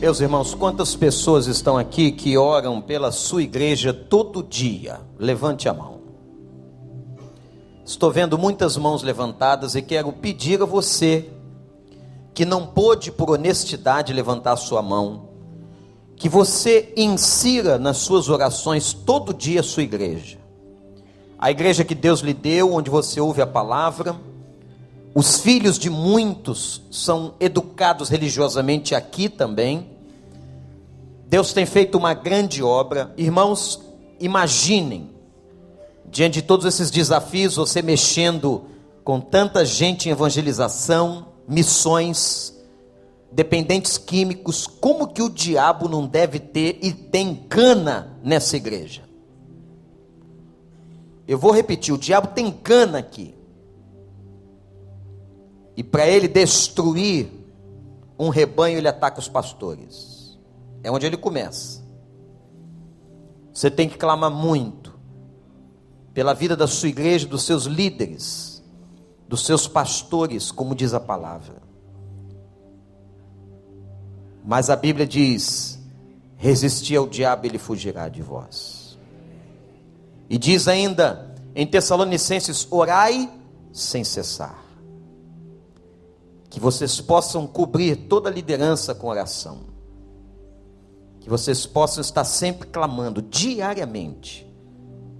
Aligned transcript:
Meus 0.00 0.18
irmãos, 0.18 0.54
quantas 0.54 0.96
pessoas 0.96 1.46
estão 1.46 1.76
aqui 1.76 2.10
que 2.10 2.34
oram 2.34 2.80
pela 2.80 3.12
sua 3.12 3.42
igreja 3.42 3.92
todo 3.92 4.42
dia? 4.42 4.98
Levante 5.18 5.68
a 5.68 5.74
mão. 5.74 6.00
Estou 7.84 8.10
vendo 8.10 8.38
muitas 8.38 8.78
mãos 8.78 9.02
levantadas 9.02 9.74
e 9.74 9.82
quero 9.82 10.10
pedir 10.10 10.62
a 10.62 10.64
você 10.64 11.28
que 12.32 12.46
não 12.46 12.66
pôde 12.66 13.12
por 13.12 13.28
honestidade 13.28 14.14
levantar 14.14 14.56
sua 14.56 14.80
mão, 14.80 15.28
que 16.16 16.30
você 16.30 16.94
insira 16.96 17.78
nas 17.78 17.98
suas 17.98 18.30
orações 18.30 18.94
todo 18.94 19.34
dia 19.34 19.60
a 19.60 19.62
sua 19.62 19.82
igreja. 19.82 20.38
A 21.38 21.50
igreja 21.50 21.84
que 21.84 21.94
Deus 21.94 22.20
lhe 22.20 22.32
deu, 22.32 22.72
onde 22.72 22.88
você 22.88 23.20
ouve 23.20 23.42
a 23.42 23.46
palavra, 23.46 24.16
os 25.14 25.38
filhos 25.40 25.78
de 25.78 25.90
muitos 25.90 26.82
são 26.90 27.34
educados 27.40 28.08
religiosamente 28.08 28.94
aqui 28.94 29.28
também. 29.28 29.89
Deus 31.30 31.52
tem 31.52 31.64
feito 31.64 31.96
uma 31.96 32.12
grande 32.12 32.60
obra. 32.60 33.14
Irmãos, 33.16 33.80
imaginem, 34.18 35.14
diante 36.04 36.34
de 36.34 36.42
todos 36.42 36.66
esses 36.66 36.90
desafios, 36.90 37.54
você 37.54 37.80
mexendo 37.80 38.64
com 39.04 39.20
tanta 39.20 39.64
gente 39.64 40.08
em 40.08 40.12
evangelização, 40.12 41.28
missões, 41.46 42.52
dependentes 43.30 43.96
químicos, 43.96 44.66
como 44.66 45.06
que 45.06 45.22
o 45.22 45.30
diabo 45.30 45.88
não 45.88 46.04
deve 46.04 46.40
ter 46.40 46.80
e 46.82 46.92
tem 46.92 47.36
cana 47.48 48.18
nessa 48.24 48.56
igreja? 48.56 49.02
Eu 51.28 51.38
vou 51.38 51.52
repetir: 51.52 51.94
o 51.94 51.98
diabo 51.98 52.34
tem 52.34 52.50
cana 52.50 52.98
aqui. 52.98 53.36
E 55.76 55.84
para 55.84 56.08
ele 56.08 56.26
destruir 56.26 57.30
um 58.18 58.30
rebanho, 58.30 58.78
ele 58.78 58.88
ataca 58.88 59.20
os 59.20 59.28
pastores. 59.28 60.19
É 60.82 60.90
onde 60.90 61.06
ele 61.06 61.16
começa. 61.16 61.82
Você 63.52 63.70
tem 63.70 63.88
que 63.88 63.98
clamar 63.98 64.30
muito 64.30 64.98
pela 66.14 66.34
vida 66.34 66.56
da 66.56 66.66
sua 66.66 66.88
igreja, 66.88 67.26
dos 67.26 67.42
seus 67.42 67.64
líderes, 67.64 68.62
dos 69.28 69.44
seus 69.44 69.68
pastores, 69.68 70.50
como 70.50 70.74
diz 70.74 70.94
a 70.94 71.00
palavra. 71.00 71.62
Mas 74.44 74.70
a 74.70 74.76
Bíblia 74.76 75.06
diz: 75.06 75.78
resistir 76.36 76.96
ao 76.96 77.06
diabo, 77.06 77.46
ele 77.46 77.58
fugirá 77.58 78.08
de 78.08 78.22
vós. 78.22 78.98
E 80.28 80.38
diz 80.38 80.68
ainda 80.68 81.34
em 81.54 81.66
Tessalonicenses: 81.66 82.66
orai 82.70 83.30
sem 83.72 84.02
cessar 84.02 84.60
que 86.50 86.58
vocês 86.58 87.00
possam 87.00 87.46
cobrir 87.46 87.94
toda 88.08 88.28
a 88.28 88.32
liderança 88.32 88.92
com 88.92 89.06
oração, 89.06 89.69
que 91.20 91.28
vocês 91.28 91.66
possam 91.66 92.00
estar 92.00 92.24
sempre 92.24 92.68
clamando 92.68 93.20
diariamente 93.20 94.50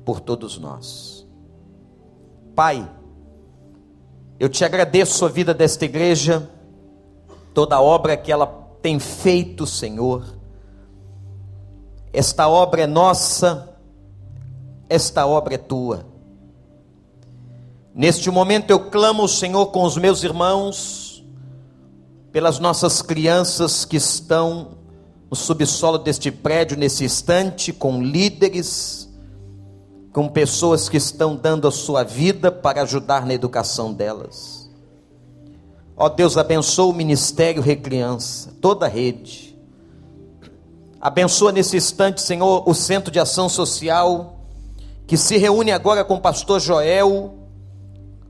por 0.04 0.18
todos 0.18 0.58
nós. 0.58 1.26
Pai, 2.54 2.90
eu 4.38 4.48
te 4.48 4.64
agradeço 4.64 5.24
a 5.24 5.28
vida 5.28 5.52
desta 5.52 5.84
igreja, 5.84 6.50
toda 7.52 7.76
a 7.76 7.80
obra 7.80 8.16
que 8.16 8.32
ela 8.32 8.46
tem 8.80 8.98
feito, 8.98 9.66
Senhor. 9.66 10.24
Esta 12.12 12.48
obra 12.48 12.82
é 12.82 12.86
nossa, 12.86 13.76
esta 14.88 15.26
obra 15.26 15.54
é 15.54 15.58
tua. 15.58 16.06
Neste 17.94 18.30
momento 18.30 18.70
eu 18.70 18.90
clamo, 18.90 19.28
Senhor, 19.28 19.66
com 19.66 19.82
os 19.82 19.96
meus 19.96 20.24
irmãos, 20.24 21.24
pelas 22.32 22.58
nossas 22.58 23.02
crianças 23.02 23.84
que 23.84 23.96
estão 23.96 24.79
no 25.30 25.36
subsolo 25.36 25.98
deste 25.98 26.30
prédio 26.30 26.76
nesse 26.76 27.04
instante, 27.04 27.72
com 27.72 28.02
líderes, 28.02 29.08
com 30.12 30.28
pessoas 30.28 30.88
que 30.88 30.96
estão 30.96 31.36
dando 31.36 31.68
a 31.68 31.70
sua 31.70 32.02
vida 32.02 32.50
para 32.50 32.82
ajudar 32.82 33.24
na 33.24 33.32
educação 33.32 33.92
delas. 33.92 34.68
Ó 35.96 36.08
Deus, 36.08 36.36
abençoa 36.36 36.86
o 36.86 36.92
Ministério 36.92 37.62
Recriança, 37.62 38.52
toda 38.60 38.86
a 38.86 38.88
rede. 38.88 39.56
Abençoa 41.00 41.52
nesse 41.52 41.76
instante, 41.76 42.20
Senhor, 42.20 42.68
o 42.68 42.74
Centro 42.74 43.12
de 43.12 43.20
Ação 43.20 43.48
Social, 43.48 44.40
que 45.06 45.16
se 45.16 45.36
reúne 45.36 45.70
agora 45.70 46.04
com 46.04 46.14
o 46.14 46.20
pastor 46.20 46.58
Joel, 46.58 47.34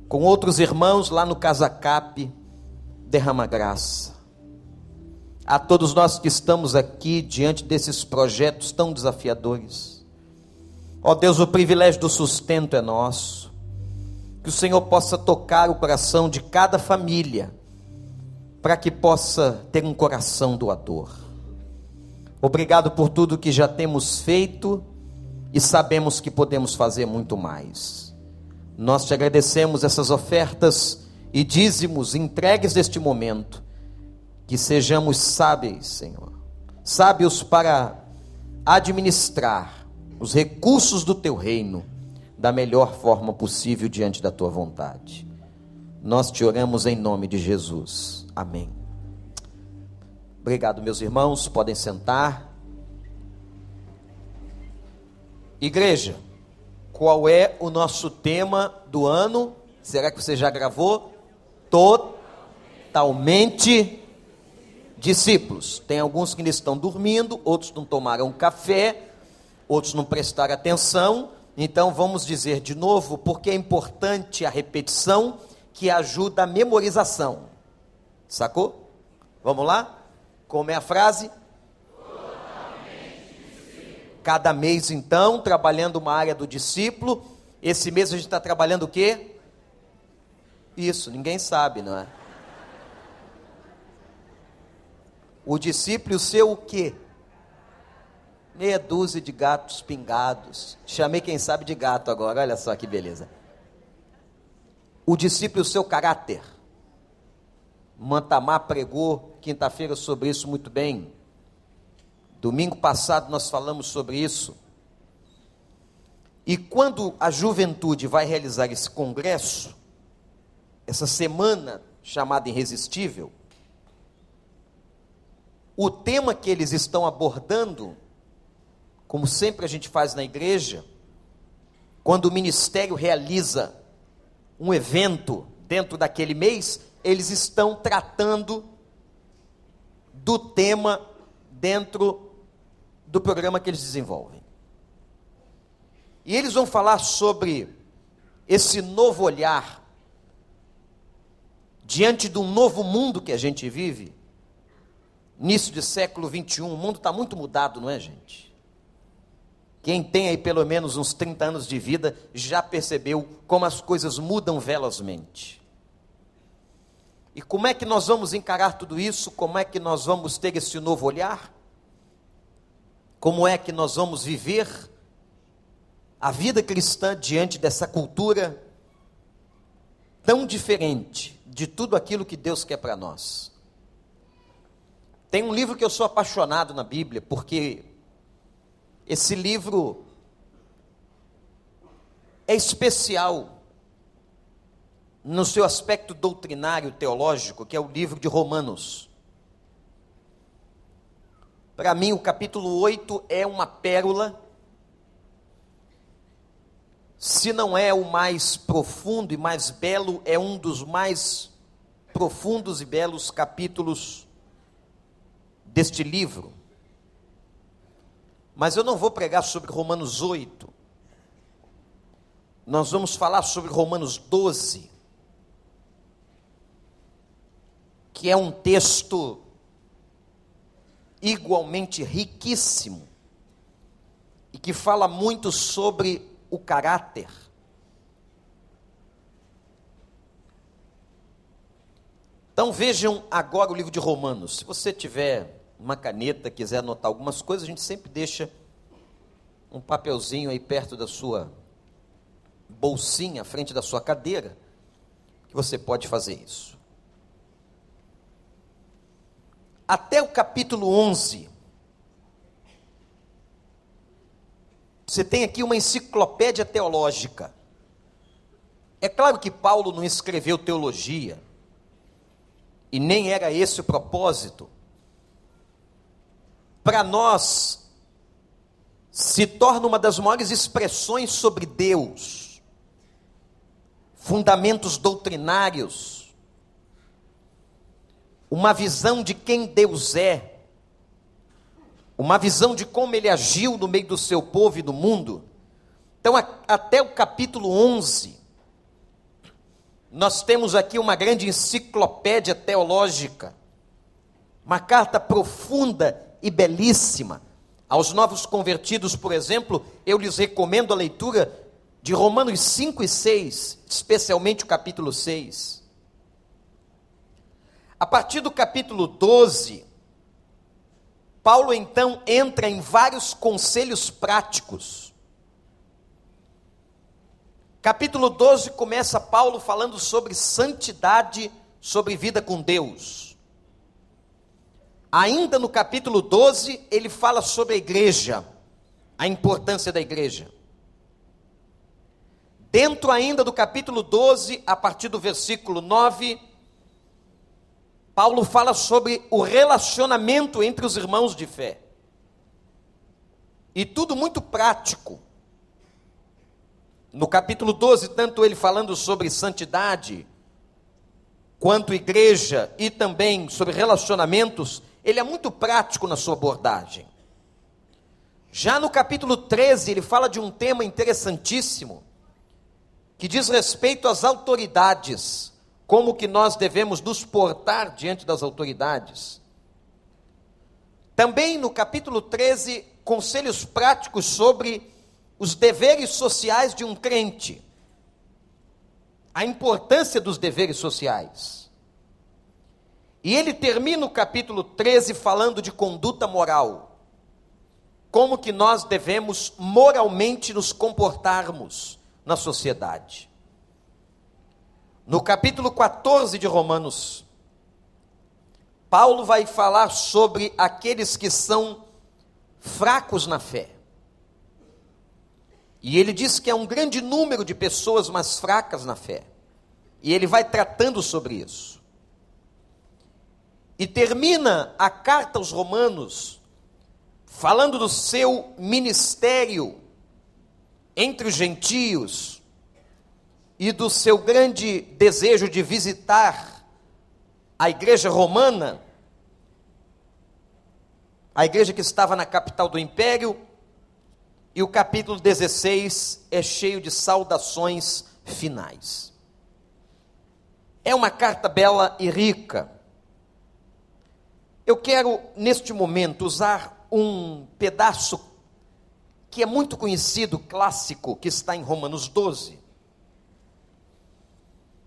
com 0.06 0.22
outros 0.22 0.58
irmãos 0.58 1.08
lá 1.08 1.24
no 1.24 1.34
Casacap 1.34 2.30
derrama 3.06 3.46
graça. 3.46 4.19
A 5.50 5.58
todos 5.58 5.92
nós 5.94 6.16
que 6.16 6.28
estamos 6.28 6.76
aqui 6.76 7.20
diante 7.20 7.64
desses 7.64 8.04
projetos 8.04 8.70
tão 8.70 8.92
desafiadores. 8.92 10.00
Ó 11.02 11.12
Deus, 11.12 11.40
o 11.40 11.46
privilégio 11.48 12.00
do 12.00 12.08
sustento 12.08 12.76
é 12.76 12.80
nosso. 12.80 13.52
Que 14.44 14.48
o 14.48 14.52
Senhor 14.52 14.80
possa 14.82 15.18
tocar 15.18 15.68
o 15.68 15.74
coração 15.74 16.30
de 16.30 16.40
cada 16.40 16.78
família, 16.78 17.52
para 18.62 18.76
que 18.76 18.92
possa 18.92 19.66
ter 19.72 19.84
um 19.84 19.92
coração 19.92 20.56
doador. 20.56 21.10
Obrigado 22.40 22.92
por 22.92 23.08
tudo 23.08 23.36
que 23.36 23.50
já 23.50 23.66
temos 23.66 24.20
feito 24.20 24.84
e 25.52 25.60
sabemos 25.60 26.20
que 26.20 26.30
podemos 26.30 26.76
fazer 26.76 27.06
muito 27.06 27.36
mais. 27.36 28.14
Nós 28.78 29.04
te 29.04 29.12
agradecemos 29.12 29.82
essas 29.82 30.10
ofertas 30.12 31.08
e 31.32 31.42
dízimos 31.42 32.14
entregues 32.14 32.72
neste 32.72 33.00
momento, 33.00 33.60
que 34.50 34.58
sejamos 34.58 35.16
sábios, 35.16 35.86
Senhor, 35.86 36.32
sábios 36.82 37.40
para 37.40 38.02
administrar 38.66 39.86
os 40.18 40.34
recursos 40.34 41.04
do 41.04 41.14
teu 41.14 41.36
reino 41.36 41.84
da 42.36 42.50
melhor 42.50 42.94
forma 42.94 43.32
possível 43.32 43.88
diante 43.88 44.20
da 44.20 44.32
tua 44.32 44.50
vontade. 44.50 45.24
Nós 46.02 46.32
te 46.32 46.44
oramos 46.44 46.84
em 46.84 46.96
nome 46.96 47.28
de 47.28 47.38
Jesus. 47.38 48.26
Amém. 48.34 48.68
Obrigado, 50.40 50.82
meus 50.82 51.00
irmãos, 51.00 51.46
podem 51.46 51.76
sentar. 51.76 52.52
Igreja, 55.60 56.16
qual 56.92 57.28
é 57.28 57.54
o 57.60 57.70
nosso 57.70 58.10
tema 58.10 58.74
do 58.90 59.06
ano? 59.06 59.52
Será 59.80 60.10
que 60.10 60.20
você 60.20 60.34
já 60.34 60.50
gravou? 60.50 61.14
totalmente 62.90 63.99
discípulos. 65.00 65.80
Tem 65.80 65.98
alguns 65.98 66.34
que 66.34 66.42
ainda 66.42 66.50
estão 66.50 66.76
dormindo, 66.76 67.40
outros 67.44 67.72
não 67.72 67.84
tomaram 67.84 68.30
café, 68.30 69.08
outros 69.66 69.94
não 69.94 70.04
prestaram 70.04 70.54
atenção. 70.54 71.30
Então 71.56 71.92
vamos 71.92 72.24
dizer 72.24 72.60
de 72.60 72.74
novo, 72.74 73.18
porque 73.18 73.50
é 73.50 73.54
importante 73.54 74.44
a 74.44 74.50
repetição 74.50 75.38
que 75.72 75.90
ajuda 75.90 76.44
a 76.44 76.46
memorização. 76.46 77.50
Sacou? 78.28 78.90
Vamos 79.42 79.66
lá? 79.66 79.98
Como 80.46 80.70
é 80.70 80.74
a 80.74 80.80
frase? 80.80 81.30
Cada 84.22 84.52
mês, 84.52 84.90
então, 84.90 85.40
trabalhando 85.40 85.96
uma 85.96 86.12
área 86.12 86.34
do 86.34 86.46
discípulo. 86.46 87.24
Esse 87.62 87.90
mês 87.90 88.10
a 88.12 88.16
gente 88.16 88.26
está 88.26 88.38
trabalhando 88.38 88.82
o 88.82 88.88
quê? 88.88 89.36
Isso, 90.76 91.10
ninguém 91.10 91.38
sabe, 91.38 91.80
não 91.80 91.96
é? 91.96 92.06
O 95.44 95.58
discípulo 95.58 96.18
seu 96.18 96.52
o 96.52 96.56
quê? 96.56 96.94
Meia 98.54 98.78
dúzia 98.78 99.20
de 99.20 99.32
gatos 99.32 99.80
pingados. 99.80 100.76
Chamei 100.84 101.20
quem 101.20 101.38
sabe 101.38 101.64
de 101.64 101.74
gato 101.74 102.10
agora, 102.10 102.40
olha 102.40 102.56
só 102.56 102.74
que 102.76 102.86
beleza. 102.86 103.28
O 105.06 105.16
discípulo 105.16 105.64
seu 105.64 105.82
caráter. 105.82 106.42
Mantamar 107.98 108.60
pregou 108.60 109.36
quinta-feira 109.40 109.96
sobre 109.96 110.28
isso 110.28 110.48
muito 110.48 110.70
bem. 110.70 111.12
Domingo 112.40 112.76
passado 112.76 113.30
nós 113.30 113.50
falamos 113.50 113.86
sobre 113.88 114.16
isso. 114.16 114.56
E 116.46 116.56
quando 116.56 117.14
a 117.20 117.30
juventude 117.30 118.06
vai 118.06 118.24
realizar 118.24 118.66
esse 118.72 118.88
congresso, 118.88 119.76
essa 120.86 121.06
semana 121.06 121.82
chamada 122.02 122.48
Irresistível, 122.48 123.30
o 125.76 125.90
tema 125.90 126.34
que 126.34 126.50
eles 126.50 126.72
estão 126.72 127.06
abordando, 127.06 127.96
como 129.06 129.26
sempre 129.26 129.64
a 129.64 129.68
gente 129.68 129.88
faz 129.88 130.14
na 130.14 130.22
igreja, 130.22 130.84
quando 132.02 132.26
o 132.26 132.32
ministério 132.32 132.94
realiza 132.94 133.74
um 134.58 134.72
evento 134.74 135.46
dentro 135.66 135.96
daquele 135.96 136.34
mês, 136.34 136.80
eles 137.02 137.30
estão 137.30 137.74
tratando 137.76 138.64
do 140.12 140.38
tema 140.38 141.00
dentro 141.50 142.32
do 143.06 143.20
programa 143.20 143.58
que 143.58 143.70
eles 143.70 143.80
desenvolvem. 143.80 144.42
E 146.24 146.36
eles 146.36 146.52
vão 146.52 146.66
falar 146.66 146.98
sobre 146.98 147.68
esse 148.46 148.82
novo 148.82 149.24
olhar 149.24 149.80
diante 151.84 152.28
de 152.28 152.38
um 152.38 152.48
novo 152.48 152.84
mundo 152.84 153.20
que 153.20 153.32
a 153.32 153.36
gente 153.36 153.68
vive, 153.68 154.14
início 155.40 155.72
de 155.72 155.82
século 155.82 156.28
21, 156.28 156.72
o 156.72 156.76
mundo 156.76 156.96
está 156.96 157.10
muito 157.10 157.34
mudado, 157.34 157.80
não 157.80 157.88
é, 157.88 157.98
gente? 157.98 158.54
Quem 159.82 160.02
tem 160.02 160.28
aí 160.28 160.36
pelo 160.36 160.64
menos 160.66 160.96
uns 160.98 161.14
30 161.14 161.44
anos 161.46 161.66
de 161.66 161.78
vida 161.78 162.14
já 162.34 162.62
percebeu 162.62 163.26
como 163.46 163.64
as 163.64 163.80
coisas 163.80 164.18
mudam 164.18 164.60
velozmente. 164.60 165.60
E 167.34 167.40
como 167.40 167.66
é 167.66 167.72
que 167.72 167.86
nós 167.86 168.08
vamos 168.08 168.34
encarar 168.34 168.74
tudo 168.74 169.00
isso? 169.00 169.30
Como 169.30 169.56
é 169.56 169.64
que 169.64 169.80
nós 169.80 170.04
vamos 170.04 170.36
ter 170.36 170.54
esse 170.56 170.78
novo 170.78 171.06
olhar? 171.06 171.50
Como 173.18 173.46
é 173.46 173.56
que 173.56 173.72
nós 173.72 173.96
vamos 173.96 174.22
viver 174.22 174.68
a 176.20 176.30
vida 176.30 176.62
cristã 176.62 177.18
diante 177.18 177.56
dessa 177.58 177.86
cultura 177.86 178.62
tão 180.22 180.46
diferente 180.46 181.40
de 181.46 181.66
tudo 181.66 181.96
aquilo 181.96 182.26
que 182.26 182.36
Deus 182.36 182.64
quer 182.64 182.76
para 182.76 182.96
nós? 182.96 183.49
Tem 185.30 185.44
um 185.44 185.54
livro 185.54 185.76
que 185.76 185.84
eu 185.84 185.90
sou 185.90 186.04
apaixonado 186.04 186.74
na 186.74 186.82
Bíblia, 186.82 187.22
porque 187.22 187.84
esse 189.06 189.36
livro 189.36 190.04
é 192.48 192.54
especial 192.54 193.62
no 195.22 195.44
seu 195.44 195.62
aspecto 195.62 196.14
doutrinário 196.14 196.90
teológico, 196.90 197.64
que 197.64 197.76
é 197.76 197.80
o 197.80 197.86
livro 197.86 198.18
de 198.18 198.26
Romanos. 198.26 199.08
Para 201.76 201.94
mim, 201.94 202.12
o 202.12 202.18
capítulo 202.18 202.80
8 202.80 203.22
é 203.28 203.46
uma 203.46 203.68
pérola, 203.68 204.42
se 207.16 207.52
não 207.52 207.78
é 207.78 207.94
o 207.94 208.04
mais 208.04 208.56
profundo 208.56 209.32
e 209.32 209.36
mais 209.36 209.70
belo, 209.70 210.20
é 210.24 210.36
um 210.36 210.58
dos 210.58 210.82
mais 210.82 211.50
profundos 212.12 212.80
e 212.80 212.84
belos 212.84 213.30
capítulos 213.30 214.26
deste 215.72 216.02
livro. 216.02 216.52
Mas 218.54 218.76
eu 218.76 218.84
não 218.84 218.96
vou 218.96 219.10
pregar 219.10 219.42
sobre 219.42 219.72
Romanos 219.72 220.20
8. 220.20 220.72
Nós 222.66 222.90
vamos 222.90 223.16
falar 223.16 223.42
sobre 223.42 223.70
Romanos 223.70 224.18
12, 224.18 224.90
que 228.12 228.30
é 228.30 228.36
um 228.36 228.52
texto 228.52 229.42
igualmente 231.22 232.02
riquíssimo 232.02 233.08
e 234.52 234.58
que 234.58 234.72
fala 234.72 235.08
muito 235.08 235.50
sobre 235.50 236.30
o 236.50 236.58
caráter. 236.58 237.28
Então 242.52 242.70
vejam 242.72 243.24
agora 243.30 243.72
o 243.72 243.74
livro 243.74 243.90
de 243.90 243.98
Romanos. 243.98 244.58
Se 244.58 244.64
você 244.64 244.92
tiver 244.92 245.59
uma 245.82 245.96
caneta, 245.96 246.50
quiser 246.50 246.78
anotar 246.78 247.08
algumas 247.08 247.40
coisas, 247.40 247.64
a 247.64 247.66
gente 247.66 247.80
sempre 247.80 248.10
deixa 248.10 248.50
um 249.72 249.80
papelzinho 249.80 250.50
aí 250.50 250.60
perto 250.60 250.96
da 250.96 251.06
sua 251.06 251.50
bolsinha, 252.68 253.42
à 253.42 253.44
frente 253.44 253.72
da 253.72 253.80
sua 253.80 254.00
cadeira, 254.00 254.56
que 255.48 255.54
você 255.54 255.78
pode 255.78 256.06
fazer 256.06 256.34
isso. 256.34 256.78
Até 259.88 260.22
o 260.22 260.28
capítulo 260.28 260.88
11, 260.88 261.48
você 265.06 265.24
tem 265.24 265.44
aqui 265.44 265.62
uma 265.62 265.74
enciclopédia 265.74 266.64
teológica. 266.64 267.52
É 269.00 269.08
claro 269.08 269.38
que 269.38 269.50
Paulo 269.50 269.92
não 269.92 270.04
escreveu 270.04 270.58
teologia, 270.58 271.42
e 272.92 273.00
nem 273.00 273.32
era 273.32 273.50
esse 273.50 273.80
o 273.80 273.84
propósito 273.84 274.68
para 276.82 277.04
nós, 277.04 277.90
se 279.10 279.46
torna 279.46 279.86
uma 279.86 279.98
das 279.98 280.18
maiores 280.18 280.50
expressões 280.50 281.30
sobre 281.30 281.66
Deus, 281.66 282.62
fundamentos 284.14 284.96
doutrinários, 284.96 286.34
uma 288.50 288.72
visão 288.72 289.22
de 289.22 289.34
quem 289.34 289.66
Deus 289.66 290.16
é, 290.16 290.58
uma 292.16 292.38
visão 292.38 292.74
de 292.74 292.84
como 292.84 293.14
ele 293.14 293.28
agiu 293.28 293.78
no 293.78 293.88
meio 293.88 294.06
do 294.06 294.18
seu 294.18 294.42
povo 294.42 294.78
e 294.78 294.82
do 294.82 294.92
mundo. 294.92 295.44
Então, 296.20 296.36
a, 296.36 296.46
até 296.68 297.00
o 297.00 297.14
capítulo 297.14 297.70
11, 297.70 298.38
nós 300.10 300.42
temos 300.42 300.74
aqui 300.74 300.98
uma 300.98 301.14
grande 301.14 301.48
enciclopédia 301.48 302.54
teológica, 302.54 303.54
uma 304.66 304.78
carta 304.78 305.18
profunda 305.18 306.29
e 306.42 306.50
belíssima. 306.50 307.42
Aos 307.88 308.12
novos 308.12 308.46
convertidos, 308.46 309.16
por 309.16 309.32
exemplo, 309.32 309.84
eu 310.06 310.16
lhes 310.18 310.36
recomendo 310.36 310.92
a 310.92 310.96
leitura 310.96 311.52
de 312.02 312.12
Romanos 312.12 312.60
5 312.60 313.02
e 313.02 313.08
6, 313.08 313.78
especialmente 313.88 314.64
o 314.64 314.66
capítulo 314.66 315.12
6. 315.12 315.82
A 317.98 318.06
partir 318.06 318.40
do 318.40 318.50
capítulo 318.50 319.06
12, 319.06 319.84
Paulo 321.42 321.72
então 321.72 322.22
entra 322.26 322.68
em 322.68 322.80
vários 322.80 323.34
conselhos 323.34 324.08
práticos. 324.08 325.12
Capítulo 327.82 328.28
12 328.28 328.70
começa 328.72 329.18
Paulo 329.18 329.58
falando 329.58 329.98
sobre 329.98 330.34
santidade, 330.34 331.50
sobre 331.80 332.14
vida 332.14 332.42
com 332.42 332.60
Deus. 332.60 333.29
Ainda 335.12 335.58
no 335.58 335.68
capítulo 335.68 336.22
12, 336.22 336.86
ele 336.90 337.08
fala 337.08 337.42
sobre 337.42 337.74
a 337.74 337.76
igreja, 337.76 338.44
a 339.18 339.26
importância 339.26 339.92
da 339.92 340.00
igreja. 340.00 340.50
Dentro 342.70 343.10
ainda 343.10 343.42
do 343.42 343.52
capítulo 343.52 344.02
12, 344.02 344.62
a 344.64 344.76
partir 344.76 345.08
do 345.08 345.18
versículo 345.18 345.80
9, 345.80 346.40
Paulo 348.14 348.44
fala 348.44 348.72
sobre 348.72 349.26
o 349.30 349.42
relacionamento 349.42 350.62
entre 350.62 350.86
os 350.86 350.96
irmãos 350.96 351.34
de 351.34 351.46
fé. 351.46 351.80
E 353.74 353.84
tudo 353.84 354.14
muito 354.14 354.40
prático. 354.40 355.18
No 357.12 357.26
capítulo 357.26 357.72
12, 357.72 358.10
tanto 358.10 358.44
ele 358.44 358.54
falando 358.54 358.94
sobre 358.94 359.28
santidade, 359.28 360.24
quanto 361.58 361.92
igreja 361.92 362.72
e 362.78 362.88
também 362.88 363.48
sobre 363.48 363.74
relacionamentos, 363.74 364.80
ele 365.04 365.20
é 365.20 365.22
muito 365.22 365.50
prático 365.50 366.06
na 366.06 366.16
sua 366.16 366.34
abordagem. 366.34 367.06
Já 368.52 368.80
no 368.80 368.90
capítulo 368.90 369.36
13, 369.36 369.90
ele 369.90 370.02
fala 370.02 370.28
de 370.28 370.40
um 370.40 370.50
tema 370.50 370.84
interessantíssimo, 370.84 372.02
que 373.16 373.28
diz 373.28 373.48
respeito 373.48 374.08
às 374.08 374.24
autoridades, 374.24 375.52
como 375.86 376.14
que 376.14 376.26
nós 376.26 376.56
devemos 376.56 377.00
nos 377.00 377.24
portar 377.24 377.94
diante 377.94 378.24
das 378.24 378.42
autoridades. 378.42 379.40
Também 381.14 381.58
no 381.58 381.70
capítulo 381.70 382.22
13, 382.22 382.84
conselhos 383.04 383.64
práticos 383.64 384.24
sobre 384.24 384.90
os 385.38 385.54
deveres 385.54 386.10
sociais 386.10 386.74
de 386.74 386.84
um 386.84 386.94
crente. 386.94 387.62
A 389.34 389.44
importância 389.44 390.20
dos 390.20 390.38
deveres 390.38 390.76
sociais. 390.76 391.59
E 393.22 393.36
ele 393.36 393.52
termina 393.52 394.06
o 394.06 394.10
capítulo 394.10 394.64
13 394.64 395.14
falando 395.14 395.60
de 395.60 395.70
conduta 395.70 396.26
moral. 396.26 396.98
Como 398.10 398.38
que 398.38 398.50
nós 398.50 398.84
devemos 398.84 399.52
moralmente 399.58 400.52
nos 400.52 400.72
comportarmos 400.72 401.98
na 402.24 402.36
sociedade. 402.36 403.30
No 405.06 405.20
capítulo 405.20 405.70
14 405.70 406.38
de 406.38 406.46
Romanos, 406.46 407.24
Paulo 408.88 409.24
vai 409.24 409.46
falar 409.46 409.90
sobre 409.90 410.52
aqueles 410.56 411.16
que 411.16 411.30
são 411.30 411.84
fracos 412.58 413.26
na 413.26 413.38
fé. 413.38 413.70
E 415.82 415.98
ele 415.98 416.12
diz 416.12 416.38
que 416.38 416.50
é 416.50 416.54
um 416.54 416.66
grande 416.66 417.00
número 417.00 417.44
de 417.44 417.54
pessoas 417.54 418.08
mais 418.08 418.38
fracas 418.38 418.84
na 418.84 418.94
fé. 418.94 419.24
E 420.02 420.12
ele 420.12 420.26
vai 420.26 420.44
tratando 420.44 421.02
sobre 421.02 421.34
isso. 421.34 421.79
E 423.80 423.86
termina 423.86 424.74
a 424.78 424.90
carta 424.90 425.38
aos 425.38 425.50
Romanos 425.50 426.38
falando 427.24 427.78
do 427.78 427.88
seu 427.88 428.52
ministério 428.58 429.80
entre 430.94 431.28
os 431.28 431.34
gentios 431.34 432.42
e 433.58 433.72
do 433.72 433.88
seu 433.88 434.18
grande 434.18 434.82
desejo 434.82 435.48
de 435.48 435.62
visitar 435.62 436.62
a 437.58 437.70
igreja 437.70 438.10
romana, 438.10 438.82
a 441.34 441.46
igreja 441.46 441.72
que 441.72 441.80
estava 441.80 442.14
na 442.14 442.26
capital 442.26 442.68
do 442.68 442.78
império, 442.78 443.40
e 444.54 444.62
o 444.62 444.68
capítulo 444.68 445.18
16 445.18 446.26
é 446.30 446.42
cheio 446.42 446.82
de 446.82 446.90
saudações 446.90 448.04
finais. 448.26 449.10
É 450.84 450.94
uma 450.94 451.08
carta 451.08 451.48
bela 451.48 451.96
e 451.98 452.10
rica 452.10 452.78
Eu 454.70 454.76
quero, 454.76 455.18
neste 455.34 455.72
momento, 455.72 456.24
usar 456.24 456.86
um 456.92 457.44
pedaço 457.58 458.20
que 459.28 459.42
é 459.42 459.46
muito 459.46 459.76
conhecido, 459.76 460.38
clássico, 460.38 461.16
que 461.16 461.26
está 461.26 461.56
em 461.56 461.62
Romanos 461.64 462.06
12, 462.06 462.56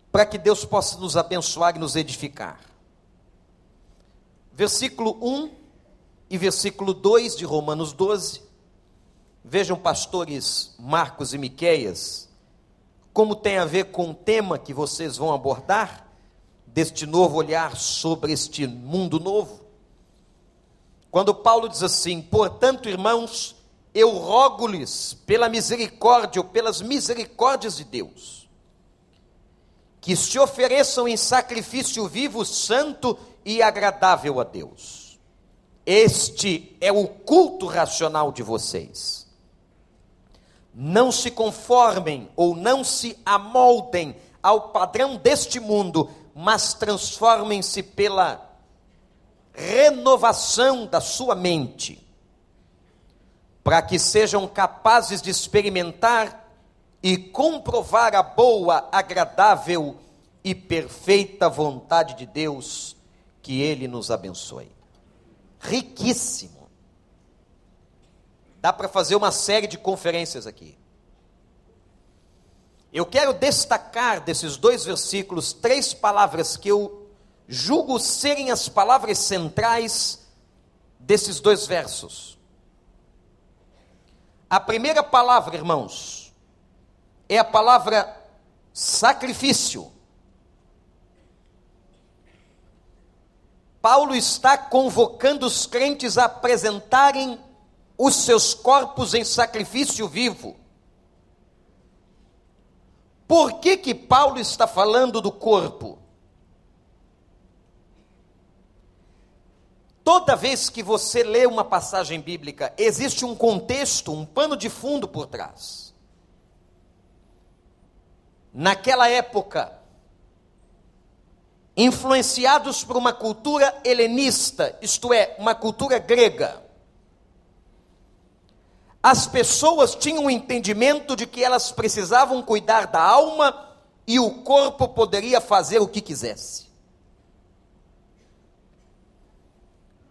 para 0.09 0.25
que 0.25 0.37
Deus 0.37 0.63
possa 0.63 0.97
nos 0.99 1.17
abençoar 1.17 1.75
e 1.75 1.79
nos 1.79 1.97
edificar. 1.97 2.61
Versículo 4.53 5.17
1 5.21 5.51
e 6.29 6.37
versículo 6.37 6.93
2 6.93 7.35
de 7.35 7.43
Romanos 7.43 7.91
12. 7.91 8.41
Vejam, 9.43 9.77
pastores 9.77 10.75
Marcos 10.79 11.33
e 11.33 11.37
Miqueias, 11.37 12.29
como 13.11 13.35
tem 13.35 13.57
a 13.57 13.65
ver 13.65 13.91
com 13.91 14.11
o 14.11 14.15
tema 14.15 14.57
que 14.57 14.73
vocês 14.73 15.17
vão 15.17 15.33
abordar, 15.33 16.07
deste 16.65 17.05
novo 17.05 17.35
olhar 17.35 17.75
sobre 17.75 18.31
este 18.31 18.65
mundo 18.65 19.19
novo. 19.19 19.62
Quando 21.13 21.35
Paulo 21.35 21.69
diz 21.69 21.83
assim: 21.83 22.23
Portanto, 22.23 22.89
irmãos, 22.89 23.55
eu 23.93 24.09
rogo-lhes 24.17 25.13
pela 25.27 25.47
misericórdia 25.47 26.41
ou 26.41 26.47
pelas 26.47 26.81
misericórdias 26.81 27.77
de 27.77 27.83
Deus, 27.83 28.49
que 30.01 30.15
se 30.15 30.39
ofereçam 30.39 31.07
em 31.07 31.15
sacrifício 31.15 32.07
vivo, 32.07 32.43
santo 32.43 33.15
e 33.45 33.61
agradável 33.61 34.39
a 34.39 34.43
Deus. 34.43 35.19
Este 35.85 36.75
é 36.81 36.91
o 36.91 37.07
culto 37.07 37.67
racional 37.67 38.31
de 38.31 38.41
vocês. 38.41 39.27
Não 40.73 41.11
se 41.11 41.29
conformem 41.29 42.27
ou 42.35 42.55
não 42.55 42.83
se 42.83 43.15
amoldem 43.23 44.15
ao 44.41 44.69
padrão 44.69 45.15
deste 45.15 45.59
mundo, 45.59 46.09
mas 46.33 46.73
transformem-se 46.73 47.83
pela 47.83 48.52
renovação 49.53 50.85
da 50.85 50.99
sua 50.99 51.35
mente 51.35 52.03
para 53.63 53.81
que 53.81 53.97
sejam 53.97 54.47
capazes 54.47 55.21
de 55.21 55.29
experimentar 55.29 56.51
e 57.01 57.17
comprovar 57.17 58.15
a 58.15 58.21
boa, 58.21 58.89
agradável 58.91 59.97
e 60.43 60.53
perfeita 60.53 61.47
vontade 61.49 62.15
de 62.15 62.25
Deus, 62.25 62.95
que 63.41 63.61
Ele 63.61 63.87
nos 63.87 64.11
abençoe. 64.11 64.69
Riquíssimo. 65.59 66.69
Dá 68.59 68.73
para 68.73 68.89
fazer 68.89 69.15
uma 69.15 69.31
série 69.31 69.67
de 69.67 69.77
conferências 69.77 70.45
aqui. 70.45 70.77
Eu 72.91 73.05
quero 73.05 73.33
destacar 73.33 74.21
desses 74.21 74.55
dois 74.55 74.85
versículos 74.85 75.51
três 75.51 75.93
palavras 75.93 76.55
que 76.55 76.69
eu 76.69 77.02
julgo 77.53 77.99
serem 77.99 78.49
as 78.49 78.67
palavras 78.67 79.19
centrais 79.19 80.27
desses 80.99 81.39
dois 81.39 81.67
versos. 81.67 82.35
A 84.49 84.59
primeira 84.59 85.03
palavra, 85.03 85.55
irmãos, 85.55 86.33
é 87.29 87.37
a 87.37 87.43
palavra 87.43 88.19
sacrifício. 88.73 89.91
Paulo 93.79 94.15
está 94.15 94.57
convocando 94.57 95.45
os 95.45 95.67
crentes 95.67 96.17
a 96.17 96.25
apresentarem 96.25 97.39
os 97.95 98.15
seus 98.15 98.55
corpos 98.55 99.13
em 99.13 99.23
sacrifício 99.23 100.07
vivo. 100.07 100.57
Por 103.27 103.59
que 103.59 103.77
que 103.77 103.93
Paulo 103.93 104.39
está 104.39 104.65
falando 104.65 105.21
do 105.21 105.31
corpo? 105.31 106.02
Toda 110.03 110.35
vez 110.35 110.69
que 110.69 110.83
você 110.83 111.23
lê 111.23 111.45
uma 111.45 111.63
passagem 111.63 112.19
bíblica, 112.19 112.73
existe 112.77 113.23
um 113.23 113.33
contexto, 113.33 114.11
um 114.11 114.25
pano 114.25 114.57
de 114.57 114.69
fundo 114.69 115.07
por 115.07 115.27
trás. 115.27 115.93
Naquela 118.53 119.09
época, 119.09 119.79
influenciados 121.75 122.83
por 122.83 122.97
uma 122.97 123.13
cultura 123.13 123.73
helenista, 123.85 124.77
isto 124.81 125.13
é, 125.13 125.35
uma 125.39 125.55
cultura 125.55 125.97
grega, 125.99 126.61
as 129.01 129.25
pessoas 129.25 129.95
tinham 129.95 130.23
o 130.23 130.25
um 130.27 130.29
entendimento 130.29 131.15
de 131.15 131.25
que 131.25 131.43
elas 131.43 131.71
precisavam 131.71 132.41
cuidar 132.41 132.87
da 132.87 133.01
alma 133.01 133.69
e 134.05 134.19
o 134.19 134.43
corpo 134.43 134.87
poderia 134.89 135.41
fazer 135.41 135.79
o 135.79 135.87
que 135.87 136.01
quisesse. 136.01 136.72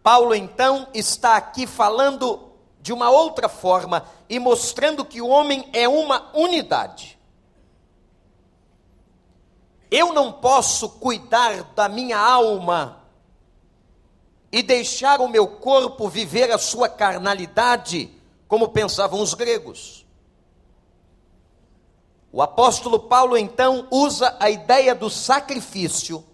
Paulo 0.02 0.34
então 0.34 0.88
está 0.92 1.36
aqui 1.36 1.66
falando 1.66 2.50
de 2.80 2.92
uma 2.92 3.08
outra 3.10 3.48
forma 3.48 4.04
e 4.28 4.38
mostrando 4.38 5.04
que 5.04 5.22
o 5.22 5.28
homem 5.28 5.68
é 5.72 5.88
uma 5.88 6.30
unidade. 6.34 7.18
Eu 9.90 10.12
não 10.12 10.32
posso 10.32 10.88
cuidar 10.88 11.62
da 11.74 11.88
minha 11.88 12.18
alma 12.18 13.02
e 14.50 14.62
deixar 14.62 15.20
o 15.20 15.28
meu 15.28 15.46
corpo 15.46 16.08
viver 16.08 16.50
a 16.50 16.58
sua 16.58 16.88
carnalidade, 16.88 18.10
como 18.48 18.68
pensavam 18.68 19.20
os 19.20 19.34
gregos. 19.34 20.04
O 22.32 22.42
apóstolo 22.42 22.98
Paulo 22.98 23.36
então 23.36 23.86
usa 23.90 24.34
a 24.40 24.50
ideia 24.50 24.94
do 24.94 25.08
sacrifício 25.08 26.24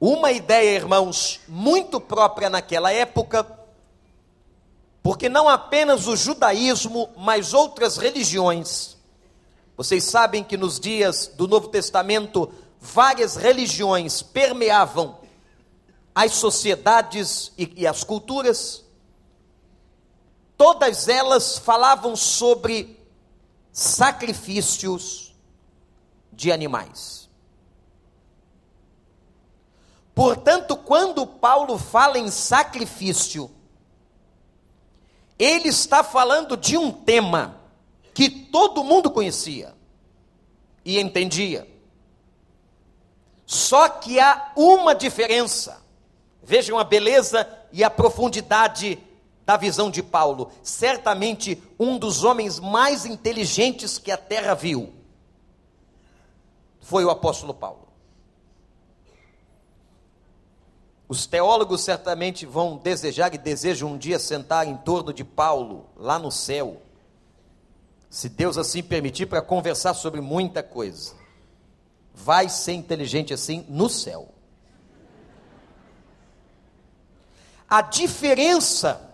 uma 0.00 0.32
ideia, 0.32 0.76
irmãos, 0.76 1.40
muito 1.46 2.00
própria 2.00 2.48
naquela 2.48 2.90
época, 2.90 3.46
porque 5.02 5.28
não 5.28 5.46
apenas 5.46 6.06
o 6.06 6.16
judaísmo, 6.16 7.10
mas 7.18 7.52
outras 7.52 7.98
religiões. 7.98 8.96
Vocês 9.76 10.04
sabem 10.04 10.42
que 10.42 10.56
nos 10.56 10.80
dias 10.80 11.26
do 11.26 11.46
Novo 11.46 11.68
Testamento, 11.68 12.50
várias 12.80 13.36
religiões 13.36 14.22
permeavam 14.22 15.18
as 16.14 16.32
sociedades 16.32 17.52
e, 17.58 17.70
e 17.76 17.86
as 17.86 18.02
culturas. 18.02 18.82
Todas 20.56 21.08
elas 21.08 21.58
falavam 21.58 22.16
sobre 22.16 22.98
sacrifícios 23.70 25.34
de 26.32 26.50
animais. 26.50 27.19
Portanto, 30.20 30.76
quando 30.76 31.26
Paulo 31.26 31.78
fala 31.78 32.18
em 32.18 32.30
sacrifício, 32.30 33.50
ele 35.38 35.70
está 35.70 36.04
falando 36.04 36.58
de 36.58 36.76
um 36.76 36.92
tema 36.92 37.58
que 38.12 38.28
todo 38.28 38.84
mundo 38.84 39.10
conhecia 39.10 39.74
e 40.84 41.00
entendia. 41.00 41.66
Só 43.46 43.88
que 43.88 44.20
há 44.20 44.52
uma 44.54 44.94
diferença. 44.94 45.82
Vejam 46.42 46.78
a 46.78 46.84
beleza 46.84 47.48
e 47.72 47.82
a 47.82 47.88
profundidade 47.88 48.98
da 49.46 49.56
visão 49.56 49.90
de 49.90 50.02
Paulo. 50.02 50.52
Certamente 50.62 51.62
um 51.78 51.96
dos 51.96 52.24
homens 52.24 52.60
mais 52.60 53.06
inteligentes 53.06 53.96
que 53.96 54.12
a 54.12 54.18
terra 54.18 54.52
viu 54.52 54.92
foi 56.78 57.06
o 57.06 57.10
apóstolo 57.10 57.54
Paulo. 57.54 57.89
Os 61.10 61.26
teólogos 61.26 61.80
certamente 61.80 62.46
vão 62.46 62.76
desejar 62.76 63.34
e 63.34 63.38
desejam 63.38 63.94
um 63.94 63.98
dia 63.98 64.16
sentar 64.16 64.68
em 64.68 64.76
torno 64.76 65.12
de 65.12 65.24
Paulo, 65.24 65.90
lá 65.96 66.20
no 66.20 66.30
céu, 66.30 66.80
se 68.08 68.28
Deus 68.28 68.56
assim 68.56 68.80
permitir, 68.80 69.26
para 69.26 69.42
conversar 69.42 69.94
sobre 69.94 70.20
muita 70.20 70.62
coisa. 70.62 71.14
Vai 72.14 72.48
ser 72.48 72.74
inteligente 72.74 73.34
assim 73.34 73.66
no 73.68 73.88
céu. 73.88 74.28
A 77.68 77.82
diferença 77.82 79.12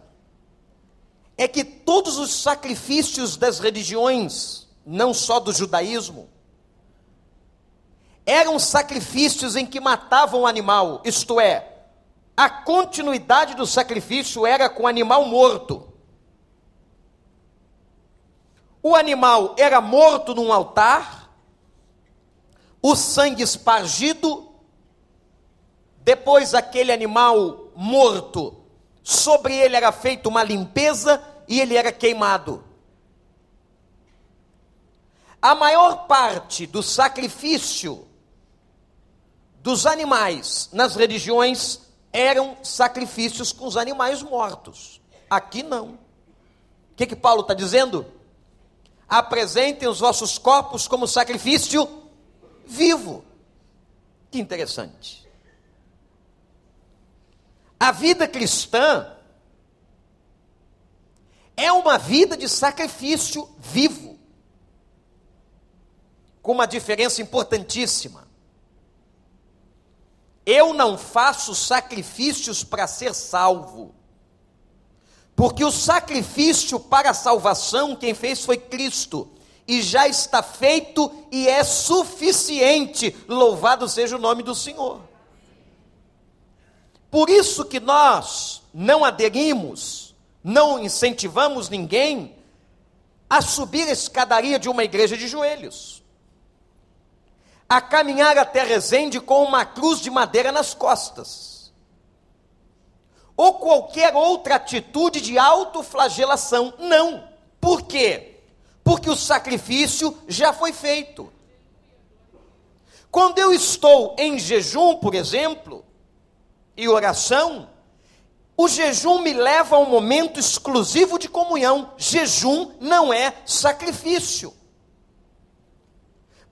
é 1.34 1.48
que 1.48 1.64
todos 1.64 2.18
os 2.18 2.30
sacrifícios 2.42 3.38
das 3.38 3.58
religiões, 3.58 4.68
não 4.84 5.14
só 5.14 5.40
do 5.40 5.50
judaísmo, 5.50 6.28
eram 8.26 8.58
sacrifícios 8.58 9.56
em 9.56 9.64
que 9.64 9.80
matavam 9.80 10.42
o 10.42 10.46
animal, 10.46 11.00
isto 11.02 11.40
é, 11.40 11.72
a 12.36 12.50
continuidade 12.50 13.54
do 13.54 13.66
sacrifício 13.66 14.46
era 14.46 14.68
com 14.68 14.82
o 14.82 14.86
animal 14.86 15.24
morto. 15.24 15.90
O 18.82 18.94
animal 18.94 19.54
era 19.58 19.80
morto 19.80 20.34
num 20.34 20.52
altar, 20.52 21.32
o 22.82 22.94
sangue 22.94 23.42
espargido, 23.42 24.52
depois 26.02 26.54
aquele 26.54 26.92
animal 26.92 27.72
morto, 27.74 28.62
sobre 29.02 29.56
ele 29.56 29.74
era 29.74 29.90
feita 29.90 30.28
uma 30.28 30.44
limpeza 30.44 31.22
e 31.48 31.58
ele 31.58 31.74
era 31.74 31.90
queimado. 31.90 32.62
A 35.40 35.54
maior 35.54 36.06
parte 36.06 36.66
do 36.66 36.82
sacrifício 36.82 38.06
dos 39.62 39.86
animais 39.86 40.68
nas 40.72 40.94
religiões 40.94 41.85
eram 42.16 42.56
sacrifícios 42.62 43.52
com 43.52 43.66
os 43.66 43.76
animais 43.76 44.22
mortos. 44.22 45.02
Aqui 45.28 45.62
não. 45.62 45.90
O 45.90 45.98
que, 46.96 47.06
que 47.06 47.14
Paulo 47.14 47.42
está 47.42 47.52
dizendo? 47.52 48.06
Apresentem 49.06 49.86
os 49.86 50.00
vossos 50.00 50.38
corpos 50.38 50.88
como 50.88 51.06
sacrifício 51.06 51.86
vivo. 52.66 53.22
Que 54.30 54.38
interessante. 54.38 55.28
A 57.78 57.92
vida 57.92 58.26
cristã 58.26 59.14
é 61.54 61.70
uma 61.70 61.98
vida 61.98 62.34
de 62.34 62.48
sacrifício 62.48 63.46
vivo, 63.58 64.18
com 66.40 66.52
uma 66.52 66.66
diferença 66.66 67.20
importantíssima. 67.20 68.25
Eu 70.46 70.72
não 70.72 70.96
faço 70.96 71.54
sacrifícios 71.54 72.62
para 72.62 72.86
ser 72.86 73.12
salvo, 73.12 73.94
porque 75.34 75.64
o 75.64 75.72
sacrifício 75.72 76.80
para 76.80 77.10
a 77.10 77.14
salvação, 77.14 77.94
quem 77.94 78.14
fez 78.14 78.44
foi 78.44 78.56
Cristo, 78.56 79.28
e 79.68 79.82
já 79.82 80.06
está 80.06 80.42
feito 80.42 81.12
e 81.30 81.48
é 81.48 81.64
suficiente. 81.64 83.14
Louvado 83.26 83.88
seja 83.88 84.16
o 84.16 84.20
nome 84.20 84.44
do 84.44 84.54
Senhor. 84.54 85.00
Por 87.10 87.28
isso 87.28 87.64
que 87.64 87.80
nós 87.80 88.62
não 88.72 89.04
aderimos 89.04 90.06
não 90.46 90.78
incentivamos 90.78 91.68
ninguém 91.68 92.36
a 93.28 93.42
subir 93.42 93.88
a 93.88 93.90
escadaria 93.90 94.60
de 94.60 94.68
uma 94.68 94.84
igreja 94.84 95.16
de 95.16 95.26
joelhos, 95.26 95.95
a 97.68 97.80
caminhar 97.80 98.38
até 98.38 98.62
Resende 98.62 99.20
com 99.20 99.44
uma 99.44 99.64
cruz 99.64 100.00
de 100.00 100.10
madeira 100.10 100.52
nas 100.52 100.74
costas, 100.74 101.72
ou 103.36 103.54
qualquer 103.54 104.14
outra 104.14 104.56
atitude 104.56 105.20
de 105.20 105.38
autoflagelação. 105.38 106.72
Não. 106.78 107.28
Por 107.60 107.82
quê? 107.82 108.40
Porque 108.82 109.10
o 109.10 109.16
sacrifício 109.16 110.16
já 110.26 110.52
foi 110.52 110.72
feito. 110.72 111.30
Quando 113.10 113.38
eu 113.38 113.52
estou 113.52 114.14
em 114.18 114.38
jejum, 114.38 114.96
por 114.96 115.14
exemplo, 115.14 115.84
e 116.76 116.88
oração, 116.88 117.68
o 118.56 118.68
jejum 118.68 119.20
me 119.20 119.32
leva 119.32 119.76
a 119.76 119.78
um 119.78 119.88
momento 119.88 120.40
exclusivo 120.40 121.18
de 121.18 121.28
comunhão. 121.28 121.92
Jejum 121.96 122.72
não 122.80 123.12
é 123.12 123.34
sacrifício. 123.44 124.54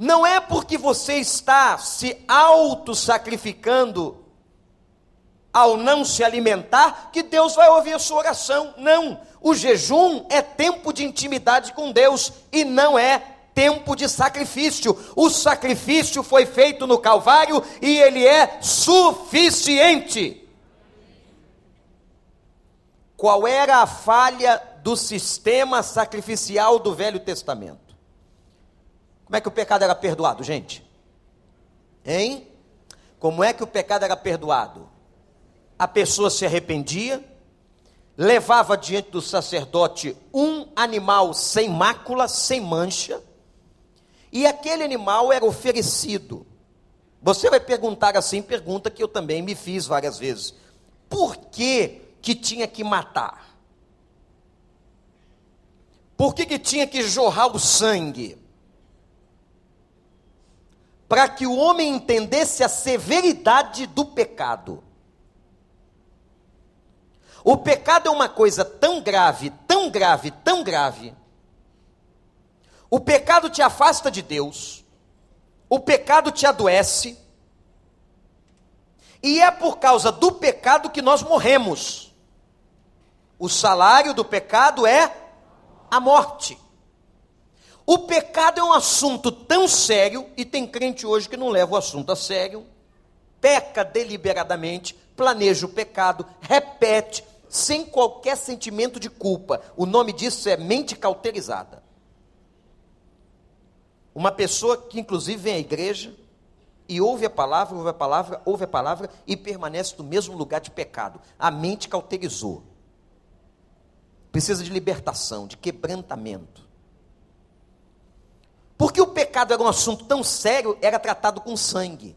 Não 0.04 0.26
é 0.26 0.38
porque 0.38 0.76
você 0.76 1.14
está 1.14 1.78
se 1.78 2.22
auto-sacrificando 2.28 4.22
ao 5.50 5.78
não 5.78 6.04
se 6.04 6.22
alimentar 6.22 7.08
que 7.10 7.22
Deus 7.22 7.54
vai 7.54 7.70
ouvir 7.70 7.94
a 7.94 7.98
sua 7.98 8.18
oração. 8.18 8.74
Não. 8.76 9.18
O 9.40 9.54
jejum 9.54 10.26
é 10.28 10.42
tempo 10.42 10.92
de 10.92 11.06
intimidade 11.06 11.72
com 11.72 11.90
Deus 11.90 12.34
e 12.52 12.64
não 12.64 12.98
é 12.98 13.18
tempo 13.54 13.96
de 13.96 14.06
sacrifício. 14.06 14.94
O 15.16 15.30
sacrifício 15.30 16.22
foi 16.22 16.44
feito 16.44 16.86
no 16.86 16.98
Calvário 16.98 17.64
e 17.80 17.96
ele 17.96 18.26
é 18.26 18.58
suficiente. 18.60 20.46
Qual 23.16 23.48
era 23.48 23.78
a 23.78 23.86
falha 23.86 24.62
do 24.82 24.98
sistema 24.98 25.82
sacrificial 25.82 26.78
do 26.78 26.94
Velho 26.94 27.20
Testamento? 27.20 27.83
Como 29.24 29.36
é 29.36 29.40
que 29.40 29.48
o 29.48 29.50
pecado 29.50 29.84
era 29.84 29.94
perdoado, 29.94 30.42
gente? 30.42 30.84
Hein? 32.04 32.48
Como 33.18 33.42
é 33.42 33.52
que 33.52 33.62
o 33.62 33.66
pecado 33.66 34.04
era 34.04 34.16
perdoado? 34.16 34.88
A 35.78 35.88
pessoa 35.88 36.30
se 36.30 36.44
arrependia, 36.44 37.24
levava 38.16 38.76
diante 38.76 39.10
do 39.10 39.22
sacerdote 39.22 40.16
um 40.32 40.68
animal 40.76 41.32
sem 41.32 41.68
mácula, 41.68 42.28
sem 42.28 42.60
mancha, 42.60 43.22
e 44.30 44.46
aquele 44.46 44.82
animal 44.82 45.32
era 45.32 45.44
oferecido. 45.44 46.46
Você 47.22 47.48
vai 47.48 47.60
perguntar 47.60 48.16
assim, 48.16 48.42
pergunta 48.42 48.90
que 48.90 49.02
eu 49.02 49.08
também 49.08 49.40
me 49.40 49.54
fiz 49.54 49.86
várias 49.86 50.18
vezes. 50.18 50.54
Por 51.08 51.36
que 51.36 52.02
que 52.20 52.34
tinha 52.34 52.66
que 52.66 52.84
matar? 52.84 53.54
Por 56.16 56.34
que, 56.34 56.46
que 56.46 56.58
tinha 56.58 56.86
que 56.86 57.02
jorrar 57.02 57.54
o 57.54 57.58
sangue? 57.58 58.38
Para 61.08 61.28
que 61.28 61.46
o 61.46 61.56
homem 61.56 61.94
entendesse 61.94 62.64
a 62.64 62.68
severidade 62.68 63.86
do 63.86 64.04
pecado. 64.04 64.82
O 67.44 67.58
pecado 67.58 68.08
é 68.08 68.10
uma 68.10 68.28
coisa 68.28 68.64
tão 68.64 69.02
grave, 69.02 69.50
tão 69.66 69.90
grave, 69.90 70.30
tão 70.30 70.64
grave. 70.64 71.14
O 72.88 72.98
pecado 72.98 73.50
te 73.50 73.60
afasta 73.60 74.10
de 74.10 74.22
Deus. 74.22 74.82
O 75.68 75.78
pecado 75.78 76.30
te 76.30 76.46
adoece. 76.46 77.18
E 79.22 79.42
é 79.42 79.50
por 79.50 79.78
causa 79.78 80.10
do 80.10 80.32
pecado 80.32 80.90
que 80.90 81.02
nós 81.02 81.22
morremos. 81.22 82.14
O 83.38 83.48
salário 83.48 84.14
do 84.14 84.24
pecado 84.24 84.86
é 84.86 85.14
a 85.90 86.00
morte. 86.00 86.58
O 87.86 87.98
pecado 87.98 88.60
é 88.60 88.64
um 88.64 88.72
assunto 88.72 89.30
tão 89.30 89.68
sério, 89.68 90.26
e 90.36 90.44
tem 90.44 90.66
crente 90.66 91.06
hoje 91.06 91.28
que 91.28 91.36
não 91.36 91.50
leva 91.50 91.72
o 91.72 91.76
assunto 91.76 92.10
a 92.10 92.16
sério, 92.16 92.64
peca 93.40 93.84
deliberadamente, 93.84 94.94
planeja 95.14 95.66
o 95.66 95.68
pecado, 95.68 96.26
repete, 96.40 97.24
sem 97.48 97.84
qualquer 97.84 98.36
sentimento 98.36 98.98
de 98.98 99.10
culpa. 99.10 99.60
O 99.76 99.84
nome 99.84 100.12
disso 100.12 100.48
é 100.48 100.56
mente 100.56 100.96
cauterizada. 100.96 101.82
Uma 104.14 104.32
pessoa 104.32 104.76
que, 104.76 104.98
inclusive, 104.98 105.36
vem 105.36 105.54
à 105.54 105.58
igreja 105.58 106.14
e 106.88 107.00
ouve 107.00 107.26
a 107.26 107.30
palavra, 107.30 107.76
ouve 107.76 107.90
a 107.90 107.94
palavra, 107.94 108.42
ouve 108.44 108.64
a 108.64 108.68
palavra 108.68 109.10
e 109.26 109.36
permanece 109.36 109.94
no 109.98 110.04
mesmo 110.04 110.36
lugar 110.36 110.60
de 110.60 110.70
pecado. 110.70 111.20
A 111.38 111.50
mente 111.50 111.88
cauterizou 111.88 112.62
precisa 114.32 114.64
de 114.64 114.70
libertação, 114.70 115.46
de 115.46 115.56
quebrantamento. 115.56 116.63
Porque 118.76 119.00
o 119.00 119.06
pecado 119.06 119.52
era 119.52 119.62
um 119.62 119.68
assunto 119.68 120.04
tão 120.04 120.22
sério, 120.22 120.76
era 120.82 120.98
tratado 120.98 121.40
com 121.40 121.56
sangue. 121.56 122.16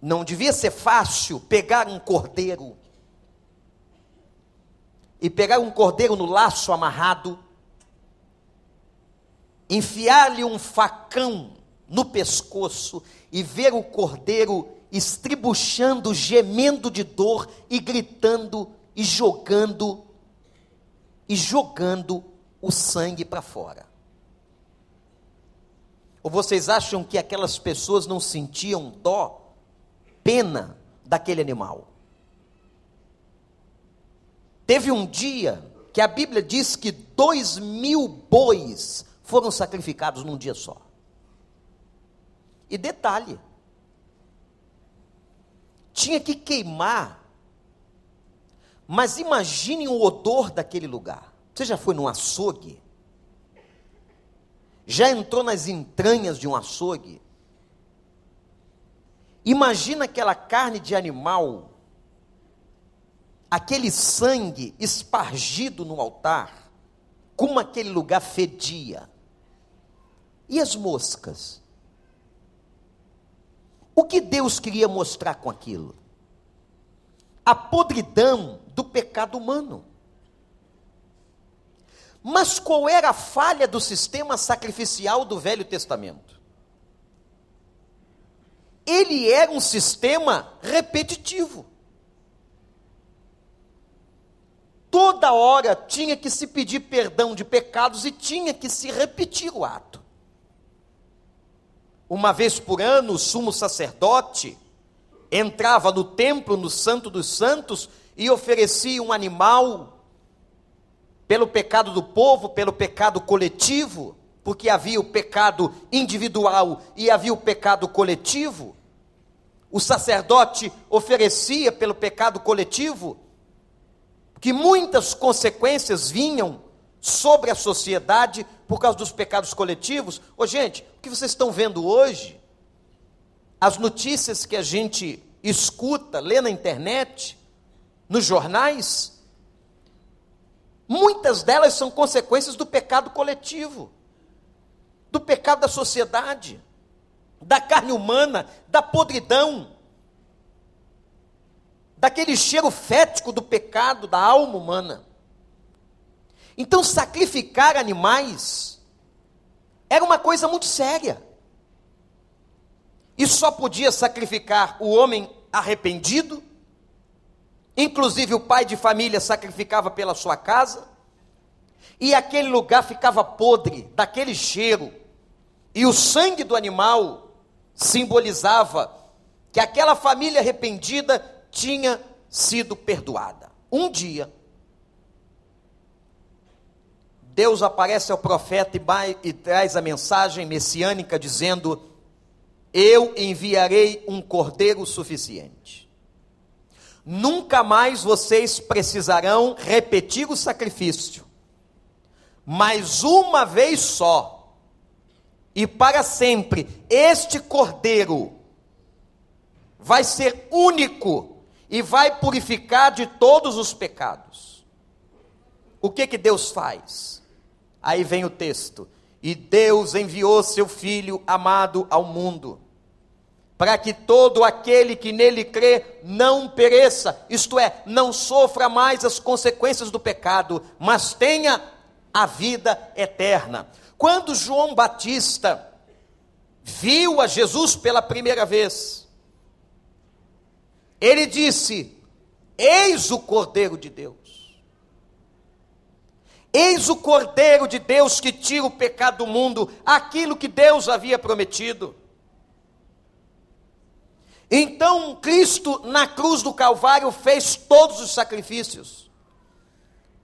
Não 0.00 0.24
devia 0.24 0.52
ser 0.52 0.70
fácil 0.70 1.40
pegar 1.40 1.86
um 1.86 1.98
cordeiro 1.98 2.76
e 5.20 5.28
pegar 5.28 5.58
um 5.58 5.70
cordeiro 5.70 6.16
no 6.16 6.24
laço 6.24 6.72
amarrado, 6.72 7.38
enfiar-lhe 9.68 10.42
um 10.42 10.58
facão 10.58 11.52
no 11.86 12.06
pescoço 12.06 13.02
e 13.30 13.42
ver 13.42 13.74
o 13.74 13.82
cordeiro 13.82 14.68
estribuchando, 14.90 16.14
gemendo 16.14 16.90
de 16.90 17.04
dor 17.04 17.48
e 17.68 17.78
gritando 17.78 18.70
e 18.96 19.04
jogando 19.04 20.04
e 21.28 21.36
jogando 21.36 22.24
o 22.60 22.72
sangue 22.72 23.24
para 23.24 23.42
fora. 23.42 23.89
Ou 26.22 26.30
vocês 26.30 26.68
acham 26.68 27.02
que 27.02 27.16
aquelas 27.16 27.58
pessoas 27.58 28.06
não 28.06 28.20
sentiam 28.20 28.90
dó, 29.02 29.54
pena 30.22 30.76
daquele 31.04 31.40
animal? 31.40 31.88
Teve 34.66 34.92
um 34.92 35.06
dia 35.06 35.64
que 35.92 36.00
a 36.00 36.06
Bíblia 36.06 36.42
diz 36.42 36.76
que 36.76 36.92
dois 36.92 37.58
mil 37.58 38.06
bois 38.06 39.04
foram 39.22 39.50
sacrificados 39.50 40.24
num 40.24 40.36
dia 40.36 40.54
só. 40.54 40.76
E 42.68 42.78
detalhe, 42.78 43.38
tinha 45.92 46.20
que 46.20 46.34
queimar 46.34 47.20
mas 48.92 49.18
imaginem 49.18 49.86
o 49.86 50.02
odor 50.02 50.50
daquele 50.50 50.88
lugar. 50.88 51.32
Você 51.54 51.64
já 51.64 51.76
foi 51.76 51.94
num 51.94 52.08
açougue? 52.08 52.82
Já 54.90 55.08
entrou 55.08 55.44
nas 55.44 55.68
entranhas 55.68 56.36
de 56.36 56.48
um 56.48 56.56
açougue? 56.56 57.22
Imagina 59.44 60.06
aquela 60.06 60.34
carne 60.34 60.80
de 60.80 60.96
animal, 60.96 61.70
aquele 63.48 63.88
sangue 63.88 64.74
espargido 64.80 65.84
no 65.84 66.00
altar, 66.00 66.72
como 67.36 67.60
aquele 67.60 67.88
lugar 67.88 68.20
fedia. 68.20 69.08
E 70.48 70.58
as 70.58 70.74
moscas? 70.74 71.62
O 73.94 74.02
que 74.02 74.20
Deus 74.20 74.58
queria 74.58 74.88
mostrar 74.88 75.36
com 75.36 75.48
aquilo? 75.48 75.94
A 77.46 77.54
podridão 77.54 78.58
do 78.74 78.82
pecado 78.82 79.38
humano. 79.38 79.84
Mas 82.22 82.58
qual 82.58 82.88
era 82.88 83.10
a 83.10 83.14
falha 83.14 83.66
do 83.66 83.80
sistema 83.80 84.36
sacrificial 84.36 85.24
do 85.24 85.38
Velho 85.38 85.64
Testamento? 85.64 86.40
ele 88.90 89.30
era 89.30 89.50
um 89.50 89.60
sistema 89.60 90.54
repetitivo. 90.60 91.66
Toda 94.90 95.32
hora 95.32 95.76
tinha 95.76 96.16
que 96.16 96.28
se 96.28 96.48
pedir 96.48 96.80
perdão 96.80 97.34
de 97.34 97.44
pecados 97.44 98.04
e 98.04 98.10
tinha 98.10 98.52
que 98.52 98.68
se 98.68 98.90
repetir 98.90 99.52
o 99.54 99.64
ato. 99.64 100.02
Uma 102.08 102.32
vez 102.32 102.58
por 102.58 102.82
ano, 102.82 103.12
o 103.12 103.18
sumo 103.18 103.52
sacerdote 103.52 104.58
entrava 105.30 105.92
no 105.92 106.02
templo, 106.02 106.56
no 106.56 106.68
Santo 106.68 107.08
dos 107.08 107.26
Santos, 107.26 107.88
e 108.16 108.28
oferecia 108.28 109.00
um 109.00 109.12
animal 109.12 109.99
pelo 111.30 111.46
pecado 111.46 111.92
do 111.92 112.02
povo, 112.02 112.48
pelo 112.48 112.72
pecado 112.72 113.20
coletivo, 113.20 114.16
porque 114.42 114.68
havia 114.68 114.98
o 114.98 115.04
pecado 115.04 115.72
individual 115.92 116.82
e 116.96 117.08
havia 117.08 117.32
o 117.32 117.36
pecado 117.36 117.86
coletivo. 117.86 118.74
O 119.70 119.78
sacerdote 119.78 120.72
oferecia 120.90 121.70
pelo 121.70 121.94
pecado 121.94 122.40
coletivo, 122.40 123.16
que 124.40 124.52
muitas 124.52 125.14
consequências 125.14 126.10
vinham 126.10 126.62
sobre 127.00 127.52
a 127.52 127.54
sociedade 127.54 128.44
por 128.66 128.80
causa 128.80 128.98
dos 128.98 129.12
pecados 129.12 129.54
coletivos. 129.54 130.20
Ô, 130.36 130.44
gente, 130.48 130.84
o 130.98 131.00
que 131.00 131.08
vocês 131.08 131.30
estão 131.30 131.52
vendo 131.52 131.86
hoje, 131.86 132.40
as 133.60 133.78
notícias 133.78 134.44
que 134.44 134.56
a 134.56 134.62
gente 134.62 135.22
escuta, 135.44 136.18
lê 136.18 136.40
na 136.40 136.50
internet, 136.50 137.38
nos 138.08 138.24
jornais, 138.24 139.19
Muitas 140.92 141.44
delas 141.44 141.74
são 141.74 141.88
consequências 141.88 142.56
do 142.56 142.66
pecado 142.66 143.10
coletivo, 143.10 143.92
do 145.08 145.20
pecado 145.20 145.60
da 145.60 145.68
sociedade, 145.68 146.60
da 147.40 147.60
carne 147.60 147.92
humana, 147.92 148.48
da 148.66 148.82
podridão, 148.82 149.70
daquele 151.96 152.36
cheiro 152.36 152.72
fético 152.72 153.30
do 153.30 153.40
pecado 153.40 154.08
da 154.08 154.18
alma 154.18 154.58
humana. 154.58 155.04
Então, 156.58 156.82
sacrificar 156.82 157.76
animais 157.76 158.80
era 159.88 160.04
uma 160.04 160.18
coisa 160.18 160.48
muito 160.48 160.66
séria. 160.66 161.22
E 163.16 163.28
só 163.28 163.52
podia 163.52 163.92
sacrificar 163.92 164.76
o 164.80 164.90
homem 164.90 165.30
arrependido 165.52 166.42
Inclusive, 167.80 168.34
o 168.34 168.40
pai 168.40 168.66
de 168.66 168.76
família 168.76 169.18
sacrificava 169.18 169.90
pela 169.90 170.14
sua 170.14 170.36
casa, 170.36 170.86
e 171.98 172.14
aquele 172.14 172.50
lugar 172.50 172.82
ficava 172.82 173.24
podre, 173.24 173.88
daquele 173.94 174.34
cheiro, 174.34 174.92
e 175.74 175.86
o 175.86 175.92
sangue 175.92 176.44
do 176.44 176.54
animal 176.54 177.32
simbolizava 177.74 178.94
que 179.50 179.58
aquela 179.58 179.96
família 179.96 180.40
arrependida 180.40 181.24
tinha 181.50 181.98
sido 182.28 182.76
perdoada. 182.76 183.50
Um 183.72 183.90
dia, 183.90 184.30
Deus 187.22 187.62
aparece 187.62 188.12
ao 188.12 188.18
profeta 188.18 188.76
e, 188.76 189.16
e 189.28 189.32
traz 189.32 189.74
a 189.74 189.80
mensagem 189.80 190.44
messiânica 190.44 191.18
dizendo: 191.18 191.82
Eu 192.74 193.14
enviarei 193.16 194.04
um 194.06 194.20
cordeiro 194.20 194.84
suficiente. 194.84 195.89
Nunca 197.04 197.64
mais 197.64 198.02
vocês 198.02 198.60
precisarão 198.60 199.56
repetir 199.58 200.30
o 200.30 200.36
sacrifício, 200.36 201.24
mas 202.44 203.02
uma 203.02 203.44
vez 203.44 203.80
só, 203.80 204.54
e 205.54 205.66
para 205.66 206.02
sempre, 206.02 206.68
este 206.88 207.40
cordeiro 207.40 208.32
vai 209.78 210.04
ser 210.04 210.46
único 210.50 211.38
e 211.68 211.82
vai 211.82 212.18
purificar 212.18 212.92
de 212.92 213.06
todos 213.06 213.56
os 213.56 213.72
pecados. 213.72 214.64
O 215.80 215.90
que 215.90 216.06
que 216.06 216.18
Deus 216.18 216.50
faz? 216.50 217.22
Aí 217.82 218.04
vem 218.04 218.24
o 218.24 218.30
texto: 218.30 218.86
E 219.22 219.34
Deus 219.34 219.94
enviou 219.94 220.42
seu 220.42 220.68
filho 220.68 221.22
amado 221.26 221.86
ao 221.90 222.04
mundo 222.04 222.60
para 223.60 223.76
que 223.76 223.92
todo 223.92 224.42
aquele 224.42 224.96
que 224.96 225.12
nele 225.12 225.44
crê 225.44 225.84
não 226.02 226.48
pereça, 226.48 227.26
isto 227.28 227.58
é, 227.58 227.82
não 227.84 228.10
sofra 228.10 228.70
mais 228.70 229.04
as 229.04 229.18
consequências 229.18 229.90
do 229.90 230.00
pecado, 230.00 230.64
mas 230.78 231.12
tenha 231.12 231.62
a 232.10 232.24
vida 232.24 232.90
eterna. 232.96 233.68
Quando 233.98 234.34
João 234.34 234.74
Batista 234.74 235.74
viu 236.62 237.20
a 237.20 237.26
Jesus 237.26 237.76
pela 237.76 238.00
primeira 238.00 238.46
vez, 238.46 239.06
ele 240.98 241.26
disse: 241.26 241.94
Eis 242.56 243.10
o 243.10 243.18
Cordeiro 243.18 243.76
de 243.76 243.90
Deus. 243.90 244.58
Eis 246.50 246.88
o 246.88 246.96
Cordeiro 246.96 247.68
de 247.68 247.78
Deus 247.78 248.20
que 248.20 248.32
tira 248.32 248.64
o 248.64 248.70
pecado 248.70 249.18
do 249.18 249.26
mundo, 249.26 249.70
aquilo 249.84 250.34
que 250.34 250.48
Deus 250.48 250.88
havia 250.88 251.18
prometido. 251.18 251.99
Então 254.50 255.14
Cristo 255.16 255.82
na 255.84 256.06
cruz 256.06 256.42
do 256.42 256.52
Calvário 256.52 257.12
fez 257.12 257.54
todos 257.54 258.00
os 258.00 258.10
sacrifícios. 258.10 259.09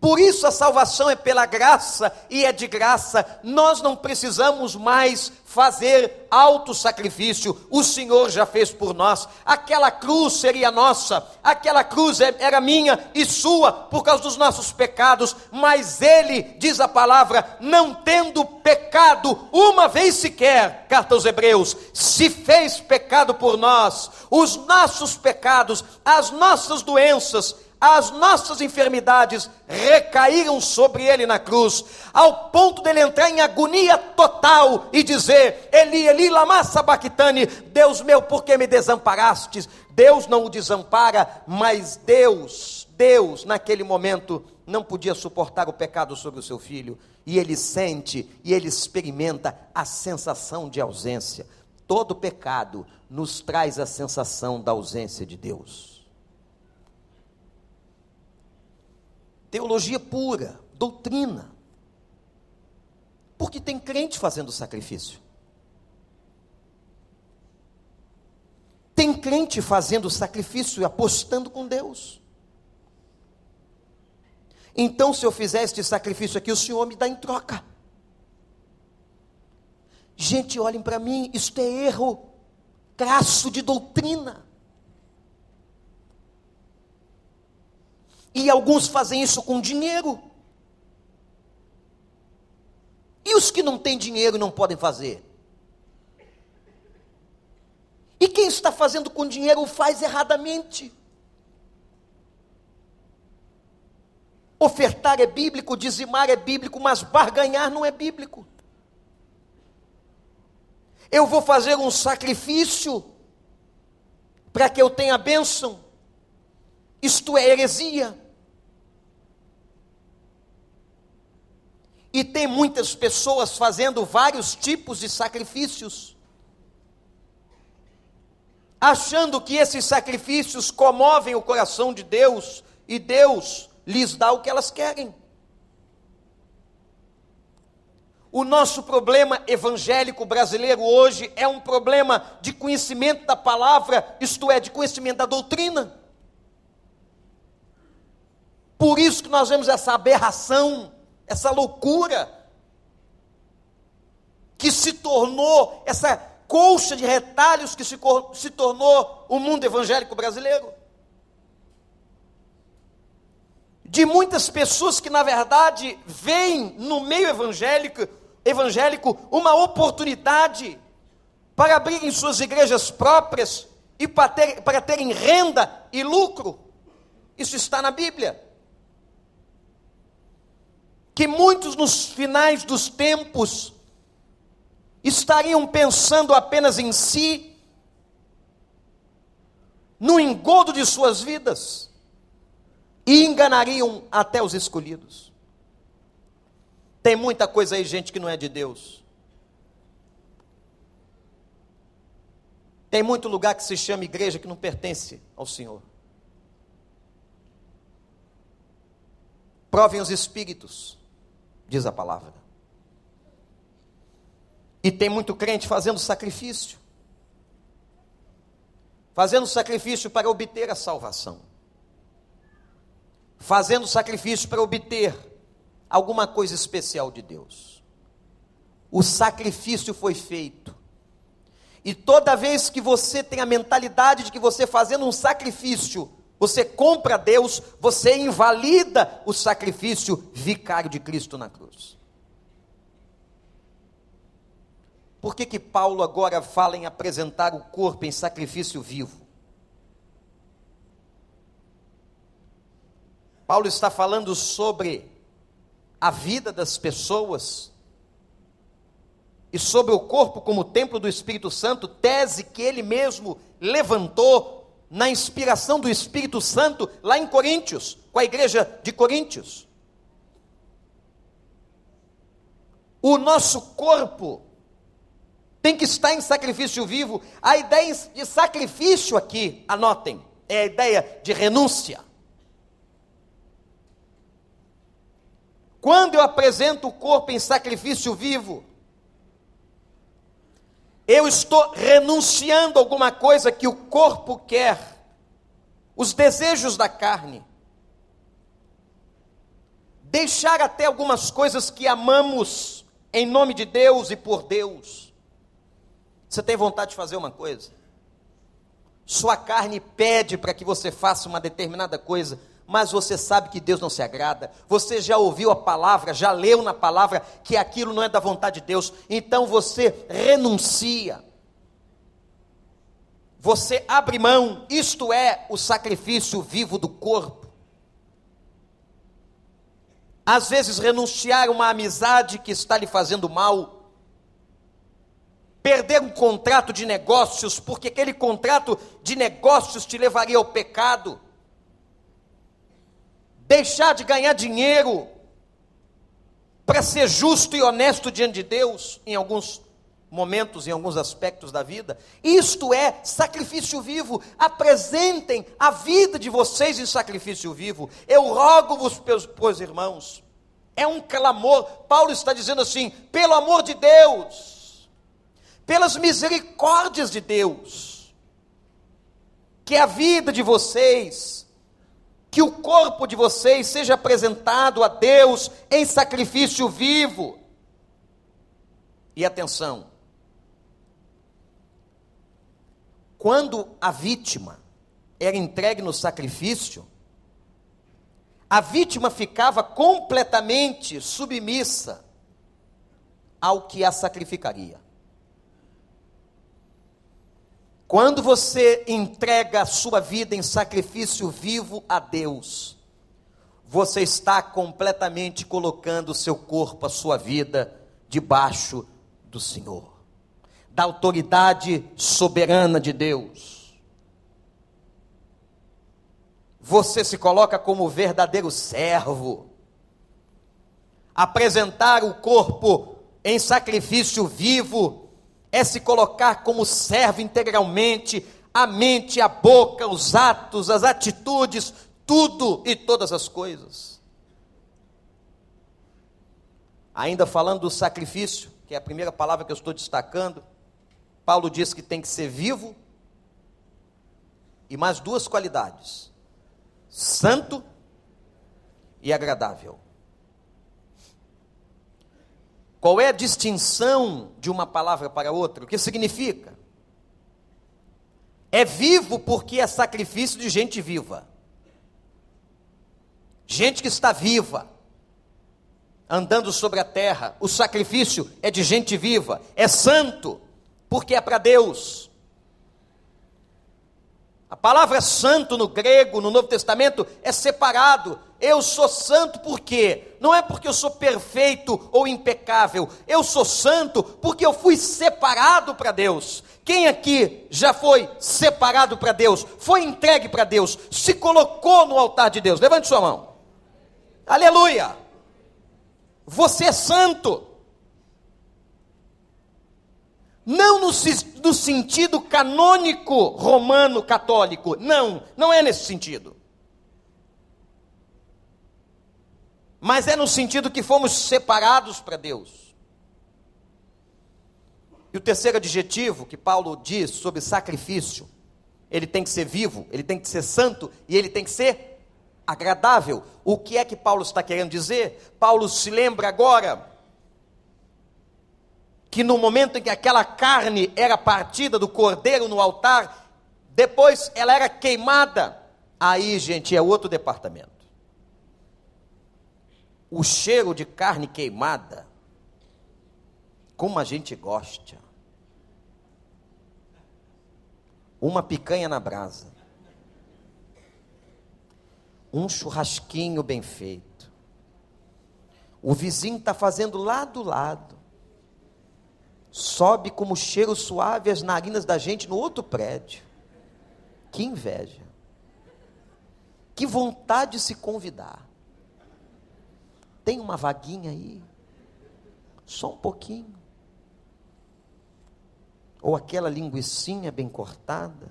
Por 0.01 0.21
isso 0.21 0.47
a 0.47 0.51
salvação 0.53 1.09
é 1.09 1.17
pela 1.17 1.47
graça 1.47 2.13
e 2.29 2.45
é 2.45 2.53
de 2.53 2.67
graça. 2.67 3.25
Nós 3.43 3.81
não 3.81 3.97
precisamos 3.97 4.77
mais 4.77 5.33
fazer 5.45 6.27
alto 6.31 6.75
sacrifício. 6.75 7.59
O 7.71 7.83
Senhor 7.83 8.29
já 8.29 8.45
fez 8.45 8.71
por 8.71 8.93
nós. 8.93 9.27
Aquela 9.45 9.91
cruz 9.91 10.35
seria 10.35 10.71
nossa, 10.71 11.27
aquela 11.43 11.83
cruz 11.83 12.21
é, 12.21 12.35
era 12.39 12.61
minha 12.61 13.11
e 13.15 13.25
sua 13.25 13.73
por 13.73 14.03
causa 14.03 14.23
dos 14.23 14.37
nossos 14.37 14.71
pecados, 14.71 15.35
mas 15.51 16.03
ele, 16.03 16.43
diz 16.59 16.79
a 16.79 16.87
palavra, 16.87 17.57
não 17.59 17.95
tendo 17.95 18.45
pecado 18.45 19.49
uma 19.51 19.89
vez 19.89 20.17
sequer, 20.17 20.87
carta 20.89 21.15
aos 21.15 21.25
Hebreus, 21.25 21.75
se 21.95 22.29
fez 22.29 22.79
pecado 22.79 23.35
por 23.35 23.57
nós. 23.57 24.11
Os 24.31 24.57
nossos 24.57 25.17
pecados, 25.17 25.83
as 26.05 26.31
nossas 26.31 26.83
doenças, 26.83 27.57
as 27.95 28.11
nossas 28.11 28.61
enfermidades 28.61 29.49
recaíram 29.69 30.61
sobre 30.61 31.05
ele 31.05 31.25
na 31.25 31.39
cruz, 31.39 31.85
ao 32.13 32.51
ponto 32.51 32.83
dele 32.83 33.01
entrar 33.01 33.31
em 33.31 33.41
agonia 33.41 33.97
total 33.97 34.89
e 34.93 35.03
dizer: 35.03 35.69
Eli, 35.73 36.09
Eli, 36.09 36.29
lama 36.29 36.65
sabachthani, 36.65 37.47
Deus 37.47 38.01
meu, 38.03 38.21
por 38.21 38.43
que 38.43 38.57
me 38.59 38.67
desamparastes? 38.67 39.69
Deus 39.91 40.27
não 40.27 40.45
o 40.45 40.51
desampara, 40.51 41.43
mas 41.47 41.97
Deus, 42.05 42.89
Deus, 42.97 43.45
naquele 43.45 43.85
momento, 43.85 44.45
não 44.67 44.83
podia 44.83 45.15
suportar 45.15 45.69
o 45.69 45.73
pecado 45.73 46.17
sobre 46.17 46.41
o 46.41 46.43
seu 46.43 46.59
filho, 46.59 46.99
e 47.25 47.39
ele 47.39 47.57
sente 47.57 48.29
e 48.43 48.53
ele 48.53 48.69
experimenta 48.69 49.57
a 49.75 49.85
sensação 49.85 50.69
de 50.69 50.81
ausência. 50.81 51.47
Todo 51.87 52.17
pecado 52.17 52.85
nos 53.09 53.41
traz 53.41 53.79
a 53.79 53.87
sensação 53.87 54.61
da 54.61 54.73
ausência 54.73 55.25
de 55.25 55.37
Deus. 55.37 55.96
Teologia 59.57 59.99
pura, 59.99 60.61
doutrina. 60.75 61.51
Porque 63.39 63.59
tem 63.59 63.79
crente 63.79 64.19
fazendo 64.19 64.53
sacrifício. 64.53 65.19
Tem 68.95 69.15
crente 69.15 69.63
fazendo 69.63 70.11
sacrifício 70.11 70.83
e 70.83 70.85
apostando 70.85 71.49
com 71.49 71.67
Deus. 71.67 72.21
Então, 74.77 75.15
se 75.15 75.25
eu 75.25 75.33
fizer 75.33 75.63
este 75.63 75.83
sacrifício 75.83 76.37
aqui, 76.37 76.53
o 76.53 76.57
Senhor 76.57 76.87
me 76.87 76.95
dá 76.95 77.09
em 77.09 77.17
troca. 77.17 77.65
Gente, 80.15 80.61
olhem 80.61 80.83
para 80.83 80.99
mim, 80.99 81.31
isto 81.33 81.59
é 81.63 81.87
erro 81.87 82.29
crasso 82.95 83.51
de 83.51 83.63
doutrina. 83.63 84.46
E 88.39 88.51
alguns 88.51 88.87
fazem 88.87 89.23
isso 89.23 89.43
com 89.43 89.63
dinheiro. 89.63 90.23
E 93.25 93.35
os 93.35 93.51
que 93.51 93.63
não 93.63 93.79
têm 93.79 93.97
dinheiro 93.97 94.37
não 94.37 94.51
podem 94.51 94.77
fazer? 94.77 95.25
E 98.21 98.29
quem 98.29 98.47
está 98.47 98.71
fazendo 98.71 99.09
com 99.09 99.27
dinheiro 99.27 99.65
faz 99.65 100.03
erradamente. 100.03 100.93
Ofertar 104.59 105.19
é 105.19 105.27
bíblico, 105.27 105.75
dizimar 105.75 106.29
é 106.29 106.37
bíblico, 106.37 106.79
mas 106.79 107.03
barganhar 107.03 107.71
não 107.71 107.87
é 107.87 107.91
bíblico. 107.91 108.47
Eu 111.11 111.27
vou 111.27 111.41
fazer 111.41 111.75
um 111.75 111.91
sacrifício 111.91 113.03
para 114.53 114.69
que 114.69 114.83
eu 114.83 114.91
tenha 114.91 115.17
bênção. 115.17 115.81
Isto 117.01 117.39
é 117.39 117.49
heresia. 117.49 118.26
E 122.17 122.25
tem 122.25 122.47
muitas 122.47 122.95
pessoas 122.95 123.59
fazendo 123.59 124.03
vários 124.07 124.55
tipos 124.55 125.01
de 125.01 125.09
sacrifícios. 125.09 126.17
achando 128.81 129.41
que 129.41 129.57
esses 129.57 129.85
sacrifícios 129.85 130.71
comovem 130.71 131.35
o 131.35 131.43
coração 131.43 131.93
de 131.93 132.03
Deus 132.03 132.63
e 132.87 132.99
Deus 132.99 133.69
lhes 133.87 134.15
dá 134.15 134.33
o 134.33 134.41
que 134.41 134.51
elas 134.51 134.71
querem. 134.71 135.15
O 138.31 138.45
nosso 138.45 138.83
problema 138.83 139.43
evangélico 139.47 140.25
brasileiro 140.25 140.83
hoje 140.83 141.33
é 141.37 141.49
um 141.49 141.61
problema 141.61 142.39
de 142.41 142.53
conhecimento 142.53 143.27
da 143.27 143.37
palavra, 143.37 144.17
isto 144.21 144.51
é, 144.51 144.61
de 144.61 144.71
conhecimento 144.71 145.19
da 145.19 145.27
doutrina. 145.27 145.99
Por 148.79 148.99
isso 148.99 149.23
que 149.23 149.29
nós 149.29 149.49
vemos 149.49 149.69
essa 149.69 149.95
aberração, 149.95 150.93
essa 151.27 151.51
loucura, 151.51 152.31
que 154.59 154.71
se 154.71 154.93
tornou, 154.95 155.83
essa 155.85 156.17
colcha 156.49 156.97
de 156.97 157.05
retalhos 157.05 157.75
que 157.75 157.85
se, 157.85 157.99
se 158.35 158.51
tornou 158.51 159.27
o 159.29 159.39
mundo 159.39 159.65
evangélico 159.65 160.15
brasileiro. 160.15 160.73
De 163.85 164.05
muitas 164.05 164.49
pessoas 164.49 165.01
que, 165.01 165.11
na 165.11 165.23
verdade, 165.23 165.99
veem 166.07 166.75
no 166.79 167.01
meio 167.01 167.29
evangélico 167.29 168.09
evangélico 168.45 169.19
uma 169.31 169.55
oportunidade 169.55 170.79
para 171.57 171.77
abrirem 171.77 172.13
suas 172.13 172.39
igrejas 172.41 172.91
próprias 172.91 173.67
e 173.99 174.07
para, 174.07 174.29
ter, 174.29 174.63
para 174.63 174.81
terem 174.81 175.13
renda 175.13 175.85
e 175.93 176.05
lucro. 176.05 176.59
Isso 177.37 177.57
está 177.57 177.83
na 177.83 177.91
Bíblia. 177.91 178.41
Que 181.17 181.27
muitos 181.27 181.75
nos 181.75 182.11
finais 182.11 182.63
dos 182.63 182.91
tempos 182.91 183.73
estariam 185.03 185.67
pensando 185.67 186.35
apenas 186.35 186.79
em 186.79 186.93
si, 186.93 187.57
no 189.99 190.21
engodo 190.21 190.75
de 190.75 190.85
suas 190.85 191.23
vidas, 191.23 191.91
e 193.07 193.25
enganariam 193.25 194.05
até 194.13 194.43
os 194.43 194.53
escolhidos. 194.53 195.33
Tem 197.03 197.17
muita 197.17 197.49
coisa 197.49 197.77
aí, 197.77 197.85
gente, 197.85 198.13
que 198.13 198.21
não 198.21 198.29
é 198.29 198.37
de 198.37 198.49
Deus. 198.49 199.03
Tem 202.91 203.03
muito 203.03 203.27
lugar 203.29 203.55
que 203.55 203.65
se 203.65 203.77
chama 203.77 204.05
igreja 204.05 204.39
que 204.39 204.49
não 204.49 204.57
pertence 204.57 205.23
ao 205.35 205.47
Senhor. 205.47 205.81
Provem 209.71 210.01
os 210.01 210.11
espíritos, 210.11 210.99
diz 211.69 211.87
a 211.87 211.93
palavra. 211.93 212.33
E 214.83 214.93
tem 214.93 215.09
muito 215.09 215.35
crente 215.35 215.67
fazendo 215.67 215.99
sacrifício. 215.99 216.79
Fazendo 219.13 219.47
sacrifício 219.47 220.09
para 220.11 220.29
obter 220.29 220.71
a 220.71 220.75
salvação. 220.75 221.41
Fazendo 223.39 223.87
sacrifício 223.87 224.49
para 224.49 224.63
obter 224.63 225.15
alguma 225.89 226.27
coisa 226.27 226.55
especial 226.55 227.11
de 227.11 227.23
Deus. 227.23 227.83
O 228.91 229.03
sacrifício 229.03 229.93
foi 229.93 230.15
feito. 230.15 230.75
E 231.85 231.95
toda 231.95 232.37
vez 232.37 232.69
que 232.69 232.81
você 232.81 233.23
tem 233.23 233.41
a 233.41 233.47
mentalidade 233.47 234.25
de 234.25 234.33
que 234.33 234.39
você 234.39 234.67
fazendo 234.67 235.07
um 235.07 235.13
sacrifício, 235.13 236.11
você 236.39 236.65
compra 236.65 237.17
Deus, 237.17 237.63
você 237.81 238.17
invalida 238.17 239.23
o 239.25 239.33
sacrifício 239.33 240.31
vicário 240.35 240.91
de 240.91 241.01
Cristo 241.01 241.39
na 241.39 241.49
cruz. 241.49 241.97
Por 245.21 245.35
que 245.35 245.47
que 245.47 245.59
Paulo 245.59 246.03
agora 246.03 246.43
fala 246.43 246.77
em 246.77 246.87
apresentar 246.87 247.55
o 247.55 247.61
corpo 247.61 248.05
em 248.05 248.13
sacrifício 248.13 248.83
vivo? 248.83 249.27
Paulo 253.47 253.67
está 253.67 253.91
falando 253.91 254.35
sobre 254.35 255.11
a 256.01 256.11
vida 256.11 256.53
das 256.53 256.77
pessoas 256.77 257.73
e 259.53 259.59
sobre 259.59 259.95
o 259.95 260.01
corpo 260.01 260.41
como 260.41 260.65
templo 260.65 260.99
do 260.99 261.09
Espírito 261.09 261.51
Santo, 261.51 261.89
tese 261.89 262.45
que 262.45 262.61
ele 262.61 262.83
mesmo 262.83 263.39
levantou 263.61 264.56
na 264.91 265.09
inspiração 265.09 265.81
do 265.81 265.89
Espírito 265.89 266.41
Santo 266.41 266.89
lá 267.03 267.19
em 267.19 267.27
Coríntios, 267.27 267.99
com 268.13 268.19
a 268.19 268.25
igreja 268.25 268.79
de 268.83 268.93
Coríntios. 268.93 269.67
O 273.03 273.19
nosso 273.19 273.61
corpo 273.75 274.43
tem 275.63 275.77
que 275.77 275.85
estar 275.85 276.15
em 276.15 276.21
sacrifício 276.21 276.87
vivo. 276.87 277.23
A 277.43 277.57
ideia 277.57 277.95
de 277.95 278.25
sacrifício 278.25 279.17
aqui, 279.17 279.65
anotem, 279.67 280.25
é 280.49 280.61
a 280.61 280.67
ideia 280.67 281.21
de 281.23 281.33
renúncia. 281.33 282.01
Quando 285.81 286.15
eu 286.15 286.21
apresento 286.21 286.89
o 286.89 286.93
corpo 286.93 287.31
em 287.31 287.39
sacrifício 287.39 288.15
vivo, 288.15 288.65
eu 291.07 291.29
estou 291.29 291.71
renunciando 291.73 292.79
alguma 292.79 293.13
coisa 293.13 293.53
que 293.53 293.69
o 293.69 293.75
corpo 293.75 294.39
quer, 294.39 294.79
os 295.95 296.13
desejos 296.13 296.77
da 296.77 296.89
carne. 296.89 297.45
Deixar 300.03 300.61
até 300.61 300.87
algumas 300.87 301.31
coisas 301.31 301.71
que 301.71 301.87
amamos 301.87 302.85
em 303.13 303.27
nome 303.27 303.55
de 303.55 303.65
Deus 303.65 304.11
e 304.11 304.17
por 304.17 304.43
Deus. 304.43 305.13
Você 306.29 306.43
tem 306.43 306.57
vontade 306.57 306.91
de 306.91 306.97
fazer 306.97 307.17
uma 307.17 307.31
coisa? 307.31 307.71
Sua 309.05 309.37
carne 309.37 309.79
pede 309.79 310.37
para 310.37 310.53
que 310.53 310.65
você 310.65 310.91
faça 310.91 311.29
uma 311.29 311.41
determinada 311.41 311.99
coisa 311.99 312.39
mas 312.67 312.91
você 312.91 313.17
sabe 313.17 313.49
que 313.49 313.61
Deus 313.61 313.81
não 313.81 313.89
se 313.89 314.03
agrada, 314.03 314.51
você 314.69 315.01
já 315.01 315.17
ouviu 315.17 315.51
a 315.51 315.57
palavra, 315.57 316.13
já 316.13 316.33
leu 316.33 316.63
na 316.63 316.75
palavra 316.75 317.21
que 317.45 317.57
aquilo 317.57 317.93
não 317.93 318.03
é 318.03 318.09
da 318.09 318.19
vontade 318.19 318.61
de 318.61 318.67
Deus, 318.67 318.93
então 319.09 319.47
você 319.47 319.95
renuncia, 320.09 321.25
você 323.39 323.85
abre 323.87 324.19
mão, 324.19 324.67
isto 324.69 325.13
é 325.13 325.47
o 325.49 325.57
sacrifício 325.57 326.43
vivo 326.43 326.79
do 326.79 326.89
corpo. 326.89 327.47
Às 330.25 330.49
vezes, 330.49 330.79
renunciar 330.79 331.49
uma 331.49 331.69
amizade 331.69 332.41
que 332.41 332.51
está 332.51 332.77
lhe 332.77 332.89
fazendo 332.89 333.31
mal, 333.31 333.93
perder 335.63 336.03
um 336.03 336.11
contrato 336.11 336.73
de 336.73 336.85
negócios, 336.85 337.61
porque 337.61 337.87
aquele 337.87 338.13
contrato 338.13 338.77
de 339.05 339.15
negócios 339.15 339.87
te 339.87 339.97
levaria 339.97 340.37
ao 340.37 340.47
pecado 340.47 341.21
deixar 343.47 343.95
de 343.95 344.05
ganhar 344.05 344.33
dinheiro 344.33 345.09
para 346.65 346.83
ser 346.83 347.09
justo 347.09 347.57
e 347.57 347.63
honesto 347.63 348.11
diante 348.11 348.35
de 348.35 348.43
Deus 348.43 349.01
em 349.07 349.15
alguns 349.15 349.63
momentos, 350.11 350.67
em 350.67 350.71
alguns 350.71 350.97
aspectos 350.97 351.53
da 351.53 351.63
vida. 351.63 351.99
Isto 352.23 352.75
é 352.75 353.01
sacrifício 353.05 353.81
vivo. 353.81 354.23
Apresentem 354.39 355.47
a 355.59 355.71
vida 355.71 356.19
de 356.19 356.29
vocês 356.29 356.79
em 356.79 356.87
sacrifício 356.87 357.53
vivo. 357.53 357.89
Eu 358.09 358.23
rogo-vos, 358.23 359.01
pois 359.37 359.61
irmãos, 359.61 360.25
é 360.75 360.87
um 360.87 361.01
clamor. 361.01 361.65
Paulo 361.89 362.11
está 362.11 362.33
dizendo 362.33 362.63
assim: 362.63 362.91
pelo 362.91 363.35
amor 363.35 363.63
de 363.63 363.75
Deus, 363.75 364.89
pelas 365.65 365.97
misericórdias 365.97 367.11
de 367.11 367.21
Deus, 367.21 368.15
que 369.65 369.77
a 369.77 369.87
vida 369.87 370.33
de 370.33 370.43
vocês 370.43 371.46
que 372.37 372.43
o 372.43 372.53
corpo 372.53 373.07
de 373.07 373.17
vocês 373.17 373.67
seja 373.67 373.95
apresentado 373.95 374.85
a 374.85 374.89
Deus 374.89 375.51
em 375.71 375.87
sacrifício 375.87 376.69
vivo. 376.69 377.39
E 379.17 379.25
atenção, 379.25 379.87
quando 383.17 383.67
a 383.81 383.91
vítima 383.91 384.61
era 385.19 385.35
entregue 385.35 385.81
no 385.81 385.95
sacrifício, 385.95 386.87
a 388.51 388.61
vítima 388.61 389.09
ficava 389.09 389.63
completamente 389.63 391.01
submissa 391.01 392.05
ao 393.41 393.63
que 393.63 393.83
a 393.83 393.91
sacrificaria. 393.91 394.79
Quando 397.89 398.21
você 398.21 398.85
entrega 398.89 399.63
a 399.63 399.67
sua 399.67 400.01
vida 400.01 400.35
em 400.35 400.43
sacrifício 400.43 401.31
vivo 401.31 401.85
a 401.89 402.01
Deus, 402.01 402.77
você 403.69 404.01
está 404.01 404.43
completamente 404.43 405.47
colocando 405.47 406.09
o 406.11 406.15
seu 406.15 406.35
corpo, 406.35 406.85
a 406.85 406.89
sua 406.89 407.17
vida, 407.17 407.73
debaixo 408.09 408.85
do 409.27 409.39
Senhor, 409.39 409.85
da 410.71 410.83
autoridade 410.83 411.85
soberana 411.95 412.81
de 412.81 412.93
Deus. 412.93 413.79
Você 416.61 417.05
se 417.05 417.17
coloca 417.17 417.57
como 417.57 417.89
verdadeiro 417.89 418.51
servo. 418.51 419.47
Apresentar 421.15 422.03
o 422.03 422.15
corpo 422.15 422.97
em 423.23 423.39
sacrifício 423.39 424.27
vivo 424.27 425.06
é 425.57 425.65
se 425.65 425.81
colocar 425.81 426.43
como 426.45 426.67
servo 426.67 427.23
integralmente 427.23 428.27
a 428.53 428.67
mente, 428.67 429.23
a 429.23 429.29
boca, 429.29 429.87
os 429.87 430.15
atos, 430.15 430.69
as 430.69 430.85
atitudes, 430.85 431.73
tudo 432.05 432.63
e 432.67 432.77
todas 432.77 433.11
as 433.11 433.27
coisas. 433.27 433.99
Ainda 436.95 437.25
falando 437.25 437.61
do 437.61 437.71
sacrifício, 437.71 438.51
que 438.67 438.75
é 438.75 438.77
a 438.77 438.81
primeira 438.83 439.11
palavra 439.11 439.47
que 439.47 439.53
eu 439.53 439.57
estou 439.57 439.73
destacando, 439.73 440.45
Paulo 441.25 441.49
diz 441.49 441.73
que 441.73 441.83
tem 441.83 442.03
que 442.03 442.09
ser 442.09 442.29
vivo 442.29 442.77
e 444.69 444.77
mais 444.77 445.01
duas 445.01 445.27
qualidades: 445.27 446.13
santo 446.91 447.65
e 449.01 449.11
agradável. 449.11 449.79
Qual 452.81 453.01
é 453.01 453.09
a 453.09 453.13
distinção 453.13 454.33
de 454.39 454.51
uma 454.51 454.67
palavra 454.67 455.09
para 455.11 455.33
outra? 455.33 455.65
O 455.65 455.67
que 455.67 455.79
significa? 455.79 456.55
É 458.53 458.65
vivo 458.65 459.19
porque 459.19 459.61
é 459.61 459.67
sacrifício 459.67 460.39
de 460.39 460.49
gente 460.49 460.81
viva. 460.81 461.27
Gente 463.47 463.83
que 463.83 463.89
está 463.89 464.13
viva, 464.13 464.69
andando 466.09 466.53
sobre 466.53 466.81
a 466.81 466.85
terra. 466.85 467.37
O 467.41 467.49
sacrifício 467.49 468.31
é 468.43 468.51
de 468.51 468.63
gente 468.63 468.97
viva. 468.97 469.41
É 469.55 469.69
santo 469.69 470.41
porque 470.89 471.15
é 471.15 471.21
para 471.21 471.39
Deus. 471.39 472.06
A 474.49 474.57
palavra 474.57 475.01
santo 475.01 475.59
no 475.59 475.67
grego, 475.67 476.21
no 476.21 476.31
Novo 476.31 476.47
Testamento, 476.47 477.05
é 477.23 477.33
separado. 477.33 478.19
Eu 478.41 478.63
sou 478.63 478.89
santo 478.89 479.41
por 479.41 479.59
quê? 479.59 480.17
Não 480.21 480.33
é 480.33 480.41
porque 480.41 480.69
eu 480.69 480.73
sou 480.73 480.91
perfeito 480.91 481.89
ou 481.91 482.07
impecável. 482.07 482.89
Eu 483.09 483.25
sou 483.25 483.45
santo 483.45 484.05
porque 484.05 484.47
eu 484.47 484.53
fui 484.53 484.77
separado 484.77 485.75
para 485.75 485.91
Deus. 485.91 486.45
Quem 486.65 486.87
aqui 486.87 487.47
já 487.51 487.75
foi 487.75 488.09
separado 488.21 488.97
para 488.97 489.13
Deus? 489.13 489.45
Foi 489.59 489.83
entregue 489.83 490.29
para 490.29 490.45
Deus? 490.45 490.79
Se 490.91 491.15
colocou 491.15 491.87
no 491.87 491.99
altar 491.99 492.31
de 492.31 492.41
Deus? 492.41 492.61
Levante 492.61 492.87
sua 492.87 493.01
mão. 493.01 493.37
Aleluia! 494.27 494.97
Você 496.25 496.67
é 496.67 496.73
santo. 496.73 497.46
Não 500.47 500.81
no, 500.81 500.93
no, 501.43 501.53
sentido 501.53 502.21
canônico 502.21 503.31
romano 503.31 504.01
católico. 504.01 504.77
Não, 504.79 505.25
não 505.37 505.53
é 505.53 505.61
nesse 505.61 505.85
sentido. 505.85 506.37
Mas 509.81 510.07
é 510.07 510.15
no 510.15 510.29
sentido 510.29 510.71
que 510.71 510.85
fomos 510.85 511.11
separados 511.11 512.01
para 512.01 512.17
Deus. 512.17 512.77
E 515.13 515.17
o 515.17 515.21
terceiro 515.21 515.57
adjetivo 515.57 516.25
que 516.25 516.37
Paulo 516.37 516.77
diz 516.77 517.11
sobre 517.11 517.41
sacrifício, 517.41 518.29
ele 518.89 519.07
tem 519.07 519.25
que 519.25 519.31
ser 519.31 519.47
vivo, 519.47 519.85
ele 519.91 520.05
tem 520.05 520.17
que 520.17 520.29
ser 520.29 520.43
santo 520.43 520.93
e 521.09 521.17
ele 521.17 521.29
tem 521.29 521.43
que 521.43 521.51
ser 521.51 521.99
agradável. 522.47 523.25
O 523.45 523.59
que 523.59 523.77
é 523.77 523.85
que 523.85 523.97
Paulo 523.97 524.23
está 524.23 524.45
querendo 524.45 524.71
dizer? 524.71 525.35
Paulo 525.41 525.69
se 525.69 525.91
lembra 525.91 526.29
agora 526.29 526.96
que 529.17 529.25
no 529.25 529.39
momento 529.39 529.79
em 529.79 529.83
que 529.83 529.89
aquela 529.89 530.23
carne 530.27 530.93
era 530.95 531.17
partida 531.17 531.79
do 531.79 531.89
cordeiro 531.89 532.49
no 532.49 532.61
altar, 532.61 533.27
depois 533.71 534.31
ela 534.35 534.55
era 534.55 534.69
queimada. 534.69 535.59
Aí, 535.99 536.39
gente, 536.39 536.77
é 536.77 536.83
outro 536.83 537.09
departamento. 537.09 537.71
O 540.11 540.23
cheiro 540.23 540.75
de 540.75 540.85
carne 540.85 541.27
queimada, 541.27 542.07
como 543.75 543.99
a 543.99 544.05
gente 544.05 544.37
gosta. 544.37 544.99
Uma 548.21 548.43
picanha 548.43 548.87
na 548.87 549.01
brasa. 549.01 549.51
Um 552.31 552.51
churrasquinho 552.51 553.43
bem 553.43 553.63
feito. 553.63 554.31
O 555.81 555.95
vizinho 555.95 556.37
está 556.37 556.53
fazendo 556.53 556.99
lá 556.99 557.25
do 557.25 557.43
lado 557.43 557.96
sobe 559.57 560.11
como 560.11 560.37
cheiro 560.37 560.77
suave 560.77 561.31
as 561.31 561.41
narinas 561.41 561.87
da 561.87 561.97
gente 561.97 562.29
no 562.29 562.37
outro 562.37 562.63
prédio. 562.63 563.23
Que 564.31 564.45
inveja. 564.45 565.01
Que 566.75 566.87
vontade 566.87 567.53
de 567.53 567.61
se 567.61 567.75
convidar. 567.75 568.47
Tem 570.23 570.39
uma 570.41 570.59
vaguinha 570.59 571.11
aí? 571.11 571.43
Só 572.67 572.93
um 572.93 572.99
pouquinho. 572.99 573.55
Ou 576.03 576.15
aquela 576.15 576.51
linguiçinha 576.51 577.33
bem 577.33 577.49
cortada. 577.49 578.29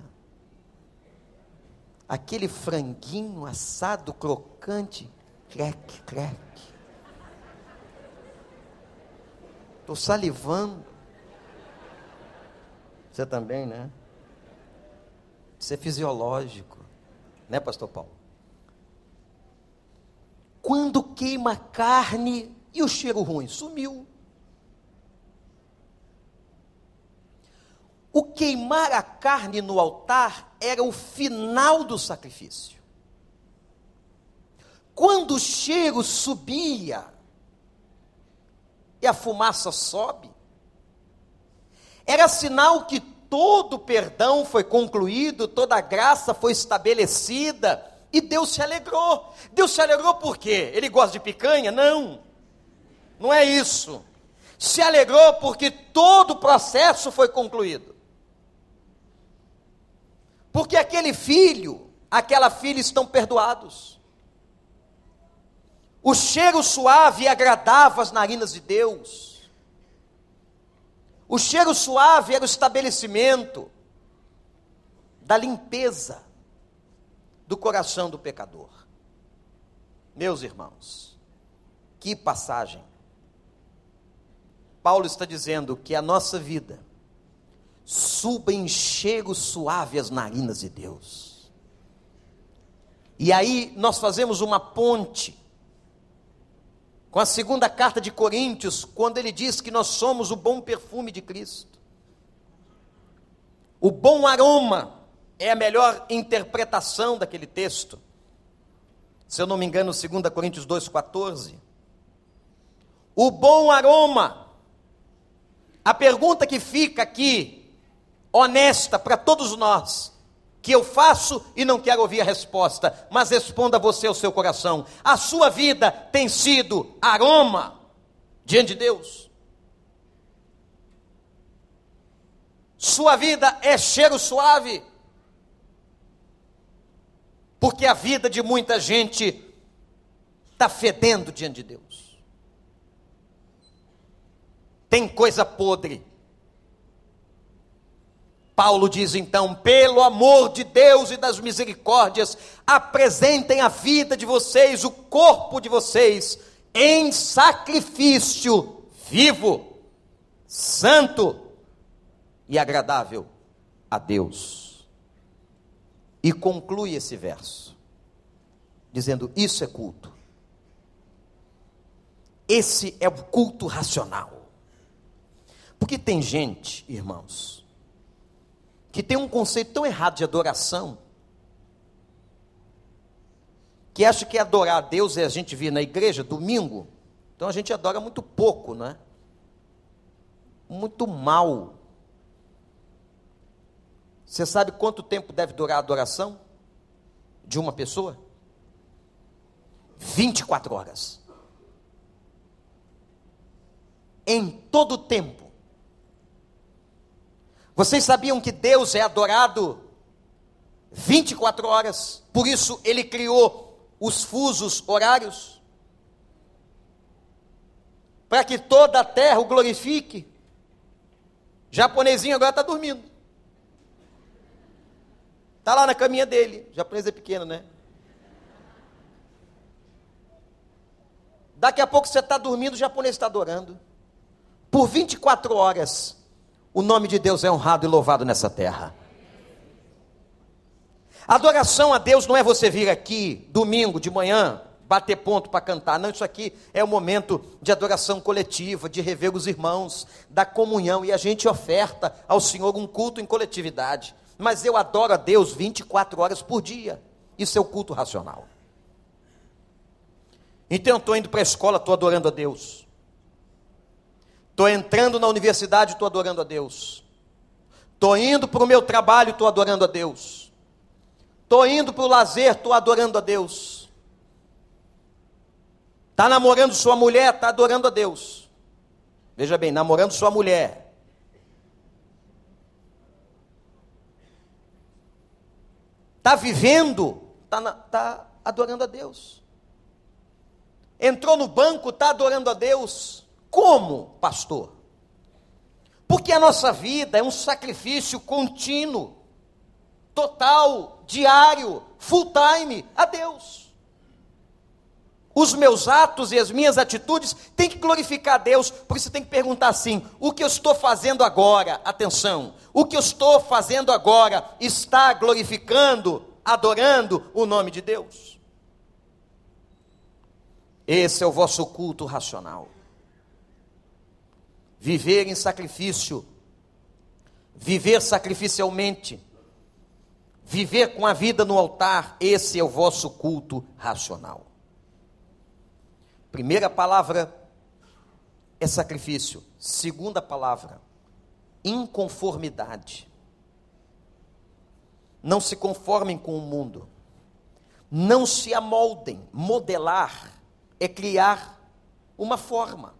Aquele 2.08 2.46
franguinho 2.46 3.46
assado 3.46 4.14
crocante. 4.14 5.12
Crec, 5.48 6.02
crec. 6.02 6.36
Estou 9.80 9.96
salivando. 9.96 10.95
Você 13.16 13.24
também, 13.24 13.64
né? 13.64 13.90
Isso 15.58 15.72
é 15.72 15.76
fisiológico, 15.78 16.76
né, 17.48 17.58
Pastor 17.58 17.88
Paulo? 17.88 18.10
Quando 20.60 21.02
queima 21.02 21.52
a 21.52 21.56
carne 21.56 22.54
e 22.74 22.82
o 22.82 22.88
cheiro 22.88 23.22
ruim 23.22 23.48
sumiu. 23.48 24.06
O 28.12 28.22
queimar 28.22 28.92
a 28.92 29.02
carne 29.02 29.62
no 29.62 29.80
altar 29.80 30.54
era 30.60 30.82
o 30.82 30.92
final 30.92 31.84
do 31.84 31.98
sacrifício. 31.98 32.78
Quando 34.94 35.36
o 35.36 35.40
cheiro 35.40 36.02
subia 36.02 37.06
e 39.00 39.06
a 39.06 39.14
fumaça 39.14 39.72
sobe, 39.72 40.35
era 42.06 42.28
sinal 42.28 42.84
que 42.86 43.00
todo 43.00 43.78
perdão 43.78 44.44
foi 44.44 44.62
concluído, 44.62 45.48
toda 45.48 45.80
graça 45.80 46.32
foi 46.32 46.52
estabelecida, 46.52 47.84
e 48.12 48.20
Deus 48.20 48.50
se 48.50 48.62
alegrou. 48.62 49.34
Deus 49.52 49.72
se 49.72 49.80
alegrou 49.80 50.14
por 50.14 50.38
quê? 50.38 50.70
Ele 50.74 50.88
gosta 50.88 51.12
de 51.12 51.20
picanha? 51.20 51.70
Não. 51.70 52.20
Não 53.18 53.32
é 53.32 53.44
isso. 53.44 54.04
Se 54.58 54.80
alegrou 54.80 55.34
porque 55.34 55.70
todo 55.70 56.32
o 56.32 56.36
processo 56.36 57.10
foi 57.10 57.28
concluído. 57.28 57.94
Porque 60.52 60.76
aquele 60.76 61.12
filho, 61.12 61.90
aquela 62.10 62.48
filha 62.48 62.80
estão 62.80 63.04
perdoados. 63.04 64.00
O 66.02 66.14
cheiro 66.14 66.62
suave 66.62 67.28
agradava 67.28 68.00
as 68.00 68.12
narinas 68.12 68.52
de 68.52 68.60
Deus. 68.60 69.35
O 71.28 71.38
cheiro 71.38 71.74
suave 71.74 72.34
era 72.34 72.42
o 72.42 72.46
estabelecimento 72.46 73.70
da 75.20 75.36
limpeza 75.36 76.22
do 77.46 77.56
coração 77.56 78.08
do 78.08 78.18
pecador. 78.18 78.68
Meus 80.14 80.42
irmãos, 80.42 81.18
que 81.98 82.14
passagem. 82.14 82.82
Paulo 84.82 85.04
está 85.04 85.24
dizendo 85.24 85.76
que 85.76 85.94
a 85.94 86.02
nossa 86.02 86.38
vida 86.38 86.78
suba 87.84 88.52
em 88.52 88.68
cheiro 88.68 89.34
suave 89.34 89.98
as 89.98 90.10
narinas 90.10 90.60
de 90.60 90.68
Deus. 90.68 91.50
E 93.18 93.32
aí 93.32 93.72
nós 93.76 93.98
fazemos 93.98 94.40
uma 94.40 94.60
ponte 94.60 95.36
com 97.16 97.20
a 97.20 97.24
segunda 97.24 97.66
carta 97.66 97.98
de 97.98 98.10
Coríntios, 98.10 98.84
quando 98.84 99.16
ele 99.16 99.32
diz 99.32 99.62
que 99.62 99.70
nós 99.70 99.86
somos 99.86 100.30
o 100.30 100.36
bom 100.36 100.60
perfume 100.60 101.10
de 101.10 101.22
Cristo. 101.22 101.78
O 103.80 103.90
bom 103.90 104.26
aroma 104.26 105.00
é 105.38 105.50
a 105.50 105.56
melhor 105.56 106.04
interpretação 106.10 107.16
daquele 107.16 107.46
texto. 107.46 107.98
Se 109.26 109.40
eu 109.40 109.46
não 109.46 109.56
me 109.56 109.64
engano, 109.64 109.92
2 109.92 110.28
Coríntios 110.28 110.66
2,14. 110.66 111.54
O 113.14 113.30
bom 113.30 113.70
aroma. 113.70 114.48
A 115.82 115.94
pergunta 115.94 116.46
que 116.46 116.60
fica 116.60 117.02
aqui, 117.02 117.72
honesta 118.30 118.98
para 118.98 119.16
todos 119.16 119.56
nós, 119.56 120.12
que 120.66 120.72
eu 120.72 120.82
faço 120.82 121.46
e 121.54 121.64
não 121.64 121.78
quero 121.78 122.02
ouvir 122.02 122.20
a 122.20 122.24
resposta, 122.24 123.06
mas 123.08 123.30
responda 123.30 123.78
você 123.78 124.08
o 124.08 124.14
seu 124.14 124.32
coração. 124.32 124.84
A 125.04 125.16
sua 125.16 125.48
vida 125.48 125.92
tem 125.92 126.28
sido 126.28 126.92
aroma 127.00 127.80
diante 128.44 128.74
de 128.74 128.80
Deus? 128.80 129.30
Sua 132.76 133.14
vida 133.14 133.56
é 133.62 133.78
cheiro 133.78 134.18
suave? 134.18 134.82
Porque 137.60 137.86
a 137.86 137.94
vida 137.94 138.28
de 138.28 138.42
muita 138.42 138.80
gente 138.80 139.40
está 140.50 140.68
fedendo 140.68 141.30
diante 141.30 141.54
de 141.54 141.62
Deus. 141.62 142.18
Tem 144.90 145.06
coisa 145.06 145.44
podre 145.44 146.04
Paulo 148.56 148.88
diz 148.88 149.14
então: 149.14 149.54
pelo 149.54 150.02
amor 150.02 150.48
de 150.48 150.64
Deus 150.64 151.10
e 151.10 151.18
das 151.18 151.38
misericórdias, 151.38 152.38
apresentem 152.66 153.60
a 153.60 153.68
vida 153.68 154.16
de 154.16 154.24
vocês, 154.24 154.82
o 154.82 154.90
corpo 154.90 155.60
de 155.60 155.68
vocês, 155.68 156.38
em 156.74 157.12
sacrifício 157.12 158.82
vivo, 159.10 159.76
santo 160.46 161.38
e 162.48 162.58
agradável 162.58 163.26
a 163.90 163.98
Deus. 163.98 164.88
E 166.22 166.32
conclui 166.32 166.94
esse 166.94 167.14
verso, 167.14 167.76
dizendo: 168.90 169.30
Isso 169.36 169.62
é 169.62 169.66
culto. 169.66 170.10
Esse 172.48 172.96
é 173.00 173.08
o 173.08 173.12
culto 173.24 173.66
racional. 173.66 174.46
Porque 175.78 175.98
tem 175.98 176.22
gente, 176.22 176.86
irmãos, 176.88 177.65
que 178.96 179.02
tem 179.02 179.18
um 179.18 179.28
conceito 179.28 179.74
tão 179.74 179.84
errado 179.84 180.16
de 180.16 180.24
adoração, 180.24 180.96
que 183.92 184.06
acha 184.06 184.24
que 184.24 184.38
adorar 184.38 184.78
a 184.78 184.80
Deus 184.80 185.18
é 185.18 185.24
a 185.26 185.28
gente 185.28 185.54
vir 185.54 185.70
na 185.70 185.82
igreja 185.82 186.24
domingo, 186.24 186.88
então 187.36 187.46
a 187.46 187.52
gente 187.52 187.70
adora 187.74 188.00
muito 188.00 188.22
pouco, 188.22 188.74
não 188.74 188.86
é? 188.86 188.96
Muito 190.66 191.06
mal. 191.06 191.74
Você 194.24 194.46
sabe 194.46 194.72
quanto 194.72 195.02
tempo 195.02 195.30
deve 195.30 195.52
durar 195.52 195.76
a 195.76 195.80
adoração 195.80 196.40
de 197.44 197.58
uma 197.58 197.74
pessoa? 197.74 198.16
24 199.98 200.74
horas. 200.74 201.20
Em 204.26 204.50
todo 204.50 204.92
o 204.92 204.98
tempo 204.98 205.45
vocês 207.76 208.02
sabiam 208.04 208.40
que 208.40 208.50
Deus 208.50 208.94
é 208.94 209.02
adorado 209.02 209.78
24 210.90 211.68
horas? 211.68 212.22
Por 212.32 212.48
isso 212.48 212.80
ele 212.82 213.04
criou 213.04 213.78
os 214.00 214.24
fusos 214.24 214.82
horários 214.88 215.60
para 218.30 218.42
que 218.42 218.58
toda 218.58 219.00
a 219.00 219.04
terra 219.04 219.38
o 219.38 219.44
glorifique. 219.44 220.26
japonesinho 221.70 222.34
agora 222.34 222.48
está 222.48 222.62
dormindo. 222.62 223.04
Está 225.58 225.74
lá 225.74 225.86
na 225.86 225.94
caminha 225.94 226.24
dele. 226.24 226.66
O 226.72 226.74
japonês 226.74 227.06
é 227.06 227.12
pequeno, 227.12 227.44
né? 227.44 227.62
Daqui 231.56 231.82
a 231.82 231.86
pouco 231.86 232.08
você 232.08 232.20
está 232.20 232.38
dormindo, 232.38 232.72
o 232.72 232.78
japonês 232.78 233.14
está 233.14 233.26
adorando. 233.26 233.78
Por 234.70 234.86
24 234.88 235.54
horas 235.54 236.15
o 236.76 236.82
nome 236.82 237.08
de 237.08 237.18
Deus 237.18 237.42
é 237.42 237.50
honrado 237.50 237.86
e 237.86 237.88
louvado 237.88 238.22
nessa 238.22 238.50
terra. 238.50 238.94
Adoração 241.26 241.94
a 241.94 241.96
Deus 241.96 242.26
não 242.26 242.36
é 242.36 242.42
você 242.42 242.68
vir 242.68 242.90
aqui 242.90 243.48
domingo 243.48 243.98
de 243.98 244.10
manhã, 244.10 244.60
bater 244.86 245.16
ponto 245.16 245.48
para 245.48 245.62
cantar. 245.62 245.98
Não, 245.98 246.10
isso 246.10 246.22
aqui 246.22 246.52
é 246.74 246.84
o 246.84 246.86
momento 246.86 247.42
de 247.62 247.72
adoração 247.72 248.20
coletiva, 248.20 248.90
de 248.90 249.00
rever 249.00 249.34
os 249.34 249.46
irmãos, 249.46 250.06
da 250.28 250.44
comunhão. 250.44 251.02
E 251.02 251.12
a 251.12 251.16
gente 251.16 251.48
oferta 251.48 252.14
ao 252.28 252.42
Senhor 252.42 252.76
um 252.76 252.86
culto 252.86 253.22
em 253.22 253.24
coletividade. 253.24 254.14
Mas 254.36 254.62
eu 254.62 254.76
adoro 254.76 255.14
a 255.14 255.16
Deus 255.16 255.54
24 255.54 256.20
horas 256.20 256.42
por 256.42 256.60
dia. 256.60 257.00
Isso 257.38 257.56
é 257.56 257.60
o 257.60 257.64
culto 257.64 257.94
racional. 257.94 258.44
Então 260.68 260.92
eu 260.92 260.98
estou 260.98 261.16
indo 261.16 261.30
para 261.30 261.40
a 261.40 261.42
escola, 261.42 261.78
estou 261.78 261.94
adorando 261.94 262.28
a 262.28 262.30
Deus. 262.30 262.85
Estou 264.56 264.70
entrando 264.70 265.20
na 265.20 265.28
universidade, 265.28 265.92
estou 265.92 266.06
adorando 266.06 266.40
a 266.40 266.44
Deus. 266.44 267.04
Estou 267.92 268.16
indo 268.16 268.48
para 268.48 268.64
o 268.64 268.66
meu 268.66 268.80
trabalho, 268.80 269.32
estou 269.32 269.46
adorando 269.46 269.84
a 269.84 269.86
Deus. 269.86 270.50
Estou 271.42 271.66
indo 271.66 271.92
para 271.92 272.04
o 272.04 272.08
lazer, 272.08 272.52
estou 272.52 272.72
adorando 272.72 273.18
a 273.18 273.20
Deus. 273.20 273.90
Está 276.10 276.26
namorando 276.26 276.72
sua 276.72 276.96
mulher, 276.96 277.34
está 277.34 277.48
adorando 277.48 277.86
a 277.86 277.90
Deus. 277.90 278.48
Veja 279.36 279.58
bem, 279.58 279.70
namorando 279.70 280.12
sua 280.12 280.30
mulher. 280.30 280.90
Está 286.16 286.34
vivendo, 286.34 287.22
está 287.44 287.72
tá 287.72 288.26
adorando 288.42 288.84
a 288.84 288.86
Deus. 288.86 289.42
Entrou 290.98 291.36
no 291.36 291.46
banco, 291.46 291.90
está 291.90 292.08
adorando 292.08 292.48
a 292.48 292.54
Deus. 292.54 293.25
Como, 293.56 294.18
pastor? 294.20 294.70
Porque 296.06 296.30
a 296.30 296.38
nossa 296.38 296.74
vida 296.74 297.16
é 297.16 297.22
um 297.22 297.30
sacrifício 297.30 298.20
contínuo, 298.20 299.16
total, 300.14 301.02
diário, 301.06 301.82
full 301.98 302.34
time 302.34 302.84
a 302.94 303.06
Deus. 303.06 303.72
Os 305.34 305.54
meus 305.54 305.88
atos 305.88 306.32
e 306.32 306.38
as 306.38 306.50
minhas 306.50 306.76
atitudes 306.76 307.34
têm 307.56 307.70
que 307.70 307.78
glorificar 307.78 308.34
a 308.34 308.38
Deus, 308.38 308.70
por 308.70 308.98
isso 308.98 309.10
tem 309.10 309.24
que 309.24 309.30
perguntar 309.30 309.68
assim: 309.68 310.04
o 310.20 310.34
que 310.34 310.42
eu 310.42 310.48
estou 310.48 310.74
fazendo 310.74 311.24
agora, 311.24 311.80
atenção, 311.82 312.52
o 312.74 312.84
que 312.84 312.94
eu 312.94 313.00
estou 313.00 313.40
fazendo 313.40 313.90
agora 313.90 314.44
está 314.60 315.14
glorificando, 315.14 316.26
adorando 316.44 317.30
o 317.32 317.46
nome 317.46 317.70
de 317.70 317.80
Deus? 317.80 318.38
Esse 320.86 321.24
é 321.24 321.26
o 321.26 321.32
vosso 321.32 321.64
culto 321.64 322.04
racional 322.04 322.75
viver 324.86 325.26
em 325.26 325.34
sacrifício, 325.34 326.24
viver 327.56 328.00
sacrificialmente, 328.00 329.20
viver 330.44 330.94
com 330.94 331.04
a 331.04 331.12
vida 331.12 331.44
no 331.44 331.58
altar, 331.58 332.16
esse 332.20 332.56
é 332.56 332.62
o 332.62 332.68
vosso 332.68 333.10
culto 333.10 333.66
racional. 333.76 334.46
Primeira 336.30 336.70
palavra 336.70 337.34
é 338.60 338.66
sacrifício, 338.68 339.42
segunda 339.58 340.22
palavra, 340.22 340.80
inconformidade. 341.64 343.10
Não 345.20 345.40
se 345.40 345.56
conformem 345.56 346.16
com 346.16 346.38
o 346.38 346.42
mundo, 346.42 346.88
não 347.90 348.24
se 348.24 348.54
amoldem, 348.54 349.28
modelar 349.32 350.40
é 350.78 350.86
criar 350.86 351.60
uma 352.16 352.38
forma. 352.38 352.94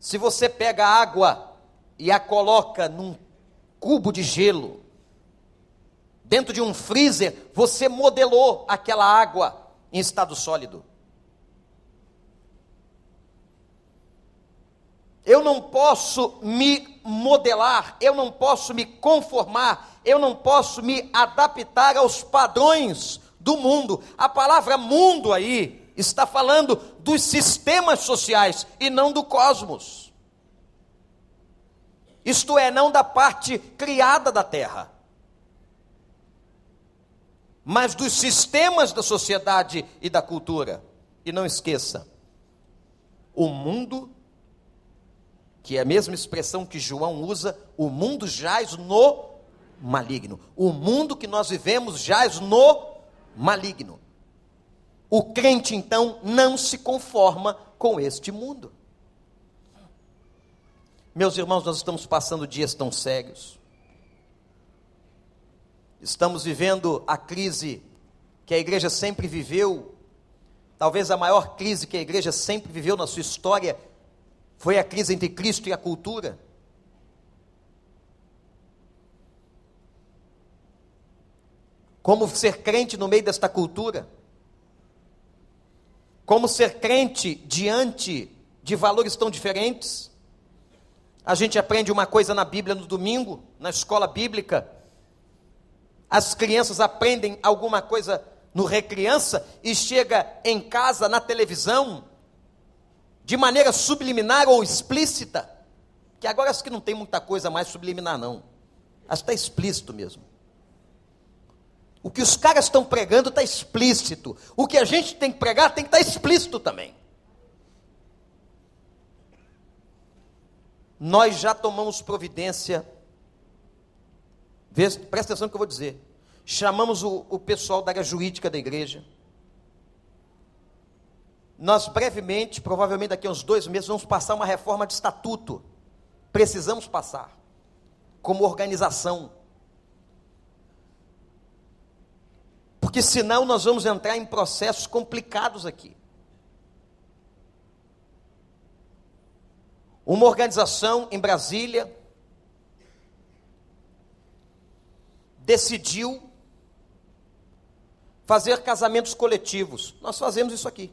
Se 0.00 0.16
você 0.16 0.48
pega 0.48 0.86
água 0.86 1.52
e 1.98 2.10
a 2.10 2.18
coloca 2.18 2.88
num 2.88 3.14
cubo 3.78 4.10
de 4.10 4.22
gelo, 4.22 4.80
dentro 6.24 6.54
de 6.54 6.62
um 6.62 6.72
freezer, 6.72 7.50
você 7.52 7.86
modelou 7.86 8.64
aquela 8.66 9.04
água 9.04 9.70
em 9.92 10.00
estado 10.00 10.34
sólido. 10.34 10.82
Eu 15.22 15.44
não 15.44 15.60
posso 15.60 16.38
me 16.40 16.98
modelar, 17.04 17.98
eu 18.00 18.14
não 18.14 18.32
posso 18.32 18.72
me 18.72 18.86
conformar, 18.86 20.00
eu 20.02 20.18
não 20.18 20.34
posso 20.34 20.82
me 20.82 21.10
adaptar 21.12 21.98
aos 21.98 22.22
padrões 22.22 23.20
do 23.38 23.58
mundo. 23.58 24.02
A 24.16 24.30
palavra 24.30 24.78
mundo 24.78 25.30
aí 25.30 25.79
está 25.96 26.26
falando 26.26 26.76
dos 27.00 27.22
sistemas 27.22 28.00
sociais 28.00 28.66
e 28.78 28.90
não 28.90 29.12
do 29.12 29.24
cosmos. 29.24 30.12
Isto 32.24 32.58
é, 32.58 32.70
não 32.70 32.90
da 32.90 33.02
parte 33.02 33.58
criada 33.58 34.30
da 34.30 34.44
terra, 34.44 34.92
mas 37.64 37.94
dos 37.94 38.12
sistemas 38.12 38.92
da 38.92 39.02
sociedade 39.02 39.84
e 40.00 40.10
da 40.10 40.20
cultura. 40.20 40.84
E 41.24 41.32
não 41.32 41.44
esqueça, 41.44 42.08
o 43.34 43.48
mundo, 43.48 44.10
que 45.62 45.76
é 45.76 45.80
a 45.80 45.84
mesma 45.84 46.14
expressão 46.14 46.64
que 46.64 46.78
João 46.78 47.22
usa, 47.22 47.58
o 47.76 47.88
mundo 47.88 48.26
jaz 48.26 48.76
no 48.76 49.30
maligno. 49.80 50.40
O 50.56 50.72
mundo 50.72 51.16
que 51.16 51.26
nós 51.26 51.50
vivemos 51.50 52.00
jaz 52.00 52.40
no 52.40 52.96
maligno. 53.36 54.00
O 55.10 55.24
crente, 55.32 55.74
então, 55.74 56.20
não 56.22 56.56
se 56.56 56.78
conforma 56.78 57.54
com 57.76 57.98
este 57.98 58.30
mundo. 58.30 58.72
Meus 61.12 61.36
irmãos, 61.36 61.64
nós 61.64 61.78
estamos 61.78 62.06
passando 62.06 62.46
dias 62.46 62.74
tão 62.74 62.92
sérios. 62.92 63.58
Estamos 66.00 66.44
vivendo 66.44 67.02
a 67.08 67.16
crise 67.16 67.82
que 68.46 68.54
a 68.54 68.58
igreja 68.58 68.88
sempre 68.88 69.26
viveu, 69.26 69.94
talvez 70.78 71.10
a 71.10 71.16
maior 71.16 71.56
crise 71.56 71.88
que 71.88 71.96
a 71.96 72.00
igreja 72.00 72.30
sempre 72.30 72.72
viveu 72.72 72.96
na 72.96 73.06
sua 73.06 73.20
história, 73.20 73.76
foi 74.56 74.78
a 74.78 74.84
crise 74.84 75.12
entre 75.12 75.28
Cristo 75.28 75.68
e 75.68 75.72
a 75.72 75.76
cultura. 75.76 76.38
Como 82.00 82.28
ser 82.28 82.62
crente 82.62 82.96
no 82.96 83.08
meio 83.08 83.24
desta 83.24 83.48
cultura? 83.48 84.08
Como 86.30 86.46
ser 86.46 86.78
crente 86.78 87.34
diante 87.34 88.30
de 88.62 88.76
valores 88.76 89.16
tão 89.16 89.32
diferentes? 89.32 90.12
A 91.24 91.34
gente 91.34 91.58
aprende 91.58 91.90
uma 91.90 92.06
coisa 92.06 92.32
na 92.32 92.44
Bíblia 92.44 92.72
no 92.72 92.86
domingo, 92.86 93.42
na 93.58 93.68
escola 93.68 94.06
bíblica. 94.06 94.64
As 96.08 96.32
crianças 96.32 96.78
aprendem 96.78 97.36
alguma 97.42 97.82
coisa 97.82 98.22
no 98.54 98.64
recriança 98.64 99.44
e 99.60 99.74
chega 99.74 100.24
em 100.44 100.60
casa 100.60 101.08
na 101.08 101.20
televisão 101.20 102.04
de 103.24 103.36
maneira 103.36 103.72
subliminar 103.72 104.48
ou 104.48 104.62
explícita. 104.62 105.50
Que 106.20 106.28
agora 106.28 106.50
acho 106.50 106.62
que 106.62 106.70
não 106.70 106.80
tem 106.80 106.94
muita 106.94 107.20
coisa 107.20 107.50
mais 107.50 107.66
subliminar 107.66 108.16
não. 108.16 108.44
Acho 109.08 109.24
que 109.24 109.32
está 109.32 109.34
explícito 109.34 109.92
mesmo. 109.92 110.22
O 112.02 112.10
que 112.10 112.22
os 112.22 112.36
caras 112.36 112.64
estão 112.64 112.84
pregando 112.84 113.28
está 113.28 113.42
explícito. 113.42 114.36
O 114.56 114.66
que 114.66 114.78
a 114.78 114.84
gente 114.84 115.16
tem 115.16 115.30
que 115.30 115.38
pregar 115.38 115.74
tem 115.74 115.84
que 115.84 115.88
estar 115.88 116.02
tá 116.02 116.08
explícito 116.08 116.58
também. 116.58 116.94
Nós 120.98 121.38
já 121.38 121.54
tomamos 121.54 122.00
providência. 122.00 122.86
Presta 124.74 125.32
atenção 125.32 125.46
no 125.46 125.50
que 125.50 125.56
eu 125.56 125.58
vou 125.58 125.66
dizer. 125.66 126.00
Chamamos 126.44 127.02
o, 127.02 127.26
o 127.28 127.38
pessoal 127.38 127.82
da 127.82 127.90
área 127.90 128.02
jurídica 128.02 128.48
da 128.48 128.58
igreja. 128.58 129.04
Nós 131.58 131.86
brevemente, 131.88 132.60
provavelmente 132.62 133.10
daqui 133.10 133.26
a 133.26 133.30
uns 133.30 133.42
dois 133.42 133.66
meses, 133.66 133.86
vamos 133.86 134.06
passar 134.06 134.34
uma 134.34 134.46
reforma 134.46 134.86
de 134.86 134.94
estatuto. 134.94 135.62
Precisamos 136.32 136.86
passar. 136.86 137.38
Como 138.22 138.44
organização 138.44 139.30
porque 142.90 143.02
senão 143.02 143.44
nós 143.44 143.62
vamos 143.62 143.86
entrar 143.86 144.16
em 144.16 144.26
processos 144.26 144.84
complicados 144.84 145.64
aqui. 145.64 145.96
Uma 150.04 150.26
organização 150.26 151.06
em 151.12 151.20
Brasília 151.20 151.96
decidiu 155.38 156.20
fazer 158.26 158.60
casamentos 158.64 159.14
coletivos. 159.14 159.94
Nós 160.00 160.18
fazemos 160.18 160.52
isso 160.52 160.66
aqui. 160.66 160.92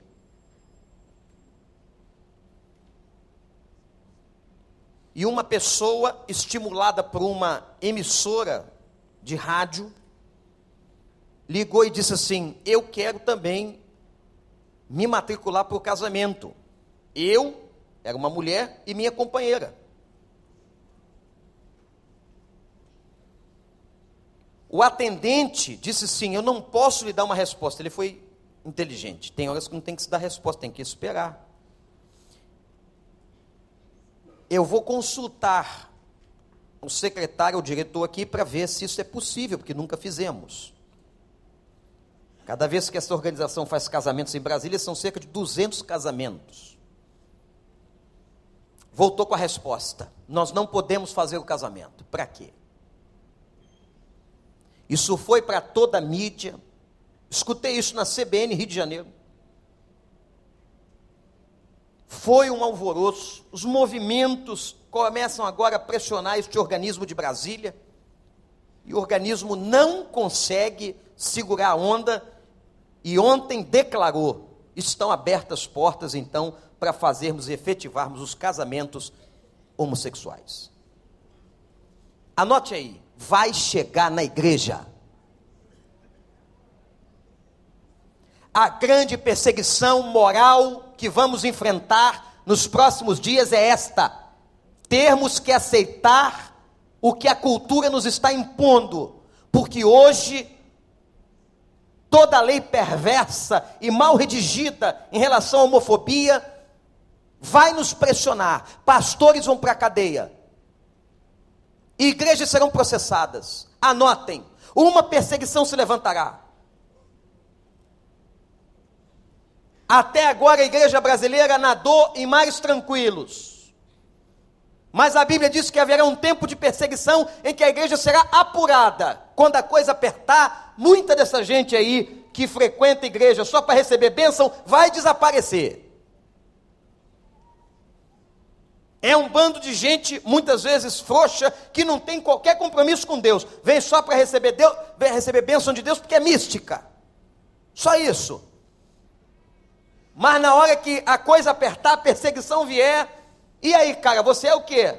E 5.16 5.26
uma 5.26 5.43
pessoa 5.43 6.24
estimulada 6.28 7.04
por 7.04 7.24
uma 7.24 7.66
emissora 7.82 8.72
de 9.24 9.36
rádio 9.36 9.91
ligou 11.48 11.86
e 11.86 11.89
disse 11.89 12.14
assim: 12.14 12.56
Eu 12.66 12.84
quero 12.84 13.20
também 13.20 13.80
me 14.89 15.08
matricular 15.08 15.66
para 15.66 15.78
o 15.78 15.82
casamento. 15.82 16.54
Eu, 17.14 17.70
era 18.04 18.16
uma 18.16 18.30
mulher, 18.30 18.82
e 18.86 18.93
minha 18.93 19.12
companheira. 19.12 19.74
O 24.70 24.84
atendente 24.84 25.78
disse 25.78 26.08
sim, 26.08 26.36
eu 26.36 26.41
não 26.41 26.62
posso 26.62 27.06
lhe 27.06 27.14
dar 27.14 27.24
uma 27.24 27.36
resposta. 27.36 27.82
Ele 27.82 27.89
foi 27.89 28.22
inteligente. 28.66 29.32
Tem 29.32 29.50
horas 29.50 29.68
que 29.68 29.74
não 29.74 29.82
tem 29.82 29.95
que 29.95 30.02
se 30.02 30.10
dar 30.10 30.18
resposta, 30.18 30.62
tem 30.62 30.72
que 30.72 30.82
esperar. 30.82 31.45
Eu 34.50 34.64
vou 34.64 34.82
consultar 34.82 35.91
o 36.82 36.89
secretário, 36.89 37.60
o 37.60 37.62
diretor 37.62 38.04
aqui, 38.04 38.26
para 38.26 38.43
ver 38.43 38.68
se 38.68 38.86
isso 38.86 39.00
é 39.00 39.04
possível, 39.04 39.58
porque 39.58 39.74
nunca 39.74 39.98
fizemos. 39.98 40.74
Cada 42.48 42.66
vez 42.66 42.89
que 42.89 42.98
essa 42.98 43.14
organização 43.14 43.66
faz 43.66 43.89
casamentos 43.89 44.34
em 44.34 44.39
Brasília, 44.39 44.80
são 44.80 44.95
cerca 44.95 45.20
de 45.20 45.28
200 45.28 45.82
casamentos. 45.82 46.80
Voltou 48.93 49.26
com 49.26 49.34
a 49.34 49.38
resposta: 49.38 50.10
nós 50.30 50.54
não 50.54 50.66
podemos 50.66 51.12
fazer 51.12 51.38
o 51.38 51.43
casamento. 51.43 52.06
Para 52.06 52.26
quê? 52.26 52.54
Isso 54.88 55.18
foi 55.18 55.41
para 55.41 55.60
toda 55.60 55.98
a 55.98 56.02
mídia. 56.02 56.56
Escutei 57.30 57.74
isso 57.74 57.93
na 57.93 58.06
CBN 58.06 58.56
Rio 58.56 58.66
de 58.66 58.76
Janeiro. 58.76 59.08
Foi 62.08 62.50
um 62.50 62.64
alvoroço. 62.64 63.45
Os 63.52 63.66
movimentos 63.66 64.74
começam 64.89 65.45
agora 65.45 65.76
a 65.76 65.80
pressionar 65.80 66.39
este 66.39 66.58
organismo 66.58 67.06
de 67.06 67.14
Brasília. 67.14 67.76
E 68.86 68.93
o 68.93 68.98
organismo 68.98 69.54
não 69.54 70.06
consegue 70.06 70.95
segurar 71.14 71.72
a 71.72 71.76
onda 71.76 72.37
e 73.04 73.18
ontem 73.18 73.62
declarou: 73.62 74.62
estão 74.76 75.12
abertas 75.12 75.66
portas 75.66 76.14
então 76.14 76.56
para 76.80 76.93
fazermos 76.93 77.50
e 77.50 77.54
efetivarmos 77.54 78.22
os 78.22 78.34
casamentos 78.34 79.12
homossexuais. 79.76 80.72
Anote 82.36 82.74
aí, 82.74 83.02
vai 83.16 83.54
chegar 83.54 84.12
na 84.12 84.24
igreja. 84.24 84.86
A 88.54 88.70
grande 88.70 89.18
perseguição 89.18 90.04
moral 90.04 90.93
que 90.98 91.10
vamos 91.10 91.43
enfrentar 91.43 92.41
nos 92.45 92.68
próximos 92.68 93.20
dias 93.20 93.52
é 93.52 93.68
esta: 93.68 94.16
termos 94.88 95.39
que 95.39 95.52
aceitar 95.52 96.56
o 97.02 97.14
que 97.14 97.28
a 97.28 97.36
cultura 97.36 97.89
nos 97.89 98.06
está 98.06 98.34
impondo, 98.34 99.16
porque 99.52 99.84
hoje 99.86 100.57
toda 102.10 102.41
lei 102.41 102.62
perversa 102.62 103.64
e 103.82 103.91
mal 103.91 104.16
redigida 104.16 105.08
em 105.12 105.20
relação 105.20 105.62
à 105.62 105.64
homofobia 105.64 106.43
vai 107.39 107.74
nos 107.74 107.93
pressionar. 107.93 108.66
Pastores 108.86 109.45
vão 109.45 109.58
para 109.58 109.72
a 109.72 109.76
cadeia. 109.76 110.32
Igrejas 111.97 112.49
serão 112.49 112.70
processadas. 112.70 113.68
Anotem: 113.82 114.45
uma 114.76 115.03
perseguição 115.03 115.66
se 115.66 115.76
levantará. 115.76 116.41
Até 119.88 120.28
agora 120.28 120.62
a 120.62 120.66
igreja 120.66 120.99
brasileira 120.99 121.58
nadou 121.58 122.12
em 122.16 122.26
mares 122.26 122.60
tranquilos. 122.60 123.74
Mas 124.91 125.16
a 125.16 125.24
Bíblia 125.24 125.49
diz 125.49 125.70
que 125.70 125.80
haverá 125.80 126.03
um 126.03 126.16
tempo 126.16 126.45
de 126.45 126.55
perseguição 126.55 127.28
em 127.43 127.53
que 127.53 127.64
a 127.64 127.70
igreja 127.70 127.95
será 127.95 128.22
apurada. 128.32 129.26
Quando 129.38 129.56
a 129.56 129.62
coisa 129.62 129.92
apertar, 129.92 130.74
muita 130.76 131.16
dessa 131.16 131.44
gente 131.44 131.76
aí 131.76 132.26
que 132.34 132.48
frequenta 132.48 133.06
a 133.06 133.08
igreja 133.08 133.46
só 133.46 133.62
para 133.62 133.76
receber 133.76 134.10
bênção 134.10 134.52
vai 134.66 134.90
desaparecer. 134.90 135.88
É 139.00 139.16
um 139.16 139.30
bando 139.30 139.60
de 139.60 139.76
gente, 139.76 140.20
muitas 140.26 140.64
vezes 140.64 141.00
frouxa, 141.00 141.52
que 141.72 141.86
não 141.86 142.00
tem 142.00 142.20
qualquer 142.20 142.58
compromisso 142.58 143.06
com 143.06 143.20
Deus. 143.20 143.46
Vem 143.62 143.80
só 143.80 144.02
para 144.02 144.16
receber, 144.16 144.54
Deus, 144.54 144.76
receber 145.00 145.44
bênção 145.44 145.72
de 145.72 145.84
Deus 145.84 146.00
porque 146.00 146.16
é 146.16 146.20
mística. 146.20 146.84
Só 147.76 147.94
isso. 147.96 148.44
Mas 150.16 150.42
na 150.42 150.56
hora 150.56 150.76
que 150.76 151.04
a 151.06 151.20
coisa 151.20 151.52
apertar, 151.52 151.94
a 151.94 151.98
perseguição 151.98 152.66
vier, 152.66 153.08
e 153.62 153.76
aí, 153.76 153.96
cara, 153.98 154.24
você 154.24 154.48
é 154.48 154.56
o 154.56 154.64
quê? 154.64 154.96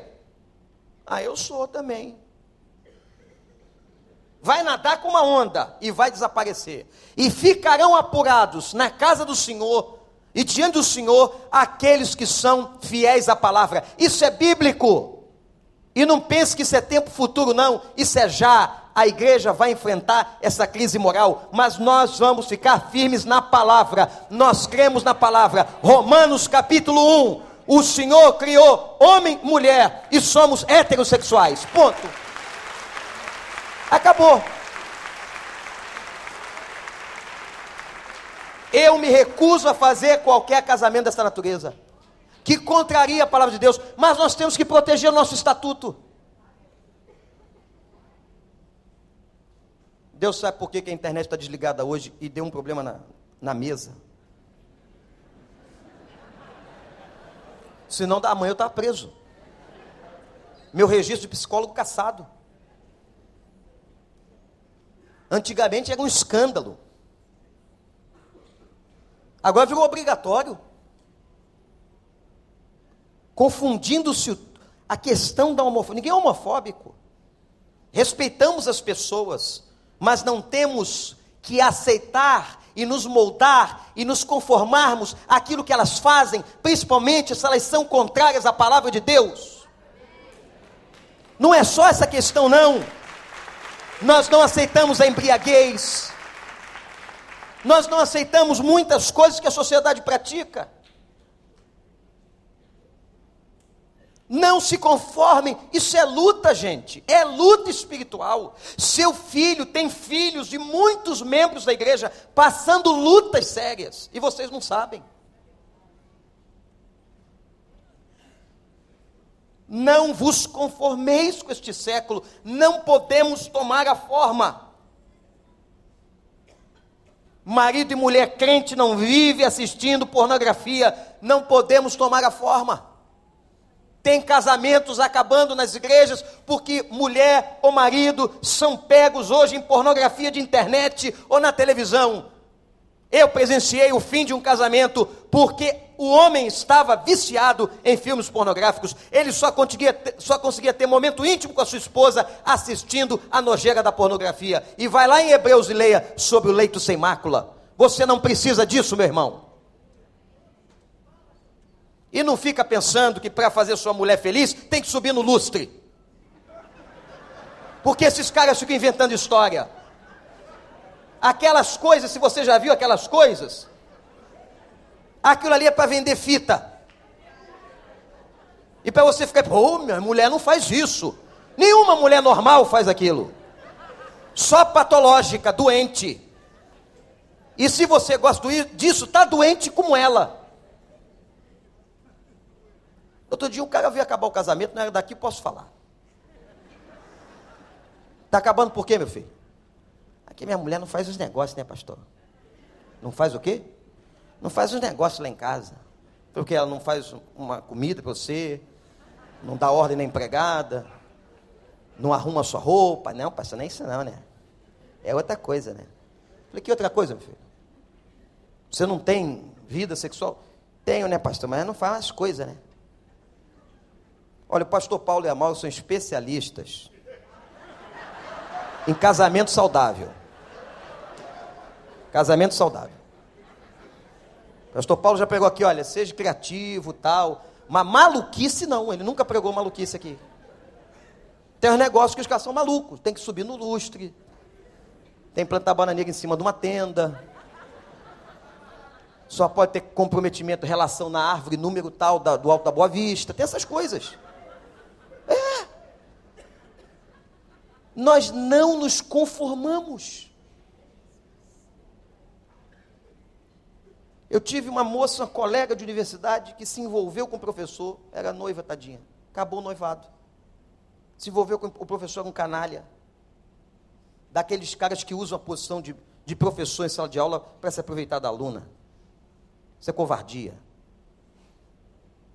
Ah, 1.05 1.21
eu 1.21 1.37
sou 1.37 1.67
também 1.67 2.28
vai 4.43 4.63
nadar 4.63 5.01
com 5.01 5.09
uma 5.09 5.23
onda 5.23 5.77
e 5.81 5.91
vai 5.91 6.11
desaparecer. 6.11 6.87
E 7.17 7.31
ficarão 7.31 7.95
apurados 7.95 8.73
na 8.73 8.91
casa 8.91 9.25
do 9.25 9.35
Senhor 9.35 9.99
e 10.35 10.45
diante 10.45 10.75
do 10.75 10.85
Senhor 10.85 11.35
aqueles 11.51 12.15
que 12.15 12.27
são 12.27 12.75
fiéis 12.81 13.29
à 13.29 13.35
palavra. 13.35 13.83
Isso 13.99 14.25
é 14.25 14.31
bíblico. 14.31 15.25
E 15.95 16.07
não 16.07 16.21
pense 16.21 16.55
que 16.55 16.63
isso 16.63 16.77
é 16.77 16.81
tempo 16.81 17.11
futuro, 17.11 17.53
não. 17.53 17.83
Isso 17.97 18.19
é 18.19 18.29
já. 18.29 18.85
A 18.95 19.07
igreja 19.07 19.53
vai 19.53 19.73
enfrentar 19.73 20.39
essa 20.41 20.67
crise 20.67 20.99
moral, 20.99 21.49
mas 21.53 21.79
nós 21.79 22.19
vamos 22.19 22.47
ficar 22.47 22.91
firmes 22.91 23.25
na 23.25 23.41
palavra. 23.41 24.11
Nós 24.31 24.67
cremos 24.67 25.03
na 25.03 25.15
palavra. 25.15 25.67
Romanos 25.83 26.47
capítulo 26.47 27.35
1. 27.35 27.43
O 27.67 27.83
Senhor 27.83 28.33
criou 28.35 28.97
homem, 28.99 29.39
mulher 29.43 30.07
e 30.11 30.21
somos 30.21 30.65
heterossexuais. 30.69 31.67
Ponto. 31.67 32.28
Acabou. 33.91 34.43
Eu 38.73 38.99
me 38.99 39.09
recuso 39.09 39.69
a 39.69 39.75
fazer 39.75 40.23
qualquer 40.23 40.63
casamento 40.63 41.07
dessa 41.07 41.25
natureza, 41.25 41.75
que 42.45 42.59
contraria 42.59 43.25
a 43.25 43.27
palavra 43.27 43.53
de 43.53 43.59
Deus, 43.59 43.81
mas 43.97 44.19
nós 44.19 44.35
temos 44.35 44.57
que 44.57 44.65
proteger 44.65 45.11
o 45.11 45.15
nosso 45.15 45.35
estatuto. 45.35 45.97
Deus 50.13 50.37
sabe 50.37 50.59
por 50.59 50.71
que, 50.71 50.83
a 50.91 50.93
internet 50.93 51.27
está 51.27 51.37
desligada 51.37 51.85
hoje 51.85 52.13
e 52.21 52.29
deu 52.29 52.45
um 52.45 52.51
problema 52.51 52.83
na, 52.83 53.01
na 53.41 53.55
mesa. 53.55 53.93
Senão, 57.89 58.21
da 58.21 58.35
manhã 58.35 58.51
eu 58.51 58.53
estava 58.53 58.71
preso. 58.71 59.13
Meu 60.73 60.87
registro 60.87 61.23
de 61.23 61.29
psicólogo 61.29 61.73
caçado. 61.73 62.27
Antigamente 65.31 65.93
era 65.93 66.01
um 66.01 66.07
escândalo. 66.07 66.79
Agora 69.43 69.67
virou 69.67 69.85
obrigatório. 69.85 70.59
Confundindo-se 73.35 74.39
a 74.89 74.97
questão 74.97 75.55
da 75.55 75.63
homofobia. 75.63 75.97
Ninguém 75.97 76.11
é 76.11 76.15
homofóbico. 76.15 76.95
Respeitamos 77.93 78.67
as 78.67 78.81
pessoas, 78.81 79.65
mas 79.99 80.23
não 80.23 80.41
temos 80.43 81.17
que 81.43 81.61
aceitar 81.61 82.63
e 82.75 82.85
nos 82.87 83.07
moldar 83.07 83.91
e 83.97 84.05
nos 84.05 84.23
conformarmos 84.23 85.17
àquilo 85.27 85.65
que 85.65 85.73
elas 85.73 85.99
fazem, 85.99 86.45
principalmente 86.63 87.35
se 87.35 87.45
elas 87.45 87.63
são 87.63 87.85
contrárias 87.85 88.47
à 88.47 88.53
palavra 88.53 88.91
de 88.91 89.01
Deus. 89.01 89.67
Não 91.39 91.55
é 91.55 91.65
só 91.65 91.89
essa 91.89 92.07
questão, 92.07 92.49
não. 92.49 92.85
Nós 94.01 94.29
não 94.29 94.41
aceitamos 94.41 95.01
a 95.01 95.07
embriaguez. 95.07 96.13
Nós 97.65 97.89
não 97.89 97.99
aceitamos 97.99 98.61
muitas 98.61 99.11
coisas 99.11 99.41
que 99.41 99.49
a 99.49 99.51
sociedade 99.51 100.03
pratica. 100.03 100.71
Não 104.29 104.61
se 104.61 104.77
conformem, 104.77 105.57
isso 105.73 105.97
é 105.97 106.05
luta, 106.05 106.55
gente, 106.55 107.03
é 107.09 107.25
luta 107.25 107.71
espiritual. 107.71 108.57
Seu 108.77 109.15
filho 109.15 109.65
tem 109.65 109.89
filhos 109.89 110.49
de 110.49 110.59
muitos 110.59 111.23
membros 111.23 111.65
da 111.65 111.73
igreja 111.73 112.13
passando 112.35 112.93
lutas 112.93 113.47
sérias 113.47 114.11
e 114.13 114.21
vocês 114.21 114.51
não 114.51 114.61
sabem. 114.61 115.03
Não 119.69 120.15
vos 120.15 120.47
conformeis 120.47 121.43
com 121.43 121.53
este 121.53 121.75
século, 121.75 122.25
não 122.43 122.81
podemos 122.81 123.47
tomar 123.49 123.87
a 123.87 123.95
forma. 123.95 124.69
Marido 127.45 127.93
e 127.93 127.97
mulher 127.97 128.37
crente 128.37 128.75
não 128.75 128.97
vive 128.97 129.45
assistindo 129.45 130.07
pornografia, 130.07 130.97
não 131.21 131.43
podemos 131.43 131.97
tomar 131.97 132.25
a 132.25 132.31
forma. 132.31 132.87
Tem 134.03 134.23
casamentos 134.23 134.99
acabando 134.99 135.55
nas 135.55 135.75
igrejas 135.75 136.23
porque 136.47 136.87
mulher 136.91 137.59
ou 137.61 137.71
marido 137.71 138.39
são 138.43 138.75
pegos 138.77 139.31
hoje 139.31 139.57
em 139.57 139.61
pornografia 139.61 140.31
de 140.31 140.41
internet 140.41 141.15
ou 141.29 141.39
na 141.39 141.53
televisão. 141.53 142.31
Eu 143.11 143.29
presenciei 143.29 143.91
o 143.93 144.01
fim 144.01 144.25
de 144.25 144.35
um 144.35 144.41
casamento 144.41 145.07
porque 145.31 145.75
o 145.97 146.11
homem 146.11 146.47
estava 146.47 146.95
viciado 146.95 147.71
em 147.85 147.97
filmes 147.97 148.29
pornográficos. 148.31 148.95
Ele 149.11 149.33
só 149.33 149.51
conseguia, 149.51 149.99
só 150.19 150.39
conseguia 150.39 150.73
ter 150.73 150.87
momento 150.87 151.25
íntimo 151.25 151.55
com 151.55 151.61
a 151.61 151.67
sua 151.67 151.79
esposa 151.79 152.27
assistindo 152.45 153.21
a 153.31 153.43
nojeira 153.43 153.83
da 153.83 153.91
pornografia. 153.91 154.63
E 154.77 154.87
vai 154.87 155.07
lá 155.07 155.23
em 155.23 155.33
Hebreus 155.33 155.69
e 155.71 155.75
leia 155.75 156.15
sobre 156.17 156.51
o 156.51 156.55
leito 156.55 156.79
sem 156.79 156.97
mácula. 156.97 157.57
Você 157.77 158.05
não 158.05 158.21
precisa 158.21 158.67
disso, 158.67 158.97
meu 158.97 159.07
irmão. 159.07 159.49
E 162.13 162.23
não 162.23 162.37
fica 162.37 162.65
pensando 162.65 163.21
que 163.21 163.29
para 163.29 163.51
fazer 163.51 163.77
sua 163.77 163.93
mulher 163.93 164.21
feliz 164.21 164.53
tem 164.53 164.81
que 164.81 164.89
subir 164.89 165.13
no 165.13 165.21
lustre. 165.21 165.71
Porque 167.83 168.05
esses 168.05 168.31
caras 168.31 168.59
ficam 168.59 168.77
inventando 168.77 169.13
história. 169.13 169.69
Aquelas 171.21 171.77
coisas, 171.77 172.11
se 172.11 172.19
você 172.19 172.45
já 172.45 172.59
viu 172.59 172.73
aquelas 172.73 173.07
coisas, 173.09 173.67
aquilo 175.23 175.55
ali 175.55 175.67
é 175.67 175.71
para 175.71 175.87
vender 175.87 176.17
fita. 176.17 176.73
E 178.85 178.93
para 178.93 179.05
você 179.05 179.27
ficar, 179.27 179.43
pô, 179.43 179.79
minha 179.81 180.01
mulher 180.01 180.31
não 180.31 180.39
faz 180.39 180.71
isso. 180.71 181.19
Nenhuma 181.57 181.97
mulher 181.97 182.23
normal 182.23 182.65
faz 182.65 182.87
aquilo. 182.87 183.35
Só 184.35 184.65
patológica, 184.65 185.53
doente. 185.53 186.25
E 187.57 187.69
se 187.69 187.85
você 187.87 188.17
gosta 188.17 188.49
disso, 188.75 189.07
está 189.07 189.25
doente 189.25 189.69
como 189.71 189.97
ela. 189.97 190.47
Outro 193.29 193.49
dia 193.49 193.63
o 193.63 193.67
cara 193.67 193.91
veio 193.91 194.03
acabar 194.03 194.27
o 194.29 194.31
casamento, 194.31 194.75
não 194.75 194.83
era 194.83 194.91
daqui, 194.91 195.15
posso 195.15 195.43
falar. 195.43 195.69
Está 198.27 198.39
acabando 198.39 198.71
por 198.71 198.87
quê, 198.87 198.97
meu 198.97 199.09
filho? 199.09 199.38
Aqui 200.39 200.47
minha 200.47 200.57
mulher 200.57 200.79
não 200.79 200.87
faz 200.87 201.09
os 201.09 201.17
negócios, 201.17 201.57
né, 201.57 201.65
pastor? 201.65 201.99
Não 203.03 203.11
faz 203.11 203.35
o 203.35 203.41
quê? 203.41 203.61
Não 204.41 204.49
faz 204.49 204.73
os 204.73 204.81
negócios 204.81 205.19
lá 205.19 205.29
em 205.29 205.35
casa. 205.35 205.75
Porque 206.33 206.55
ela 206.55 206.71
não 206.71 206.79
faz 206.79 207.13
uma 207.35 207.61
comida 207.61 208.01
para 208.01 208.15
você, 208.15 208.61
não 209.43 209.57
dá 209.57 209.69
ordem 209.73 209.97
na 209.97 210.05
empregada, 210.05 210.87
não 211.99 212.13
arruma 212.13 212.45
sua 212.45 212.61
roupa. 212.61 213.13
Não, 213.13 213.33
pastor, 213.33 213.57
não 213.57 213.65
é 213.65 213.67
isso 213.67 213.83
não, 213.83 214.05
né? 214.05 214.17
É 215.03 215.13
outra 215.13 215.35
coisa, 215.35 215.75
né? 215.75 215.83
Falei, 216.51 216.63
que 216.63 216.71
outra 216.71 216.89
coisa, 216.89 217.17
meu 217.17 217.25
filho? 217.25 217.37
Você 218.71 218.87
não 218.87 219.01
tem 219.01 219.53
vida 219.67 219.97
sexual? 219.97 220.41
Tenho, 220.85 221.09
né, 221.09 221.19
pastor? 221.19 221.51
Mas 221.51 221.67
não 221.67 221.75
faz 221.75 221.97
as 221.97 222.11
coisas, 222.13 222.47
né? 222.47 222.57
Olha, 224.49 224.63
o 224.63 224.67
pastor 224.67 225.01
Paulo 225.01 225.27
e 225.27 225.29
a 225.29 225.35
Mauro 225.35 225.57
são 225.57 225.69
especialistas 225.69 226.93
em 228.87 228.95
casamento 228.95 229.51
saudável. 229.51 230.17
Casamento 232.13 232.55
saudável. 232.55 232.97
O 234.71 234.75
pastor 234.75 234.97
Paulo 234.97 235.19
já 235.19 235.27
pregou 235.27 235.47
aqui, 235.47 235.65
olha, 235.65 235.85
seja 235.85 236.15
criativo, 236.15 236.93
tal. 236.93 237.45
Mas 237.69 237.87
maluquice 237.87 238.67
não, 238.67 238.93
ele 238.93 239.03
nunca 239.03 239.25
pregou 239.25 239.53
maluquice 239.53 239.97
aqui. 239.97 240.19
Tem 241.61 241.71
uns 241.71 241.79
negócios 241.79 242.15
que 242.15 242.21
os 242.21 242.27
caras 242.27 242.43
são 242.43 242.53
malucos, 242.53 243.01
tem 243.01 243.13
que 243.13 243.21
subir 243.21 243.45
no 243.45 243.57
lustre. 243.57 244.15
Tem 245.35 245.45
que 245.45 245.49
plantar 245.49 245.75
bananeira 245.75 246.09
em 246.09 246.13
cima 246.13 246.37
de 246.37 246.43
uma 246.43 246.53
tenda. 246.53 247.23
Só 249.29 249.49
pode 249.49 249.73
ter 249.73 249.81
comprometimento, 249.81 250.65
relação 250.65 251.11
na 251.11 251.21
árvore, 251.21 251.57
número 251.57 251.91
tal, 251.91 252.19
da, 252.19 252.37
do 252.37 252.51
alto 252.51 252.65
da 252.65 252.71
Boa 252.71 252.89
Vista. 252.89 253.35
Tem 253.35 253.45
essas 253.45 253.65
coisas. 253.65 254.17
nós 257.99 258.31
não 258.31 258.79
nos 258.79 259.01
conformamos. 259.01 260.28
Eu 264.31 264.41
tive 264.41 264.69
uma 264.69 264.85
moça, 264.85 265.23
uma 265.23 265.29
colega 265.29 265.75
de 265.75 265.83
universidade, 265.83 266.55
que 266.55 266.67
se 266.67 266.81
envolveu 266.81 267.27
com 267.27 267.37
o 267.37 267.41
professor, 267.41 267.99
era 268.13 268.33
noiva, 268.33 268.63
tadinha. 268.63 269.01
Acabou 269.33 269.61
o 269.61 269.63
noivado. 269.63 270.07
Se 271.17 271.31
envolveu 271.31 271.59
com 271.59 271.67
o 271.67 271.87
professor, 271.87 272.27
um 272.27 272.33
canalha. 272.33 272.85
Daqueles 274.31 274.75
caras 274.75 275.03
que 275.03 275.15
usam 275.15 275.37
a 275.37 275.39
posição 275.39 275.81
de, 275.81 275.97
de 276.27 276.37
professor 276.37 276.85
em 276.85 276.89
sala 276.89 277.09
de 277.09 277.19
aula 277.19 277.41
para 277.41 277.71
se 277.71 277.81
aproveitar 277.81 278.19
da 278.19 278.29
aluna. 278.29 278.69
Isso 279.81 279.89
é 279.89 279.93
covardia. 279.93 280.55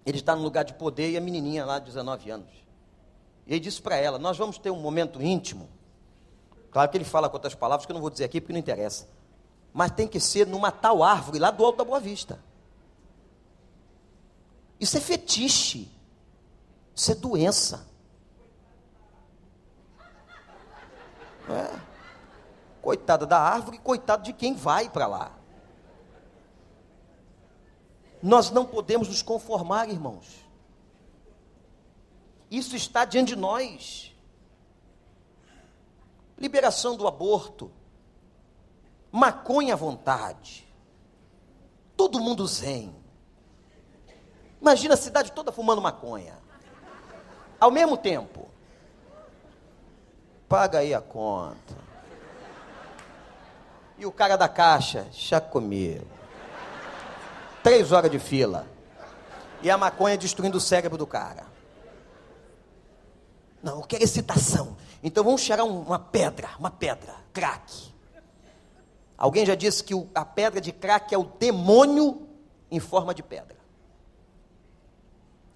Ele 0.06 0.18
está 0.18 0.36
no 0.36 0.42
lugar 0.42 0.64
de 0.64 0.74
poder 0.74 1.12
e 1.12 1.18
a 1.18 1.22
menininha 1.22 1.64
lá 1.64 1.78
de 1.78 1.86
19 1.86 2.30
anos. 2.32 2.52
E 3.46 3.54
ele 3.54 3.60
disse 3.60 3.82
para 3.82 3.96
ela: 3.98 4.18
Nós 4.18 4.38
vamos 4.38 4.58
ter 4.58 4.72
um 4.72 4.80
momento 4.80 5.22
íntimo. 5.22 5.70
Claro 6.72 6.90
que 6.90 6.98
ele 6.98 7.06
fala 7.06 7.30
com 7.30 7.36
outras 7.36 7.54
palavras 7.54 7.86
que 7.86 7.92
eu 7.92 7.94
não 7.94 8.02
vou 8.02 8.10
dizer 8.10 8.26
aqui 8.26 8.42
porque 8.42 8.54
não 8.54 8.60
interessa. 8.60 9.08
Mas 9.74 9.92
tem 9.92 10.08
que 10.08 10.20
ser 10.20 10.46
numa 10.46 10.72
tal 10.72 11.02
árvore 11.02 11.40
lá 11.40 11.50
do 11.50 11.66
alto 11.66 11.78
da 11.78 11.84
Boa 11.84 12.00
Vista. 12.00 12.40
Isso 14.80 14.98
é 14.98 15.02
fetiche. 15.02 15.92
Isso 16.96 17.12
é 17.12 17.16
doença. 17.16 17.88
É. 21.50 21.80
Coitada 22.82 23.26
da 23.26 23.40
árvore, 23.40 23.80
coitado 23.80 24.24
de 24.24 24.34
quem 24.34 24.54
vai 24.54 24.90
para 24.90 25.08
lá. 25.08 25.32
Nós 28.22 28.52
não 28.52 28.66
podemos 28.66 29.08
nos 29.08 29.22
conformar, 29.22 29.90
irmãos. 29.90 30.46
Isso 32.50 32.76
está 32.76 33.04
diante 33.04 33.30
de 33.30 33.36
nós. 33.36 34.16
Liberação 36.38 36.96
do 36.96 37.08
aborto, 37.08 37.72
maconha 39.14 39.76
à 39.76 39.78
vontade, 39.78 40.68
todo 41.96 42.20
mundo 42.20 42.48
zen. 42.48 42.96
Imagina 44.60 44.96
a 44.96 44.98
cidade 44.98 45.32
toda 45.32 45.52
fumando 45.52 45.80
maconha. 45.80 46.36
Ao 47.60 47.70
mesmo 47.70 47.96
tempo, 47.96 48.50
paga 50.50 50.80
aí 50.80 50.96
a 50.96 51.00
conta. 51.00 51.78
E 54.00 54.06
o 54.08 54.12
cara 54.12 54.36
da 54.36 54.50
caixa, 54.50 55.08
chá 55.12 55.40
comigo. 55.40 56.08
Três 57.62 57.92
horas 57.92 58.10
de 58.10 58.18
fila. 58.18 58.68
E 59.62 59.70
a 59.70 59.78
maconha 59.78 60.18
destruindo 60.18 60.58
o 60.58 60.62
cérebro 60.62 60.98
do 60.98 61.06
cara. 61.06 61.46
Não, 63.62 63.78
eu 63.78 63.84
quero 63.84 64.04
excitação. 64.04 64.76
Então 65.04 65.24
vamos 65.24 65.42
chegar 65.42 65.66
uma 65.66 66.00
pedra, 66.00 66.50
uma 66.58 66.72
pedra, 66.72 67.16
crack. 67.32 67.93
Alguém 69.18 69.46
já 69.46 69.56
disse 69.56 69.84
que 69.84 69.94
a 70.14 70.26
pedra 70.26 70.60
de 70.60 70.72
crack 70.72 71.14
é 71.14 71.18
o 71.18 71.24
demônio 71.24 72.28
em 72.70 72.80
forma 72.80 73.14
de 73.14 73.24
pedra. 73.24 73.58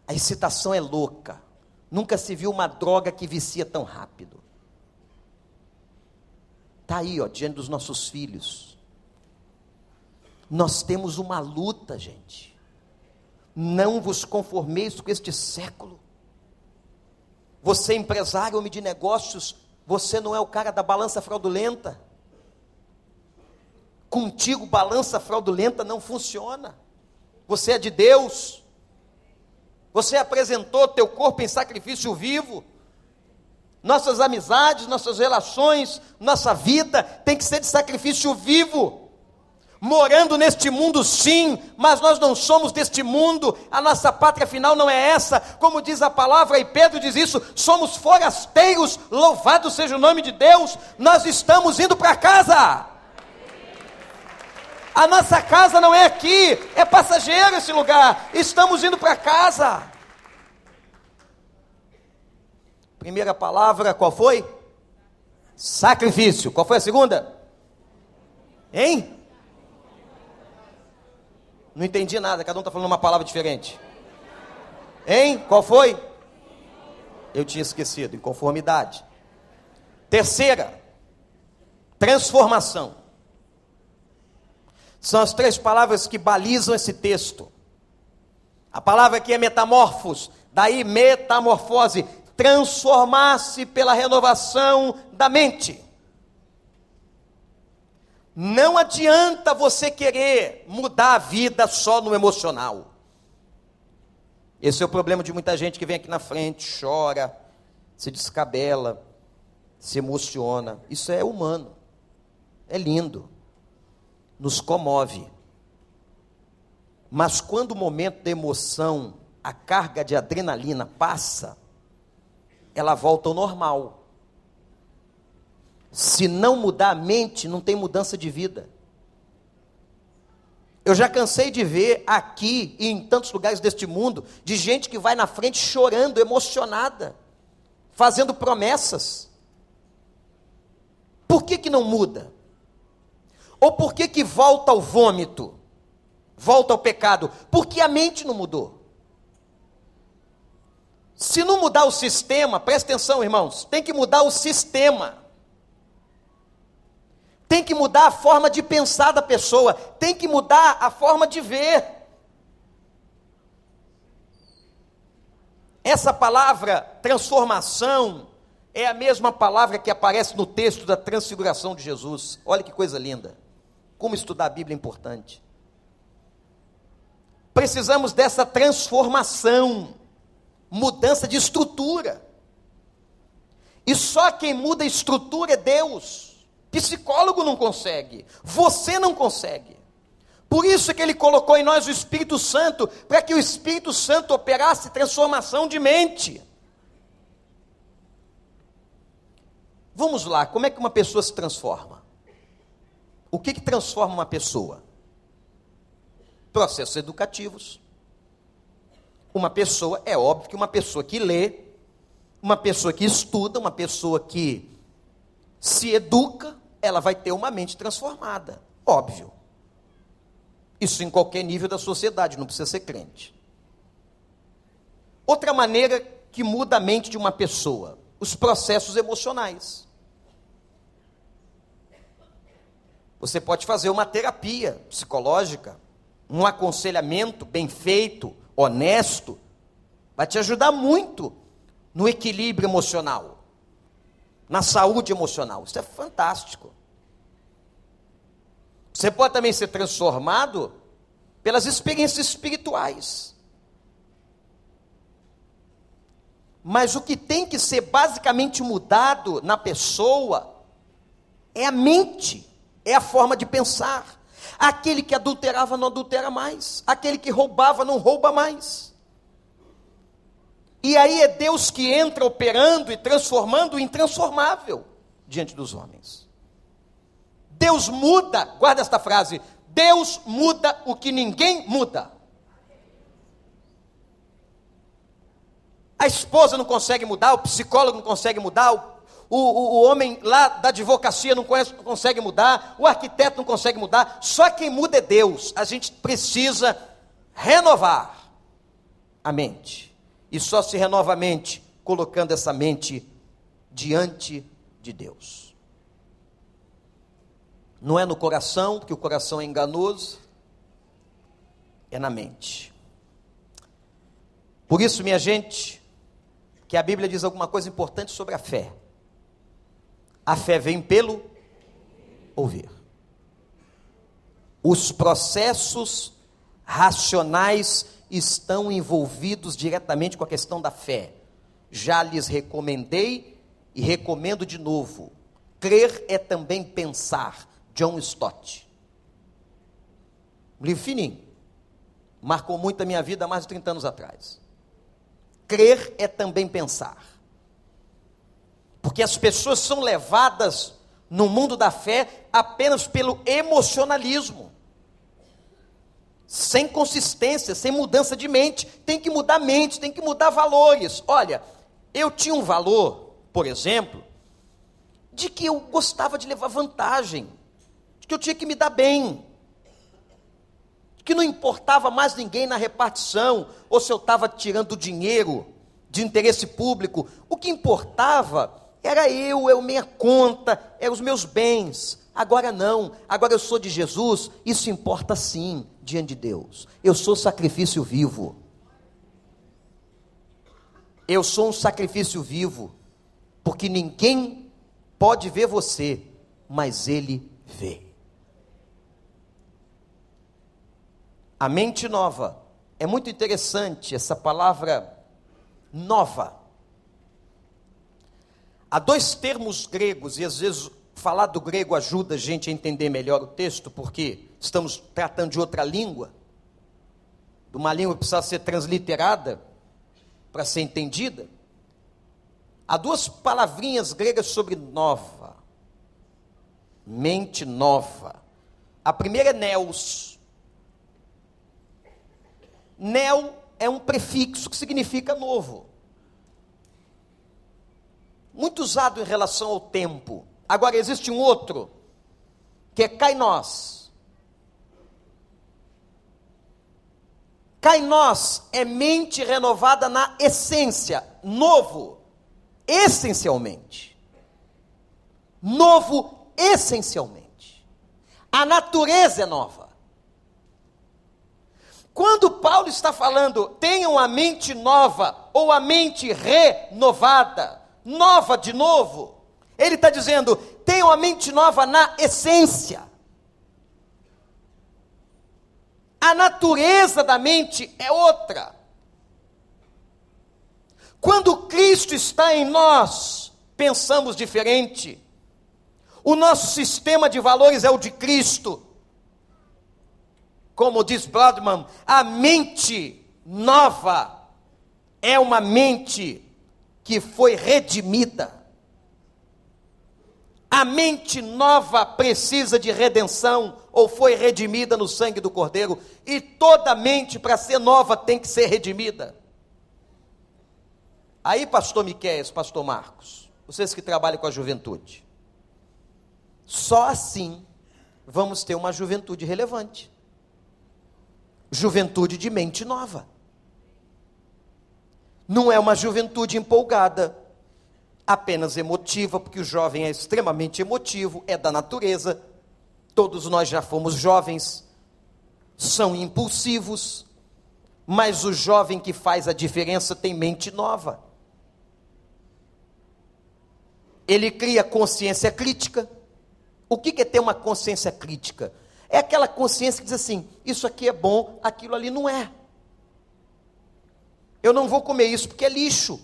A 0.08 0.14
excitação 0.14 0.74
é 0.74 0.80
louca. 0.80 1.42
Nunca 1.90 2.18
se 2.18 2.36
viu 2.36 2.52
uma 2.52 2.68
droga 2.68 3.12
que 3.12 3.28
vicia 3.28 3.66
tão 3.66 3.84
rápido. 3.84 4.42
Está 6.82 6.98
aí, 6.98 7.20
ó, 7.20 7.28
diante 7.28 7.56
dos 7.56 7.68
nossos 7.68 8.08
filhos. 8.08 8.78
Nós 10.50 10.82
temos 10.82 11.18
uma 11.18 11.40
luta, 11.40 12.00
gente. 12.00 12.58
Não 13.54 14.00
vos 14.00 14.24
conformeis 14.24 15.02
com 15.02 15.10
este 15.10 15.34
século 15.34 16.00
Você, 17.64 17.94
é 17.94 17.96
empresário, 17.98 18.58
homem 18.58 18.72
de 18.72 18.80
negócios, 18.80 19.56
você 19.86 20.22
não 20.22 20.34
é 20.34 20.40
o 20.40 20.46
cara 20.46 20.72
da 20.72 20.84
balança 20.84 21.22
fraudulenta. 21.22 22.00
Contigo, 24.10 24.66
balança 24.66 25.20
fraudulenta 25.20 25.84
não 25.84 26.00
funciona. 26.00 26.78
Você 27.48 27.74
é 27.74 27.78
de 27.78 27.90
Deus. 27.90 28.64
Você 29.94 30.18
apresentou 30.18 30.88
teu 30.88 31.08
corpo 31.08 31.42
em 31.42 31.48
sacrifício 31.48 32.14
vivo. 32.14 32.64
Nossas 33.84 34.20
amizades, 34.20 34.88
nossas 34.88 35.20
relações, 35.20 36.02
nossa 36.20 36.54
vida 36.54 37.04
tem 37.04 37.38
que 37.38 37.44
ser 37.44 37.60
de 37.60 37.68
sacrifício 37.68 38.34
vivo 38.34 39.08
morando 39.80 40.38
neste 40.38 40.70
mundo, 40.70 41.04
sim, 41.04 41.62
mas 41.76 42.02
nós 42.02 42.20
não 42.20 42.36
somos 42.36 42.72
deste 42.72 43.04
mundo, 43.04 43.58
a 43.72 43.82
nossa 43.82 44.12
pátria 44.12 44.48
final 44.48 44.76
não 44.76 44.90
é 44.90 45.10
essa, 45.10 45.40
como 45.40 45.82
diz 45.82 46.02
a 46.02 46.10
palavra, 46.10 46.60
e 46.60 46.66
Pedro 46.66 47.00
diz 47.00 47.16
isso: 47.16 47.42
somos 47.56 47.96
forasteiros, 47.96 49.00
louvado 49.12 49.70
seja 49.70 49.96
o 49.96 50.00
nome 50.00 50.22
de 50.22 50.32
Deus, 50.32 50.78
nós 50.98 51.26
estamos 51.26 51.80
indo 51.80 51.96
para 51.96 52.16
casa. 52.16 52.97
A 54.98 55.06
nossa 55.06 55.40
casa 55.44 55.80
não 55.80 55.94
é 55.94 56.06
aqui, 56.06 56.54
é 56.76 56.84
passageiro 56.84 57.56
esse 57.56 57.72
lugar, 57.72 58.32
estamos 58.34 58.84
indo 58.84 58.98
para 58.98 59.16
casa. 59.16 59.84
Primeira 62.98 63.32
palavra, 63.32 63.94
qual 63.94 64.10
foi? 64.10 64.44
Sacrifício. 65.56 66.52
Qual 66.52 66.66
foi 66.66 66.78
a 66.78 66.80
segunda? 66.80 67.32
Hein? 68.74 69.16
Não 71.76 71.86
entendi 71.86 72.20
nada, 72.20 72.44
cada 72.44 72.58
um 72.58 72.62
está 72.62 72.72
falando 72.72 72.88
uma 72.88 72.98
palavra 72.98 73.24
diferente. 73.24 73.80
Hein? 75.06 75.46
Qual 75.48 75.62
foi? 75.62 75.96
Eu 77.36 77.46
tinha 77.46 77.62
esquecido, 77.62 78.16
inconformidade. 78.16 79.06
Terceira, 80.10 80.74
transformação. 82.00 82.96
São 85.00 85.22
as 85.22 85.34
três 85.34 85.58
palavras 85.58 86.08
que 86.08 86.18
balizam 86.18 86.74
esse 86.76 86.94
texto. 86.94 87.52
A 88.72 88.82
palavra 88.82 89.18
aqui 89.18 89.34
é 89.34 89.38
metamorfos, 89.38 90.30
daí 90.52 90.84
metamorfose, 90.84 92.06
transformar-se 92.36 93.66
pela 93.66 93.94
renovação 93.94 94.96
da 95.14 95.30
mente. 95.30 95.84
Não 98.36 98.78
adianta 98.78 99.56
você 99.56 99.90
querer 99.90 100.64
mudar 100.68 101.16
a 101.16 101.18
vida 101.18 101.66
só 101.66 102.00
no 102.00 102.14
emocional. 102.14 102.94
Esse 104.62 104.84
é 104.84 104.86
o 104.86 104.90
problema 104.90 105.24
de 105.24 105.34
muita 105.34 105.58
gente 105.58 105.80
que 105.80 105.86
vem 105.86 105.96
aqui 105.96 106.08
na 106.08 106.20
frente, 106.20 106.80
chora, 106.80 107.36
se 107.96 108.12
descabela, 108.12 109.04
se 109.80 109.98
emociona. 109.98 110.80
Isso 110.88 111.12
é 111.12 111.24
humano, 111.24 111.76
é 112.68 112.78
lindo, 112.78 113.28
nos 114.40 114.62
comove. 114.62 115.28
Mas 117.10 117.42
quando 117.42 117.72
o 117.72 117.76
momento 117.76 118.24
da 118.24 118.32
emoção, 118.32 119.16
a 119.44 119.54
carga 119.54 120.04
de 120.04 120.16
adrenalina 120.16 120.86
passa, 120.86 121.58
ela 122.76 122.94
volta 122.96 123.30
ao 123.30 123.36
normal. 123.36 124.04
Se 125.92 126.28
não 126.28 126.58
mudar 126.58 126.92
a 126.92 126.96
mente, 126.96 127.48
não 127.48 127.62
tem 127.62 127.76
mudança 127.76 128.18
de 128.18 128.30
vida. 128.30 128.70
Eu 130.84 130.96
já 130.96 131.10
cansei 131.10 131.52
de 131.52 131.64
ver 131.64 132.04
aqui 132.08 132.76
e 132.80 132.88
em 132.88 133.08
tantos 133.08 133.32
lugares 133.34 133.60
deste 133.60 133.86
mundo, 133.86 134.24
de 134.46 134.56
gente 134.56 134.90
que 134.90 134.98
vai 134.98 135.16
na 135.16 135.28
frente 135.28 135.58
chorando, 135.58 136.20
emocionada, 136.20 137.16
fazendo 137.92 138.34
promessas. 138.34 139.30
Por 141.28 141.44
que, 141.44 141.58
que 141.58 141.70
não 141.70 141.84
muda? 141.84 142.32
Ou 143.60 143.72
por 143.72 143.94
que, 143.94 144.08
que 144.08 144.24
volta 144.24 144.72
ao 144.72 144.82
vômito? 144.82 145.58
Volta 146.38 146.74
ao 146.74 146.80
pecado? 146.80 147.32
Porque 147.50 147.82
a 147.82 147.88
mente 147.88 148.26
não 148.26 148.34
mudou. 148.34 148.78
Se 151.16 151.44
não 151.44 151.60
mudar 151.60 151.86
o 151.86 151.92
sistema, 151.92 152.60
presta 152.60 152.94
atenção, 152.94 153.24
irmãos, 153.24 153.66
tem 153.66 153.82
que 153.82 153.92
mudar 153.92 154.22
o 154.22 154.30
sistema. 154.30 155.18
Tem 157.48 157.64
que 157.64 157.74
mudar 157.74 158.08
a 158.08 158.12
forma 158.12 158.50
de 158.50 158.62
pensar 158.62 159.12
da 159.12 159.22
pessoa, 159.22 159.74
tem 159.74 160.14
que 160.14 160.28
mudar 160.28 160.78
a 160.80 160.92
forma 160.92 161.26
de 161.26 161.42
ver. 161.42 161.84
Essa 165.84 166.14
palavra 166.14 166.82
transformação 167.02 168.28
é 168.74 168.86
a 168.86 168.94
mesma 168.94 169.32
palavra 169.32 169.80
que 169.80 169.90
aparece 169.90 170.38
no 170.38 170.46
texto 170.46 170.86
da 170.86 170.98
transfiguração 170.98 171.74
de 171.74 171.82
Jesus. 171.82 172.38
Olha 172.46 172.62
que 172.62 172.72
coisa 172.72 173.00
linda. 173.00 173.47
Como 173.98 174.16
estudar 174.16 174.46
a 174.46 174.50
Bíblia 174.50 174.76
é 174.76 174.78
importante. 174.78 175.42
Precisamos 177.54 178.14
dessa 178.14 178.46
transformação, 178.46 179.96
mudança 180.70 181.28
de 181.28 181.36
estrutura. 181.36 182.22
E 183.86 183.96
só 183.96 184.32
quem 184.32 184.54
muda 184.54 184.84
a 184.84 184.88
estrutura 184.88 185.54
é 185.54 185.58
Deus. 185.58 186.46
Psicólogo 186.70 187.44
não 187.44 187.56
consegue, 187.56 188.26
você 188.44 189.00
não 189.00 189.16
consegue. 189.16 189.78
Por 190.50 190.66
isso 190.66 190.94
que 190.94 191.02
ele 191.02 191.14
colocou 191.14 191.58
em 191.58 191.64
nós 191.64 191.88
o 191.88 191.92
Espírito 191.92 192.38
Santo, 192.38 192.88
para 193.08 193.22
que 193.22 193.34
o 193.34 193.40
Espírito 193.40 193.92
Santo 193.92 194.34
operasse 194.34 194.90
transformação 194.92 195.68
de 195.68 195.80
mente. 195.80 196.42
Vamos 199.96 200.26
lá, 200.26 200.46
como 200.46 200.66
é 200.66 200.70
que 200.70 200.80
uma 200.80 200.90
pessoa 200.90 201.24
se 201.24 201.34
transforma? 201.34 201.97
O 203.30 203.40
que, 203.40 203.54
que 203.54 203.62
transforma 203.62 204.14
uma 204.14 204.26
pessoa? 204.26 204.84
Processos 206.52 206.96
educativos. 206.96 207.80
Uma 209.34 209.50
pessoa, 209.50 210.02
é 210.06 210.18
óbvio 210.18 210.50
que 210.50 210.56
uma 210.56 210.68
pessoa 210.68 211.04
que 211.04 211.20
lê, 211.20 211.60
uma 212.42 212.58
pessoa 212.58 212.94
que 212.94 213.06
estuda, 213.06 213.60
uma 213.60 213.72
pessoa 213.72 214.20
que 214.20 214.70
se 215.60 215.92
educa, 215.94 216.56
ela 216.82 217.00
vai 217.00 217.16
ter 217.16 217.32
uma 217.32 217.52
mente 217.52 217.76
transformada. 217.76 218.62
Óbvio. 218.86 219.32
Isso 220.80 221.04
em 221.04 221.10
qualquer 221.10 221.44
nível 221.44 221.68
da 221.68 221.78
sociedade, 221.78 222.38
não 222.38 222.46
precisa 222.46 222.66
ser 222.66 222.82
crente. 222.82 223.36
Outra 225.26 225.54
maneira 225.54 226.00
que 226.32 226.44
muda 226.44 226.78
a 226.78 226.80
mente 226.80 227.10
de 227.10 227.18
uma 227.18 227.32
pessoa, 227.32 227.98
os 228.20 228.36
processos 228.36 228.96
emocionais. 228.96 229.87
Você 233.20 233.42
pode 233.42 233.66
fazer 233.66 233.90
uma 233.90 234.06
terapia 234.06 234.74
psicológica, 234.90 235.80
um 236.30 236.46
aconselhamento 236.46 237.46
bem 237.46 237.68
feito, 237.68 238.36
honesto, 238.56 239.40
vai 240.16 240.28
te 240.28 240.38
ajudar 240.38 240.72
muito 240.72 241.34
no 241.94 242.08
equilíbrio 242.08 242.68
emocional 242.68 243.38
na 244.50 244.62
saúde 244.62 245.12
emocional. 245.12 245.64
Isso 245.64 245.78
é 245.78 245.82
fantástico. 245.82 246.72
Você 248.94 249.12
pode 249.12 249.34
também 249.34 249.54
ser 249.54 249.68
transformado 249.68 250.74
pelas 251.44 251.66
experiências 251.66 252.28
espirituais. 252.28 253.36
Mas 256.64 256.96
o 256.96 257.02
que 257.02 257.16
tem 257.16 257.46
que 257.46 257.60
ser 257.60 257.82
basicamente 257.82 258.62
mudado 258.64 259.42
na 259.42 259.58
pessoa 259.58 260.56
é 261.54 261.66
a 261.66 261.72
mente, 261.72 262.47
é 262.88 262.96
a 262.96 263.02
forma 263.02 263.36
de 263.36 263.46
pensar. 263.46 264.06
Aquele 264.58 265.04
que 265.04 265.14
adulterava 265.14 265.78
não 265.78 265.88
adultera 265.88 266.32
mais, 266.32 266.84
aquele 266.88 267.18
que 267.18 267.30
roubava 267.30 267.86
não 267.86 267.98
rouba 267.98 268.32
mais. 268.32 268.96
E 270.82 270.96
aí 270.96 271.22
é 271.22 271.28
Deus 271.28 271.70
que 271.70 271.92
entra 271.92 272.26
operando 272.26 272.92
e 272.92 272.98
transformando 272.98 273.76
o 273.76 273.80
intransformável 273.80 274.86
diante 275.28 275.54
dos 275.54 275.74
homens. 275.74 276.28
Deus 277.52 277.90
muda, 277.90 278.46
guarda 278.58 278.82
esta 278.82 278.98
frase: 278.98 279.42
Deus 279.68 280.22
muda 280.26 280.82
o 280.86 280.96
que 280.96 281.12
ninguém 281.12 281.68
muda. 281.68 282.12
A 286.00 286.08
esposa 286.08 286.58
não 286.58 286.66
consegue 286.66 287.06
mudar, 287.06 287.34
o 287.34 287.40
psicólogo 287.40 287.98
não 287.98 288.06
consegue 288.06 288.40
mudar, 288.40 288.72
o, 288.74 288.97
o, 289.30 289.38
o 289.38 289.84
homem 289.84 290.20
lá 290.22 290.48
da 290.48 290.70
advocacia 290.70 291.36
não, 291.36 291.44
conhece, 291.44 291.74
consegue 291.74 292.22
mudar, 292.22 292.76
o 292.80 292.88
arquiteto 292.88 293.38
não 293.38 293.44
consegue 293.44 293.78
mudar, 293.78 294.20
só 294.22 294.50
quem 294.50 294.70
muda 294.70 294.98
é 294.98 295.02
Deus. 295.02 295.54
A 295.56 295.64
gente 295.66 295.92
precisa 295.92 296.78
renovar 297.34 298.32
a 299.24 299.32
mente 299.32 299.96
e 300.32 300.40
só 300.40 300.62
se 300.62 300.78
renova 300.78 301.14
a 301.14 301.16
mente 301.16 301.64
colocando 301.84 302.32
essa 302.32 302.54
mente 302.54 303.08
diante 303.72 304.46
de 304.82 304.94
Deus. 304.94 305.56
Não 307.82 308.00
é 308.00 308.06
no 308.06 308.16
coração, 308.16 308.80
porque 308.80 308.94
o 308.94 308.98
coração 308.98 309.40
é 309.40 309.46
enganoso, 309.46 310.20
é 311.92 312.00
na 312.00 312.10
mente. 312.10 312.74
Por 314.68 314.82
isso, 314.82 315.04
minha 315.04 315.20
gente, 315.20 315.82
que 316.68 316.76
a 316.76 316.84
Bíblia 316.84 317.08
diz 317.08 317.24
alguma 317.24 317.48
coisa 317.48 317.70
importante 317.70 318.12
sobre 318.12 318.34
a 318.34 318.40
fé. 318.40 318.74
A 320.28 320.36
fé 320.36 320.60
vem 320.60 320.82
pelo 320.82 321.24
ouvir. 322.36 322.70
Os 324.62 324.92
processos 324.92 326.12
racionais 326.66 327.86
estão 328.12 328.70
envolvidos 328.70 329.56
diretamente 329.56 330.18
com 330.18 330.26
a 330.26 330.28
questão 330.28 330.62
da 330.62 330.70
fé. 330.70 331.14
Já 331.72 332.04
lhes 332.04 332.28
recomendei 332.28 333.40
e 333.74 333.82
recomendo 333.82 334.46
de 334.46 334.58
novo. 334.58 335.14
Crer 335.62 336.04
é 336.10 336.18
também 336.18 336.62
pensar. 336.62 337.48
John 337.74 337.98
Stott. 337.98 338.68
Um 340.60 340.66
livro 340.66 340.84
fininho. 340.84 341.22
Marcou 342.22 342.58
muito 342.58 342.82
a 342.82 342.86
minha 342.86 343.02
vida 343.02 343.24
há 343.24 343.28
mais 343.30 343.44
de 343.44 343.48
30 343.48 343.72
anos 343.72 343.86
atrás. 343.86 344.42
Crer 345.48 345.96
é 345.98 346.06
também 346.06 346.50
pensar. 346.50 347.17
Porque 348.88 349.04
as 349.04 349.18
pessoas 349.18 349.60
são 349.60 349.82
levadas 349.82 350.74
no 351.10 351.28
mundo 351.28 351.58
da 351.58 351.70
fé 351.70 352.08
apenas 352.32 352.88
pelo 352.88 353.20
emocionalismo. 353.26 354.50
Sem 356.26 356.70
consistência, 356.70 357.54
sem 357.54 357.70
mudança 357.70 358.16
de 358.16 358.30
mente. 358.30 358.66
Tem 358.66 358.98
que 358.98 359.10
mudar 359.10 359.40
mente, 359.40 359.78
tem 359.78 359.92
que 359.92 360.00
mudar 360.00 360.30
valores. 360.30 361.04
Olha, 361.06 361.44
eu 361.94 362.10
tinha 362.10 362.34
um 362.34 362.44
valor, 362.44 363.14
por 363.34 363.46
exemplo, 363.46 364.02
de 365.12 365.30
que 365.30 365.48
eu 365.48 365.60
gostava 365.60 366.18
de 366.18 366.26
levar 366.26 366.48
vantagem, 366.48 367.28
de 368.00 368.08
que 368.08 368.14
eu 368.14 368.20
tinha 368.20 368.36
que 368.36 368.46
me 368.46 368.56
dar 368.56 368.70
bem, 368.70 369.22
que 371.04 371.14
não 371.14 371.24
importava 371.24 371.92
mais 371.92 372.16
ninguém 372.16 372.48
na 372.48 372.56
repartição, 372.56 373.50
ou 373.70 373.82
se 373.82 373.92
eu 373.92 373.98
estava 373.98 374.30
tirando 374.30 374.78
dinheiro 374.78 375.46
de 375.90 376.02
interesse 376.06 376.48
público, 376.48 377.06
o 377.28 377.36
que 377.36 377.50
importava 377.50 378.66
era 378.88 379.10
eu, 379.10 379.50
era 379.50 379.62
minha 379.62 379.84
conta, 379.84 380.60
eram 380.80 380.94
os 380.94 381.02
meus 381.02 381.26
bens. 381.26 382.00
Agora 382.16 382.52
não, 382.54 382.94
agora 383.08 383.34
eu 383.34 383.40
sou 383.40 383.60
de 383.60 383.70
Jesus, 383.70 384.32
isso 384.46 384.70
importa 384.70 385.14
sim 385.14 385.68
diante 385.84 386.10
de 386.10 386.16
Deus. 386.16 386.68
Eu 386.82 386.96
sou 386.96 387.16
sacrifício 387.16 387.84
vivo. 387.84 388.38
Eu 391.06 391.22
sou 391.22 391.50
um 391.50 391.54
sacrifício 391.54 392.24
vivo, 392.24 392.74
porque 393.44 393.68
ninguém 393.68 394.52
pode 394.98 395.30
ver 395.30 395.48
você, 395.48 396.02
mas 396.48 396.88
Ele 396.88 397.30
vê. 397.46 397.82
A 401.38 401.50
mente 401.50 401.90
nova. 401.90 402.42
É 402.80 402.88
muito 402.88 403.10
interessante 403.10 403.96
essa 403.96 404.16
palavra 404.16 404.98
nova. 405.74 406.37
Há 408.70 408.80
dois 408.80 409.16
termos 409.16 409.66
gregos, 409.66 410.20
e 410.20 410.26
às 410.26 410.40
vezes 410.40 410.70
falar 410.96 411.28
do 411.28 411.40
grego 411.40 411.76
ajuda 411.76 412.16
a 412.16 412.18
gente 412.18 412.50
a 412.50 412.54
entender 412.54 412.90
melhor 412.90 413.22
o 413.22 413.28
texto, 413.28 413.70
porque 413.70 414.26
estamos 414.40 414.78
tratando 414.94 415.32
de 415.32 415.40
outra 415.40 415.64
língua, 415.64 416.12
de 417.50 417.58
uma 417.58 417.74
língua 417.74 417.94
que 417.94 418.00
precisa 418.00 418.22
ser 418.22 418.40
transliterada 418.40 419.42
para 420.32 420.44
ser 420.44 420.62
entendida. 420.62 421.30
Há 422.68 422.78
duas 422.78 423.08
palavrinhas 423.08 423.94
gregas 423.94 424.28
sobre 424.28 424.56
nova, 424.56 425.38
mente 426.86 427.46
nova. 427.46 428.22
A 428.84 428.92
primeira 428.92 429.30
é 429.30 429.34
neos, 429.34 430.18
Neo 432.78 433.34
é 433.58 433.68
um 433.68 433.80
prefixo 433.80 434.50
que 434.50 434.56
significa 434.56 435.16
novo. 435.16 435.67
Muito 438.38 438.62
usado 438.62 439.02
em 439.02 439.04
relação 439.04 439.50
ao 439.50 439.60
tempo. 439.60 440.24
Agora 440.48 440.78
existe 440.78 441.10
um 441.10 441.18
outro, 441.18 441.72
que 442.76 442.84
é 442.84 442.88
kainós. 442.88 443.92
Kainós 447.60 448.44
é 448.54 448.64
mente 448.64 449.24
renovada 449.24 449.90
na 449.90 450.16
essência, 450.20 451.04
novo, 451.24 452.00
essencialmente. 452.68 453.98
Novo, 455.42 456.28
essencialmente. 456.38 457.68
A 458.32 458.46
natureza 458.46 459.24
é 459.24 459.26
nova. 459.26 459.68
Quando 461.92 462.30
Paulo 462.30 462.68
está 462.68 462.94
falando, 462.94 463.50
tenham 463.60 463.98
a 463.98 464.08
mente 464.08 464.54
nova, 464.54 465.30
ou 465.34 465.52
a 465.52 465.60
mente 465.60 466.14
renovada, 466.14 467.66
nova 467.88 468.38
de 468.38 468.54
novo, 468.54 469.24
ele 469.58 469.76
está 469.76 469.90
dizendo, 469.90 470.36
tenham 470.36 470.92
a 470.92 470.98
mente 470.98 471.32
nova 471.32 471.66
na 471.66 471.96
essência. 471.98 472.84
A 476.00 476.14
natureza 476.14 477.04
da 477.04 477.18
mente 477.18 477.74
é 477.80 477.92
outra. 477.92 478.56
Quando 481.02 481.48
Cristo 481.48 481.96
está 481.96 482.36
em 482.36 482.46
nós, 482.46 483.32
pensamos 483.56 484.16
diferente. 484.16 485.04
O 486.04 486.16
nosso 486.16 486.48
sistema 486.48 487.10
de 487.10 487.20
valores 487.20 487.64
é 487.64 487.70
o 487.70 487.78
de 487.78 487.92
Cristo 487.92 488.68
como 490.58 490.84
diz 490.84 491.06
Brodman, 491.06 491.68
a 491.86 492.04
mente 492.04 493.06
nova 493.24 494.24
é 495.00 495.20
uma 495.20 495.40
mente 495.40 496.27
que 496.88 497.02
foi 497.02 497.36
redimida. 497.36 498.34
A 500.50 500.64
mente 500.64 501.22
nova 501.22 501.86
precisa 501.86 502.58
de 502.58 502.72
redenção 502.72 503.58
ou 503.74 503.90
foi 503.90 504.16
redimida 504.16 504.78
no 504.78 504.88
sangue 504.88 505.20
do 505.20 505.30
Cordeiro, 505.30 505.78
e 506.06 506.22
toda 506.22 506.74
mente 506.74 507.20
para 507.20 507.36
ser 507.36 507.60
nova 507.60 507.98
tem 507.98 508.18
que 508.18 508.26
ser 508.26 508.46
redimida. 508.46 509.14
Aí, 511.22 511.46
pastor 511.46 511.84
Miquéias, 511.84 512.32
pastor 512.32 512.64
Marcos, 512.64 513.30
vocês 513.46 513.74
que 513.74 513.82
trabalham 513.82 514.18
com 514.18 514.28
a 514.28 514.32
juventude, 514.32 515.06
só 516.46 516.88
assim 516.88 517.46
vamos 518.08 518.46
ter 518.46 518.56
uma 518.56 518.72
juventude 518.72 519.26
relevante 519.26 519.92
juventude 521.52 522.18
de 522.18 522.30
mente 522.30 522.64
nova. 522.64 523.08
Não 525.28 525.52
é 525.52 525.60
uma 525.60 525.76
juventude 525.76 526.38
empolgada, 526.38 527.18
apenas 528.06 528.56
emotiva, 528.56 529.20
porque 529.20 529.42
o 529.42 529.44
jovem 529.44 529.84
é 529.84 529.90
extremamente 529.90 530.62
emotivo, 530.62 531.24
é 531.28 531.38
da 531.38 531.52
natureza. 531.52 532.22
Todos 532.96 533.26
nós 533.26 533.50
já 533.50 533.62
fomos 533.62 533.96
jovens, 533.96 534.66
são 535.58 535.96
impulsivos, 535.96 537.06
mas 537.86 538.24
o 538.24 538.32
jovem 538.32 538.80
que 538.80 538.94
faz 538.94 539.28
a 539.28 539.34
diferença 539.34 539.96
tem 539.96 540.14
mente 540.14 540.52
nova. 540.52 541.04
Ele 544.08 544.32
cria 544.32 544.64
consciência 544.64 545.30
crítica. 545.30 545.90
O 546.70 546.78
que 546.78 547.02
é 547.02 547.06
ter 547.06 547.20
uma 547.20 547.34
consciência 547.34 547.92
crítica? 547.92 548.54
É 548.90 549.00
aquela 549.00 549.28
consciência 549.28 549.82
que 549.82 549.86
diz 549.86 549.94
assim: 549.94 550.28
isso 550.46 550.66
aqui 550.66 550.88
é 550.88 550.94
bom, 550.94 551.40
aquilo 551.44 551.76
ali 551.76 551.90
não 551.90 552.08
é. 552.08 552.32
Eu 554.42 554.54
não 554.54 554.68
vou 554.68 554.82
comer 554.82 555.06
isso 555.06 555.28
porque 555.28 555.46
é 555.46 555.50
lixo. 555.50 556.00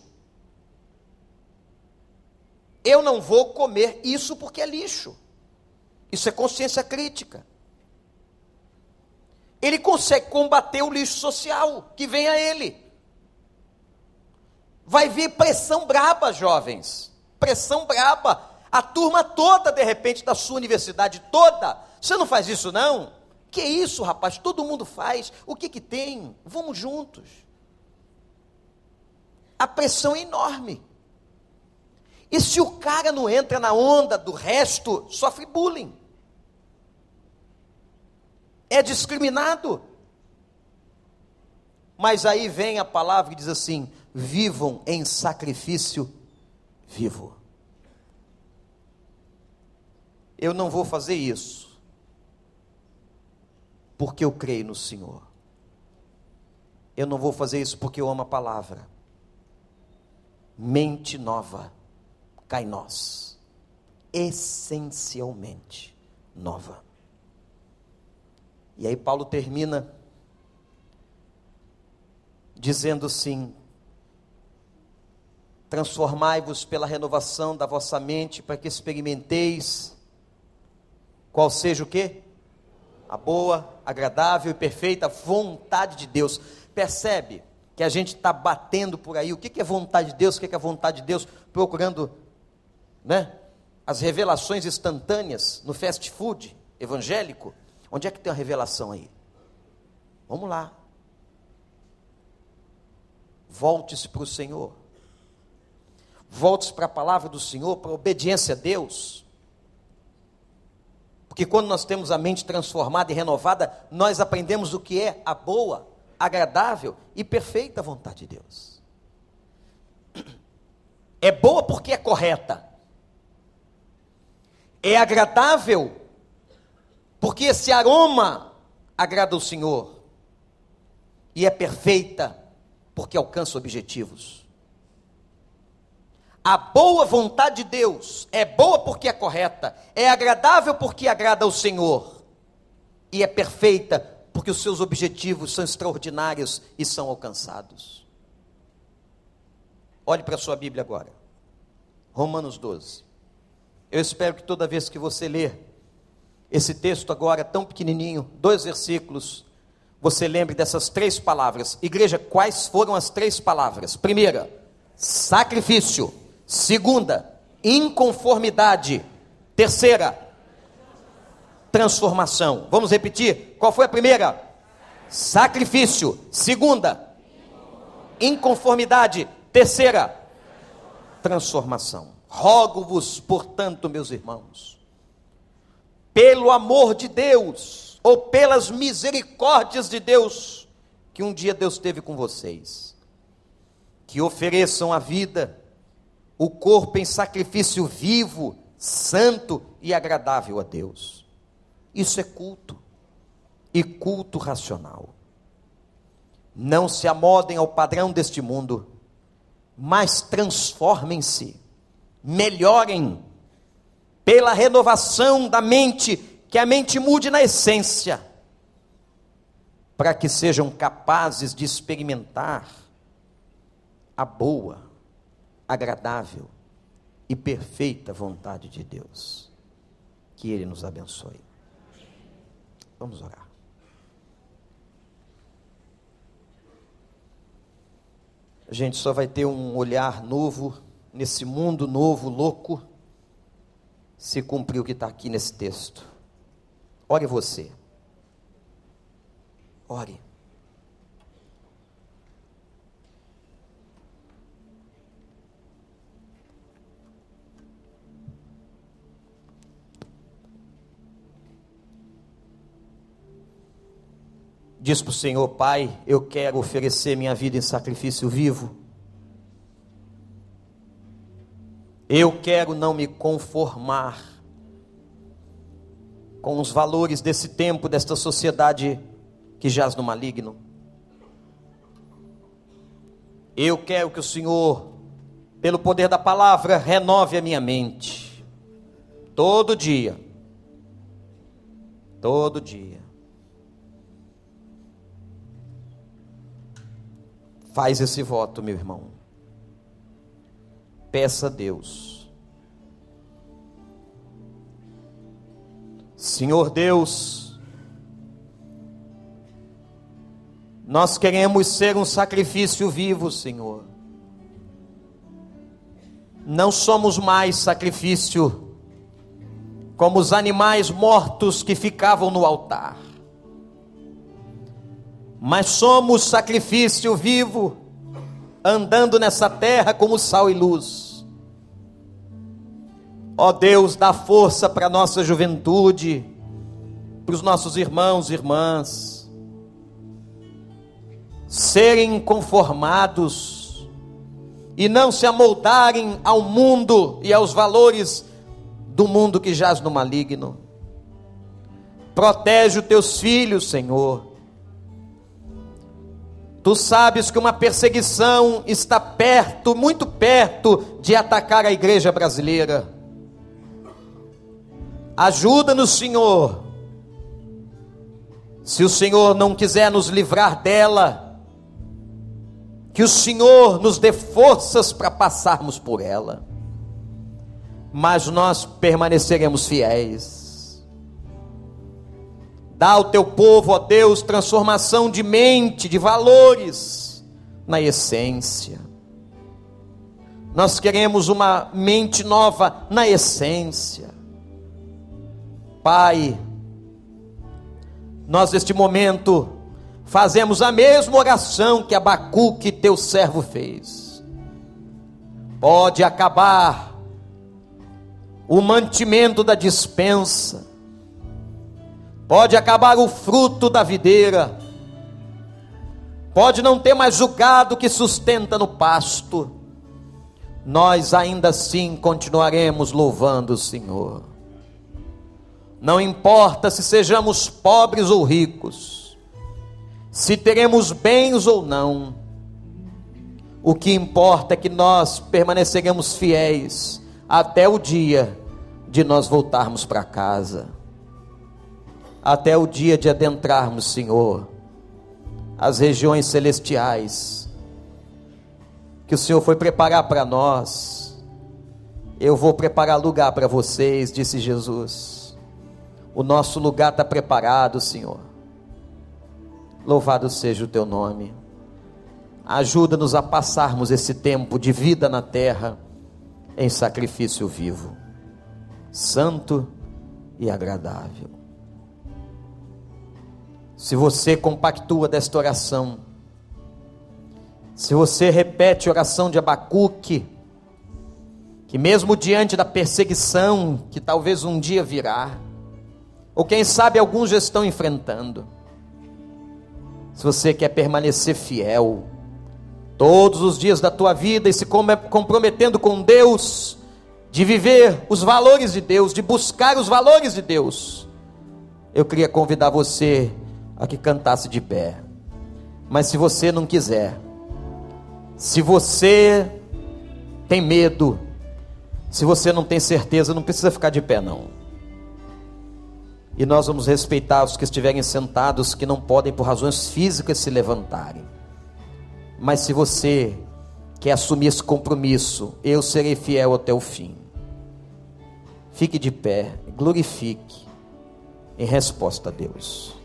Eu 2.84 3.01
não 3.01 3.21
vou 3.21 3.53
comer 3.53 4.01
isso 4.03 4.36
porque 4.36 4.61
é 4.61 4.65
lixo. 4.65 5.15
Isso 6.11 6.27
é 6.27 6.31
consciência 6.31 6.84
crítica. 6.84 7.45
Ele 9.61 9.79
consegue 9.79 10.29
combater 10.29 10.81
o 10.81 10.91
lixo 10.91 11.17
social 11.19 11.93
que 11.95 12.05
vem 12.05 12.27
a 12.27 12.38
ele. 12.38 12.84
Vai 14.86 15.07
vir 15.07 15.29
pressão 15.29 15.86
braba, 15.86 16.34
jovens. 16.34 17.11
Pressão 17.39 17.86
braba. 17.86 18.51
A 18.69 18.81
turma 18.81 19.23
toda, 19.23 19.71
de 19.71 19.84
repente, 19.84 20.25
da 20.25 20.36
sua 20.36 20.57
universidade 20.57 21.21
toda, 21.31 21.79
você 22.01 22.17
não 22.17 22.25
faz 22.25 22.49
isso 22.49 22.71
não? 22.71 23.13
Que 23.49 23.61
isso, 23.61 24.03
rapaz? 24.03 24.38
Todo 24.38 24.65
mundo 24.65 24.84
faz. 24.84 25.31
O 25.45 25.55
que 25.55 25.69
que 25.69 25.79
tem? 25.79 26.36
Vamos 26.43 26.77
juntos. 26.77 27.43
A 29.58 29.68
pressão 29.68 30.16
é 30.16 30.22
enorme. 30.22 30.82
E 32.32 32.41
se 32.41 32.60
o 32.60 32.72
cara 32.72 33.12
não 33.12 33.30
entra 33.30 33.60
na 33.60 33.74
onda 33.74 34.18
do 34.18 34.32
resto, 34.32 35.06
sofre 35.10 35.45
bullying. 35.45 35.95
É 38.70 38.82
discriminado. 38.82 39.84
Mas 41.97 42.26
aí 42.26 42.49
vem 42.49 42.80
a 42.80 42.86
palavra 42.86 43.34
e 43.34 43.36
diz 43.36 43.47
assim: 43.47 43.91
vivam 44.14 44.82
em 44.88 45.06
sacrifício 45.06 46.12
vivo. 46.88 47.36
Eu 50.38 50.54
não 50.54 50.70
vou 50.70 50.84
fazer 50.84 51.16
isso 51.16 51.80
porque 53.97 54.26
eu 54.26 54.32
creio 54.32 54.66
no 54.66 54.76
Senhor. 54.76 55.22
Eu 56.97 57.08
não 57.08 57.18
vou 57.18 57.32
fazer 57.32 57.62
isso 57.62 57.78
porque 57.78 58.01
eu 58.01 58.10
amo 58.10 58.24
a 58.24 58.26
palavra. 58.26 58.88
Mente 60.58 61.18
nova, 61.18 61.72
cai 62.47 62.66
nós, 62.66 63.39
essencialmente 64.12 65.95
nova. 66.36 66.84
E 68.78 68.88
aí 68.88 68.95
Paulo 68.95 69.26
termina 69.26 69.93
dizendo 72.56 73.06
assim: 73.06 73.54
Transformai-vos 75.70 76.66
pela 76.66 76.86
renovação 76.86 77.58
da 77.58 77.66
vossa 77.66 77.99
mente, 77.99 78.43
para 78.43 78.58
que 78.58 78.68
experimenteis 78.68 79.93
qual 81.34 81.49
seja 81.49 81.84
o 81.84 81.88
que? 81.88 82.22
A 83.10 83.18
boa, 83.18 83.82
agradável 83.84 84.51
e 84.51 84.54
perfeita 84.54 85.08
vontade 85.08 85.95
de 85.97 86.08
Deus. 86.08 86.39
Percebe 86.76 87.43
que 87.76 87.84
a 87.84 87.89
gente 87.89 88.15
está 88.15 88.32
batendo 88.32 88.97
por 88.97 89.17
aí, 89.17 89.34
o 89.34 89.38
que, 89.38 89.49
que 89.49 89.61
é 89.61 89.63
vontade 89.63 90.11
de 90.11 90.17
Deus, 90.17 90.36
o 90.36 90.39
que, 90.39 90.47
que 90.47 90.55
é 90.55 90.59
vontade 90.59 91.01
de 91.01 91.07
Deus, 91.07 91.28
procurando 91.51 92.11
né, 93.03 93.34
as 93.86 93.99
revelações 93.99 94.65
instantâneas 94.65 95.61
no 95.65 95.74
fast 95.74 96.09
food 96.11 96.55
evangélico. 96.80 97.53
Onde 97.91 98.07
é 98.07 98.11
que 98.11 98.19
tem 98.19 98.32
a 98.32 98.36
revelação 98.36 98.91
aí? 98.91 99.09
Vamos 100.28 100.49
lá. 100.49 100.71
Volte-se 103.49 104.07
para 104.07 104.24
o 104.24 104.28
Senhor. 104.28 104.74
Volte-se 106.30 106.74
para 106.74 106.86
a 106.86 106.89
palavra 106.89 107.30
do 107.30 107.39
Senhor, 107.39 107.78
para 107.78 107.91
a 107.91 107.93
obediência 107.93 108.55
a 108.55 108.57
Deus. 108.57 109.24
Porque 111.28 111.45
quando 111.45 111.67
nós 111.67 111.86
temos 111.86 112.11
a 112.11 112.17
mente 112.17 112.45
transformada 112.45 113.11
e 113.11 113.15
renovada, 113.15 113.71
nós 113.91 114.19
aprendemos 114.19 114.74
o 114.74 114.80
que 114.80 115.01
é 115.01 115.21
a 115.26 115.34
boa, 115.34 115.88
agradável 116.20 116.95
e 117.16 117.24
perfeita 117.24 117.82
vontade 117.82 118.26
de 118.26 118.38
Deus. 118.38 118.82
É 121.22 121.32
boa 121.32 121.64
porque 121.64 121.93
é 121.93 121.97
correta. 121.97 122.64
É 124.82 124.97
agradável 124.97 126.01
porque 127.20 127.45
esse 127.45 127.72
aroma 127.72 128.53
agrada 128.97 129.36
o 129.36 129.41
Senhor. 129.41 130.03
E 131.36 131.45
é 131.45 131.49
perfeita 131.49 132.38
porque 132.93 133.18
alcança 133.18 133.57
objetivos. 133.57 134.43
A 136.43 136.57
boa 136.57 137.05
vontade 137.05 137.64
de 137.64 137.70
Deus 137.70 138.28
é 138.30 138.43
boa 138.43 138.80
porque 138.80 139.07
é 139.07 139.14
correta, 139.14 139.74
é 139.95 140.09
agradável 140.09 140.76
porque 140.76 141.07
agrada 141.07 141.45
ao 141.45 141.51
Senhor, 141.51 142.22
e 143.14 143.24
é 143.24 143.28
perfeita 143.28 144.12
porque 144.34 144.51
os 144.51 144.61
seus 144.61 144.81
objetivos 144.81 145.53
são 145.53 145.63
extraordinários 145.63 146.61
e 146.77 146.84
são 146.84 147.07
alcançados. 147.07 148.05
Olhe 150.05 150.23
para 150.23 150.36
a 150.36 150.39
sua 150.39 150.55
Bíblia 150.55 150.81
agora, 150.81 151.13
Romanos 152.11 152.57
12. 152.57 153.03
Eu 153.91 154.01
espero 154.01 154.34
que 154.34 154.43
toda 154.43 154.67
vez 154.67 154.89
que 154.89 154.97
você 154.97 155.27
ler 155.27 155.69
esse 156.51 156.73
texto 156.73 157.11
agora 157.11 157.43
tão 157.43 157.63
pequenininho, 157.63 158.29
dois 158.41 158.63
versículos, 158.63 159.45
você 160.01 160.27
lembre 160.27 160.53
dessas 160.53 160.89
três 160.89 161.17
palavras. 161.17 161.77
Igreja, 161.81 162.19
quais 162.19 162.67
foram 162.67 162.93
as 162.93 163.09
três 163.09 163.39
palavras? 163.39 163.95
Primeira, 163.95 164.49
sacrifício. 164.95 166.13
Segunda, 166.45 167.34
inconformidade. 167.63 169.03
Terceira, 169.55 170.32
transformação. 171.74 172.67
Vamos 172.69 172.91
repetir? 172.91 173.55
Qual 173.57 173.71
foi 173.71 173.86
a 173.86 173.89
primeira? 173.89 174.39
Sacrifício. 175.09 176.19
Segunda, 176.32 177.15
inconformidade. 178.21 179.28
Terceira, 179.51 180.15
transformação. 181.24 182.09
Rogo-vos, 182.28 183.19
portanto, 183.19 183.89
meus 183.89 184.11
irmãos, 184.11 184.80
pelo 186.13 186.51
amor 186.51 186.93
de 186.93 187.07
Deus, 187.07 187.99
ou 188.03 188.17
pelas 188.17 188.69
misericórdias 188.69 189.89
de 189.89 189.99
Deus, 189.99 190.67
que 191.11 191.24
um 191.24 191.34
dia 191.34 191.55
Deus 191.55 191.80
teve 191.80 192.01
com 192.01 192.15
vocês, 192.15 192.95
que 194.05 194.21
ofereçam 194.21 194.93
a 194.93 194.99
vida 194.99 195.59
o 196.38 196.51
corpo 196.51 196.99
em 196.99 197.05
sacrifício 197.05 197.88
vivo, 197.88 198.55
santo 198.78 199.63
e 199.82 199.91
agradável 199.91 200.59
a 200.59 200.63
Deus. 200.63 201.22
Isso 201.94 202.20
é 202.20 202.24
culto, 202.24 202.80
e 203.74 203.84
culto 203.84 204.38
racional. 204.38 205.10
Não 206.56 206.88
se 206.88 207.08
amodem 207.08 207.58
ao 207.58 207.68
padrão 207.68 208.12
deste 208.12 208.41
mundo, 208.41 208.88
mas 209.78 210.22
transformem-se, 210.22 211.60
melhorem, 212.24 213.24
pela 214.24 214.54
renovação 214.54 215.50
da 215.50 215.62
mente, 215.62 216.18
que 216.48 216.58
a 216.58 216.66
mente 216.66 217.00
mude 217.00 217.30
na 217.30 217.41
essência, 217.41 218.22
para 219.98 220.14
que 220.14 220.30
sejam 220.30 220.70
capazes 220.70 221.54
de 221.54 221.66
experimentar 221.66 222.68
a 224.16 224.24
boa, 224.24 224.84
agradável 225.68 226.48
e 227.28 227.36
perfeita 227.36 228.14
vontade 228.14 228.70
de 228.70 228.84
Deus. 228.84 229.52
Que 230.36 230.52
Ele 230.52 230.66
nos 230.66 230.84
abençoe. 230.84 231.39
Vamos 233.04 233.22
orar. 233.22 233.49
A 238.66 238.74
gente 238.74 238.95
só 238.95 239.12
vai 239.12 239.28
ter 239.28 239.45
um 239.45 239.76
olhar 239.76 240.24
novo 240.24 240.82
nesse 241.12 241.43
mundo 241.43 241.86
novo, 241.86 242.30
louco, 242.30 242.82
se 244.18 244.41
cumprir 244.41 244.80
o 244.80 244.86
que 244.86 244.93
está 244.93 245.06
aqui 245.06 245.28
nesse 245.28 245.54
texto. 245.54 246.08
Ore 247.10 247.28
você. 247.28 247.70
Ore. 249.89 250.18
Diz 264.84 265.01
para 265.01 265.11
o 265.11 265.13
Senhor, 265.13 265.47
Pai, 265.47 265.97
eu 266.05 266.19
quero 266.19 266.57
oferecer 266.57 267.15
minha 267.15 267.34
vida 267.34 267.55
em 267.55 267.61
sacrifício 267.61 268.27
vivo. 268.27 268.75
Eu 272.09 272.41
quero 272.41 272.75
não 272.75 272.93
me 272.93 273.07
conformar 273.07 274.21
com 276.41 276.59
os 276.59 276.69
valores 276.69 277.21
desse 277.21 277.47
tempo, 277.47 277.88
desta 277.88 278.13
sociedade 278.17 278.99
que 279.57 279.69
jaz 279.69 279.95
no 279.95 280.03
maligno. 280.03 280.57
Eu 283.55 283.77
quero 283.77 284.09
que 284.09 284.19
o 284.19 284.23
Senhor, 284.23 284.91
pelo 285.61 285.79
poder 285.79 286.09
da 286.09 286.19
palavra, 286.19 286.75
renove 286.75 287.38
a 287.38 287.41
minha 287.41 287.61
mente. 287.61 288.45
Todo 289.34 289.77
dia. 289.77 290.19
Todo 292.19 292.59
dia. 292.59 293.12
Faz 297.74 297.99
esse 297.99 298.21
voto, 298.21 298.61
meu 298.61 298.76
irmão. 298.76 299.05
Peça 301.11 301.47
a 301.47 301.49
Deus. 301.49 302.32
Senhor 306.15 306.69
Deus, 306.69 307.59
nós 310.86 311.17
queremos 311.17 311.67
ser 311.67 311.97
um 311.97 312.05
sacrifício 312.05 312.89
vivo, 312.89 313.32
Senhor. 313.32 313.84
Não 316.45 316.71
somos 316.71 317.17
mais 317.17 317.55
sacrifício 317.55 318.78
como 319.97 320.19
os 320.19 320.32
animais 320.32 320.91
mortos 320.91 321.63
que 321.63 321.74
ficavam 321.74 322.30
no 322.30 322.45
altar 322.45 323.03
mas 325.46 325.66
somos 325.66 326.24
sacrifício 326.24 327.18
vivo, 327.18 327.76
andando 328.64 329.20
nessa 329.20 329.50
terra 329.50 329.94
como 329.94 330.18
sal 330.18 330.50
e 330.50 330.54
luz. 330.54 331.26
Ó 333.38 333.52
Deus, 333.52 333.98
dá 333.98 334.14
força 334.14 334.70
para 334.70 334.86
a 334.86 334.89
nossa 334.89 335.22
juventude, 335.22 336.24
para 337.26 337.36
os 337.36 337.41
nossos 337.41 337.76
irmãos 337.76 338.30
e 338.30 338.34
irmãs, 338.36 339.30
serem 341.46 342.22
conformados 342.22 343.86
e 344.78 344.88
não 344.88 345.12
se 345.12 345.26
amoldarem 345.26 346.22
ao 346.24 346.41
mundo 346.41 347.20
e 347.22 347.34
aos 347.34 347.52
valores 347.52 348.24
do 348.96 349.10
mundo 349.10 349.41
que 349.41 349.54
jaz 349.54 349.82
no 349.82 349.91
maligno. 349.91 350.58
Protege 352.16 352.80
os 352.80 352.86
teus 352.86 353.20
filhos, 353.20 353.70
Senhor 353.70 354.32
Tu 356.64 356.76
sabes 356.78 357.30
que 357.30 357.38
uma 357.38 357.51
perseguição 357.51 358.64
está 358.66 358.97
perto, 358.97 359.76
muito 359.76 360.05
perto 360.05 360.97
de 361.01 361.14
atacar 361.14 361.66
a 361.66 361.72
igreja 361.74 362.09
brasileira. 362.09 362.88
Ajuda-nos, 365.18 365.89
Senhor. 365.89 366.64
Se 368.64 368.82
o 368.82 368.88
Senhor 368.88 369.36
não 369.36 369.53
quiser 369.53 369.91
nos 369.91 370.07
livrar 370.07 370.64
dela, 370.64 371.38
que 372.93 373.03
o 373.03 373.09
Senhor 373.09 373.82
nos 373.82 373.97
dê 373.97 374.14
forças 374.14 374.93
para 374.93 375.11
passarmos 375.11 375.78
por 375.78 375.99
ela. 375.99 376.45
Mas 377.91 378.28
nós 378.28 378.64
permaneceremos 378.66 379.68
fiéis. 379.68 380.43
Dá 382.84 382.91
ao 382.91 383.05
teu 383.05 383.23
povo, 383.23 383.71
ó 383.71 383.79
Deus, 383.79 384.21
transformação 384.21 385.09
de 385.09 385.23
mente, 385.23 385.88
de 385.88 385.97
valores, 385.97 387.23
na 387.65 387.79
essência. 387.79 388.77
Nós 390.53 390.81
queremos 390.81 391.29
uma 391.29 391.69
mente 391.73 392.25
nova 392.25 392.86
na 392.89 393.07
essência. 393.07 394.09
Pai, 395.81 396.38
nós 398.27 398.51
neste 398.51 398.73
momento 398.73 399.47
fazemos 400.03 400.61
a 400.61 400.69
mesma 400.69 401.15
oração 401.15 401.84
que 401.84 401.95
Abacuque, 401.95 402.69
teu 402.69 402.97
servo, 402.97 403.41
fez. 403.41 404.21
Pode 405.57 406.03
acabar 406.03 406.93
o 408.45 408.59
mantimento 408.59 409.41
da 409.41 409.55
dispensa, 409.55 410.72
pode 412.28 412.55
acabar 412.55 412.97
o 412.97 413.07
fruto 413.07 413.69
da 413.69 413.84
videira, 413.84 414.57
pode 416.34 416.61
não 416.61 416.80
ter 416.80 416.93
mais 416.93 417.21
o 417.21 417.30
gado 417.30 417.78
que 417.78 417.89
sustenta 417.89 418.57
no 418.57 418.67
pasto, 418.67 419.51
nós 420.65 421.13
ainda 421.13 421.49
assim 421.49 421.95
continuaremos 421.95 422.91
louvando 422.91 423.53
o 423.53 423.57
Senhor. 423.57 424.24
Não 425.82 425.99
importa 425.99 426.71
se 426.71 426.82
sejamos 426.82 427.49
pobres 427.49 428.09
ou 428.09 428.24
ricos, 428.24 429.17
se 430.09 430.38
teremos 430.38 430.91
bens 430.91 431.45
ou 431.47 431.65
não, 431.65 432.15
o 433.61 433.74
que 433.74 433.93
importa 433.93 434.53
é 434.53 434.57
que 434.57 434.69
nós 434.69 435.19
permaneceremos 435.19 436.15
fiéis 436.15 437.01
até 437.28 437.67
o 437.67 437.80
dia 437.80 438.38
de 438.88 439.03
nós 439.03 439.28
voltarmos 439.28 439.86
para 439.86 440.03
casa, 440.03 440.67
até 442.24 442.57
o 442.57 442.65
dia 442.65 442.97
de 442.97 443.09
adentrarmos, 443.09 443.86
Senhor, 443.86 444.47
as 445.57 445.80
regiões 445.80 446.26
celestiais 446.26 447.43
que 449.05 449.15
o 449.15 449.17
Senhor 449.17 449.41
foi 449.41 449.55
preparar 449.55 450.07
para 450.07 450.24
nós. 450.26 451.24
Eu 452.19 452.36
vou 452.36 452.53
preparar 452.53 452.99
lugar 452.99 453.32
para 453.34 453.47
vocês, 453.47 454.11
disse 454.11 454.39
Jesus. 454.39 455.38
O 456.15 456.24
nosso 456.24 456.59
lugar 456.59 456.91
está 456.91 457.03
preparado, 457.03 457.82
Senhor. 457.82 458.19
Louvado 459.86 460.30
seja 460.30 460.63
o 460.63 460.67
teu 460.67 460.86
nome. 460.86 461.34
Ajuda-nos 462.45 463.13
a 463.13 463.21
passarmos 463.21 463.91
esse 463.91 464.13
tempo 464.13 464.57
de 464.57 464.71
vida 464.71 465.09
na 465.09 465.21
terra 465.21 465.78
em 466.57 466.69
sacrifício 466.69 467.47
vivo, 467.47 467.95
santo 468.91 469.67
e 470.39 470.49
agradável. 470.49 471.43
Se 473.84 473.97
você 473.97 474.38
compactua 474.38 475.09
desta 475.09 475.38
oração, 475.38 475.97
se 477.75 477.93
você 477.93 478.29
repete 478.29 478.88
a 478.88 478.93
oração 478.93 479.29
de 479.29 479.38
Abacuque, 479.38 480.25
que 481.67 481.77
mesmo 481.77 482.15
diante 482.15 482.55
da 482.55 482.63
perseguição 482.63 483.84
que 483.91 483.99
talvez 483.99 484.45
um 484.45 484.57
dia 484.57 484.86
virá, 484.86 485.38
ou 486.34 486.45
quem 486.45 486.63
sabe 486.63 486.97
alguns 486.97 487.29
já 487.29 487.38
estão 487.38 487.65
enfrentando. 487.65 488.47
Se 490.13 490.23
você 490.23 490.53
quer 490.53 490.69
permanecer 490.69 491.36
fiel, 491.36 492.05
todos 492.97 493.41
os 493.41 493.59
dias 493.59 493.81
da 493.81 493.91
tua 493.91 494.13
vida 494.13 494.47
e 494.47 494.53
se 494.53 494.65
comprometendo 494.65 495.77
com 495.77 496.01
Deus, 496.01 496.77
de 497.29 497.43
viver 497.43 498.01
os 498.07 498.23
valores 498.23 498.71
de 498.71 498.79
Deus, 498.79 499.13
de 499.13 499.21
buscar 499.21 499.75
os 499.77 499.89
valores 499.89 500.36
de 500.36 500.41
Deus, 500.41 501.05
eu 501.93 502.05
queria 502.05 502.29
convidar 502.29 502.69
você 502.69 503.29
a 503.84 503.88
que 503.88 503.97
cantasse 503.97 504.47
de 504.47 504.61
pé. 504.61 504.95
Mas 505.89 506.07
se 506.07 506.15
você 506.15 506.53
não 506.53 506.65
quiser, 506.65 507.19
se 508.38 508.61
você 508.61 509.45
tem 510.47 510.61
medo, 510.61 511.19
se 512.09 512.23
você 512.23 512.53
não 512.53 512.63
tem 512.63 512.79
certeza, 512.79 513.34
não 513.34 513.43
precisa 513.43 513.69
ficar 513.69 513.89
de 513.89 514.01
pé 514.01 514.21
não. 514.21 514.45
E 516.38 516.45
nós 516.45 516.67
vamos 516.67 516.88
respeitar 516.88 517.43
os 517.43 517.57
que 517.57 517.65
estiverem 517.65 518.01
sentados, 518.01 518.73
que 518.73 518.86
não 518.86 519.01
podem 519.01 519.34
por 519.34 519.43
razões 519.43 519.89
físicas 519.89 520.38
se 520.38 520.49
levantarem. 520.49 521.25
Mas 522.39 522.61
se 522.61 522.71
você 522.71 523.38
quer 523.99 524.13
assumir 524.13 524.47
esse 524.47 524.63
compromisso, 524.63 525.55
eu 525.61 525.81
serei 525.81 526.15
fiel 526.15 526.53
até 526.53 526.73
o 526.73 526.79
fim. 526.79 527.17
Fique 528.71 528.97
de 528.97 529.11
pé, 529.11 529.51
glorifique 529.75 530.65
em 531.59 531.65
resposta 531.65 532.29
a 532.29 532.31
Deus. 532.31 533.03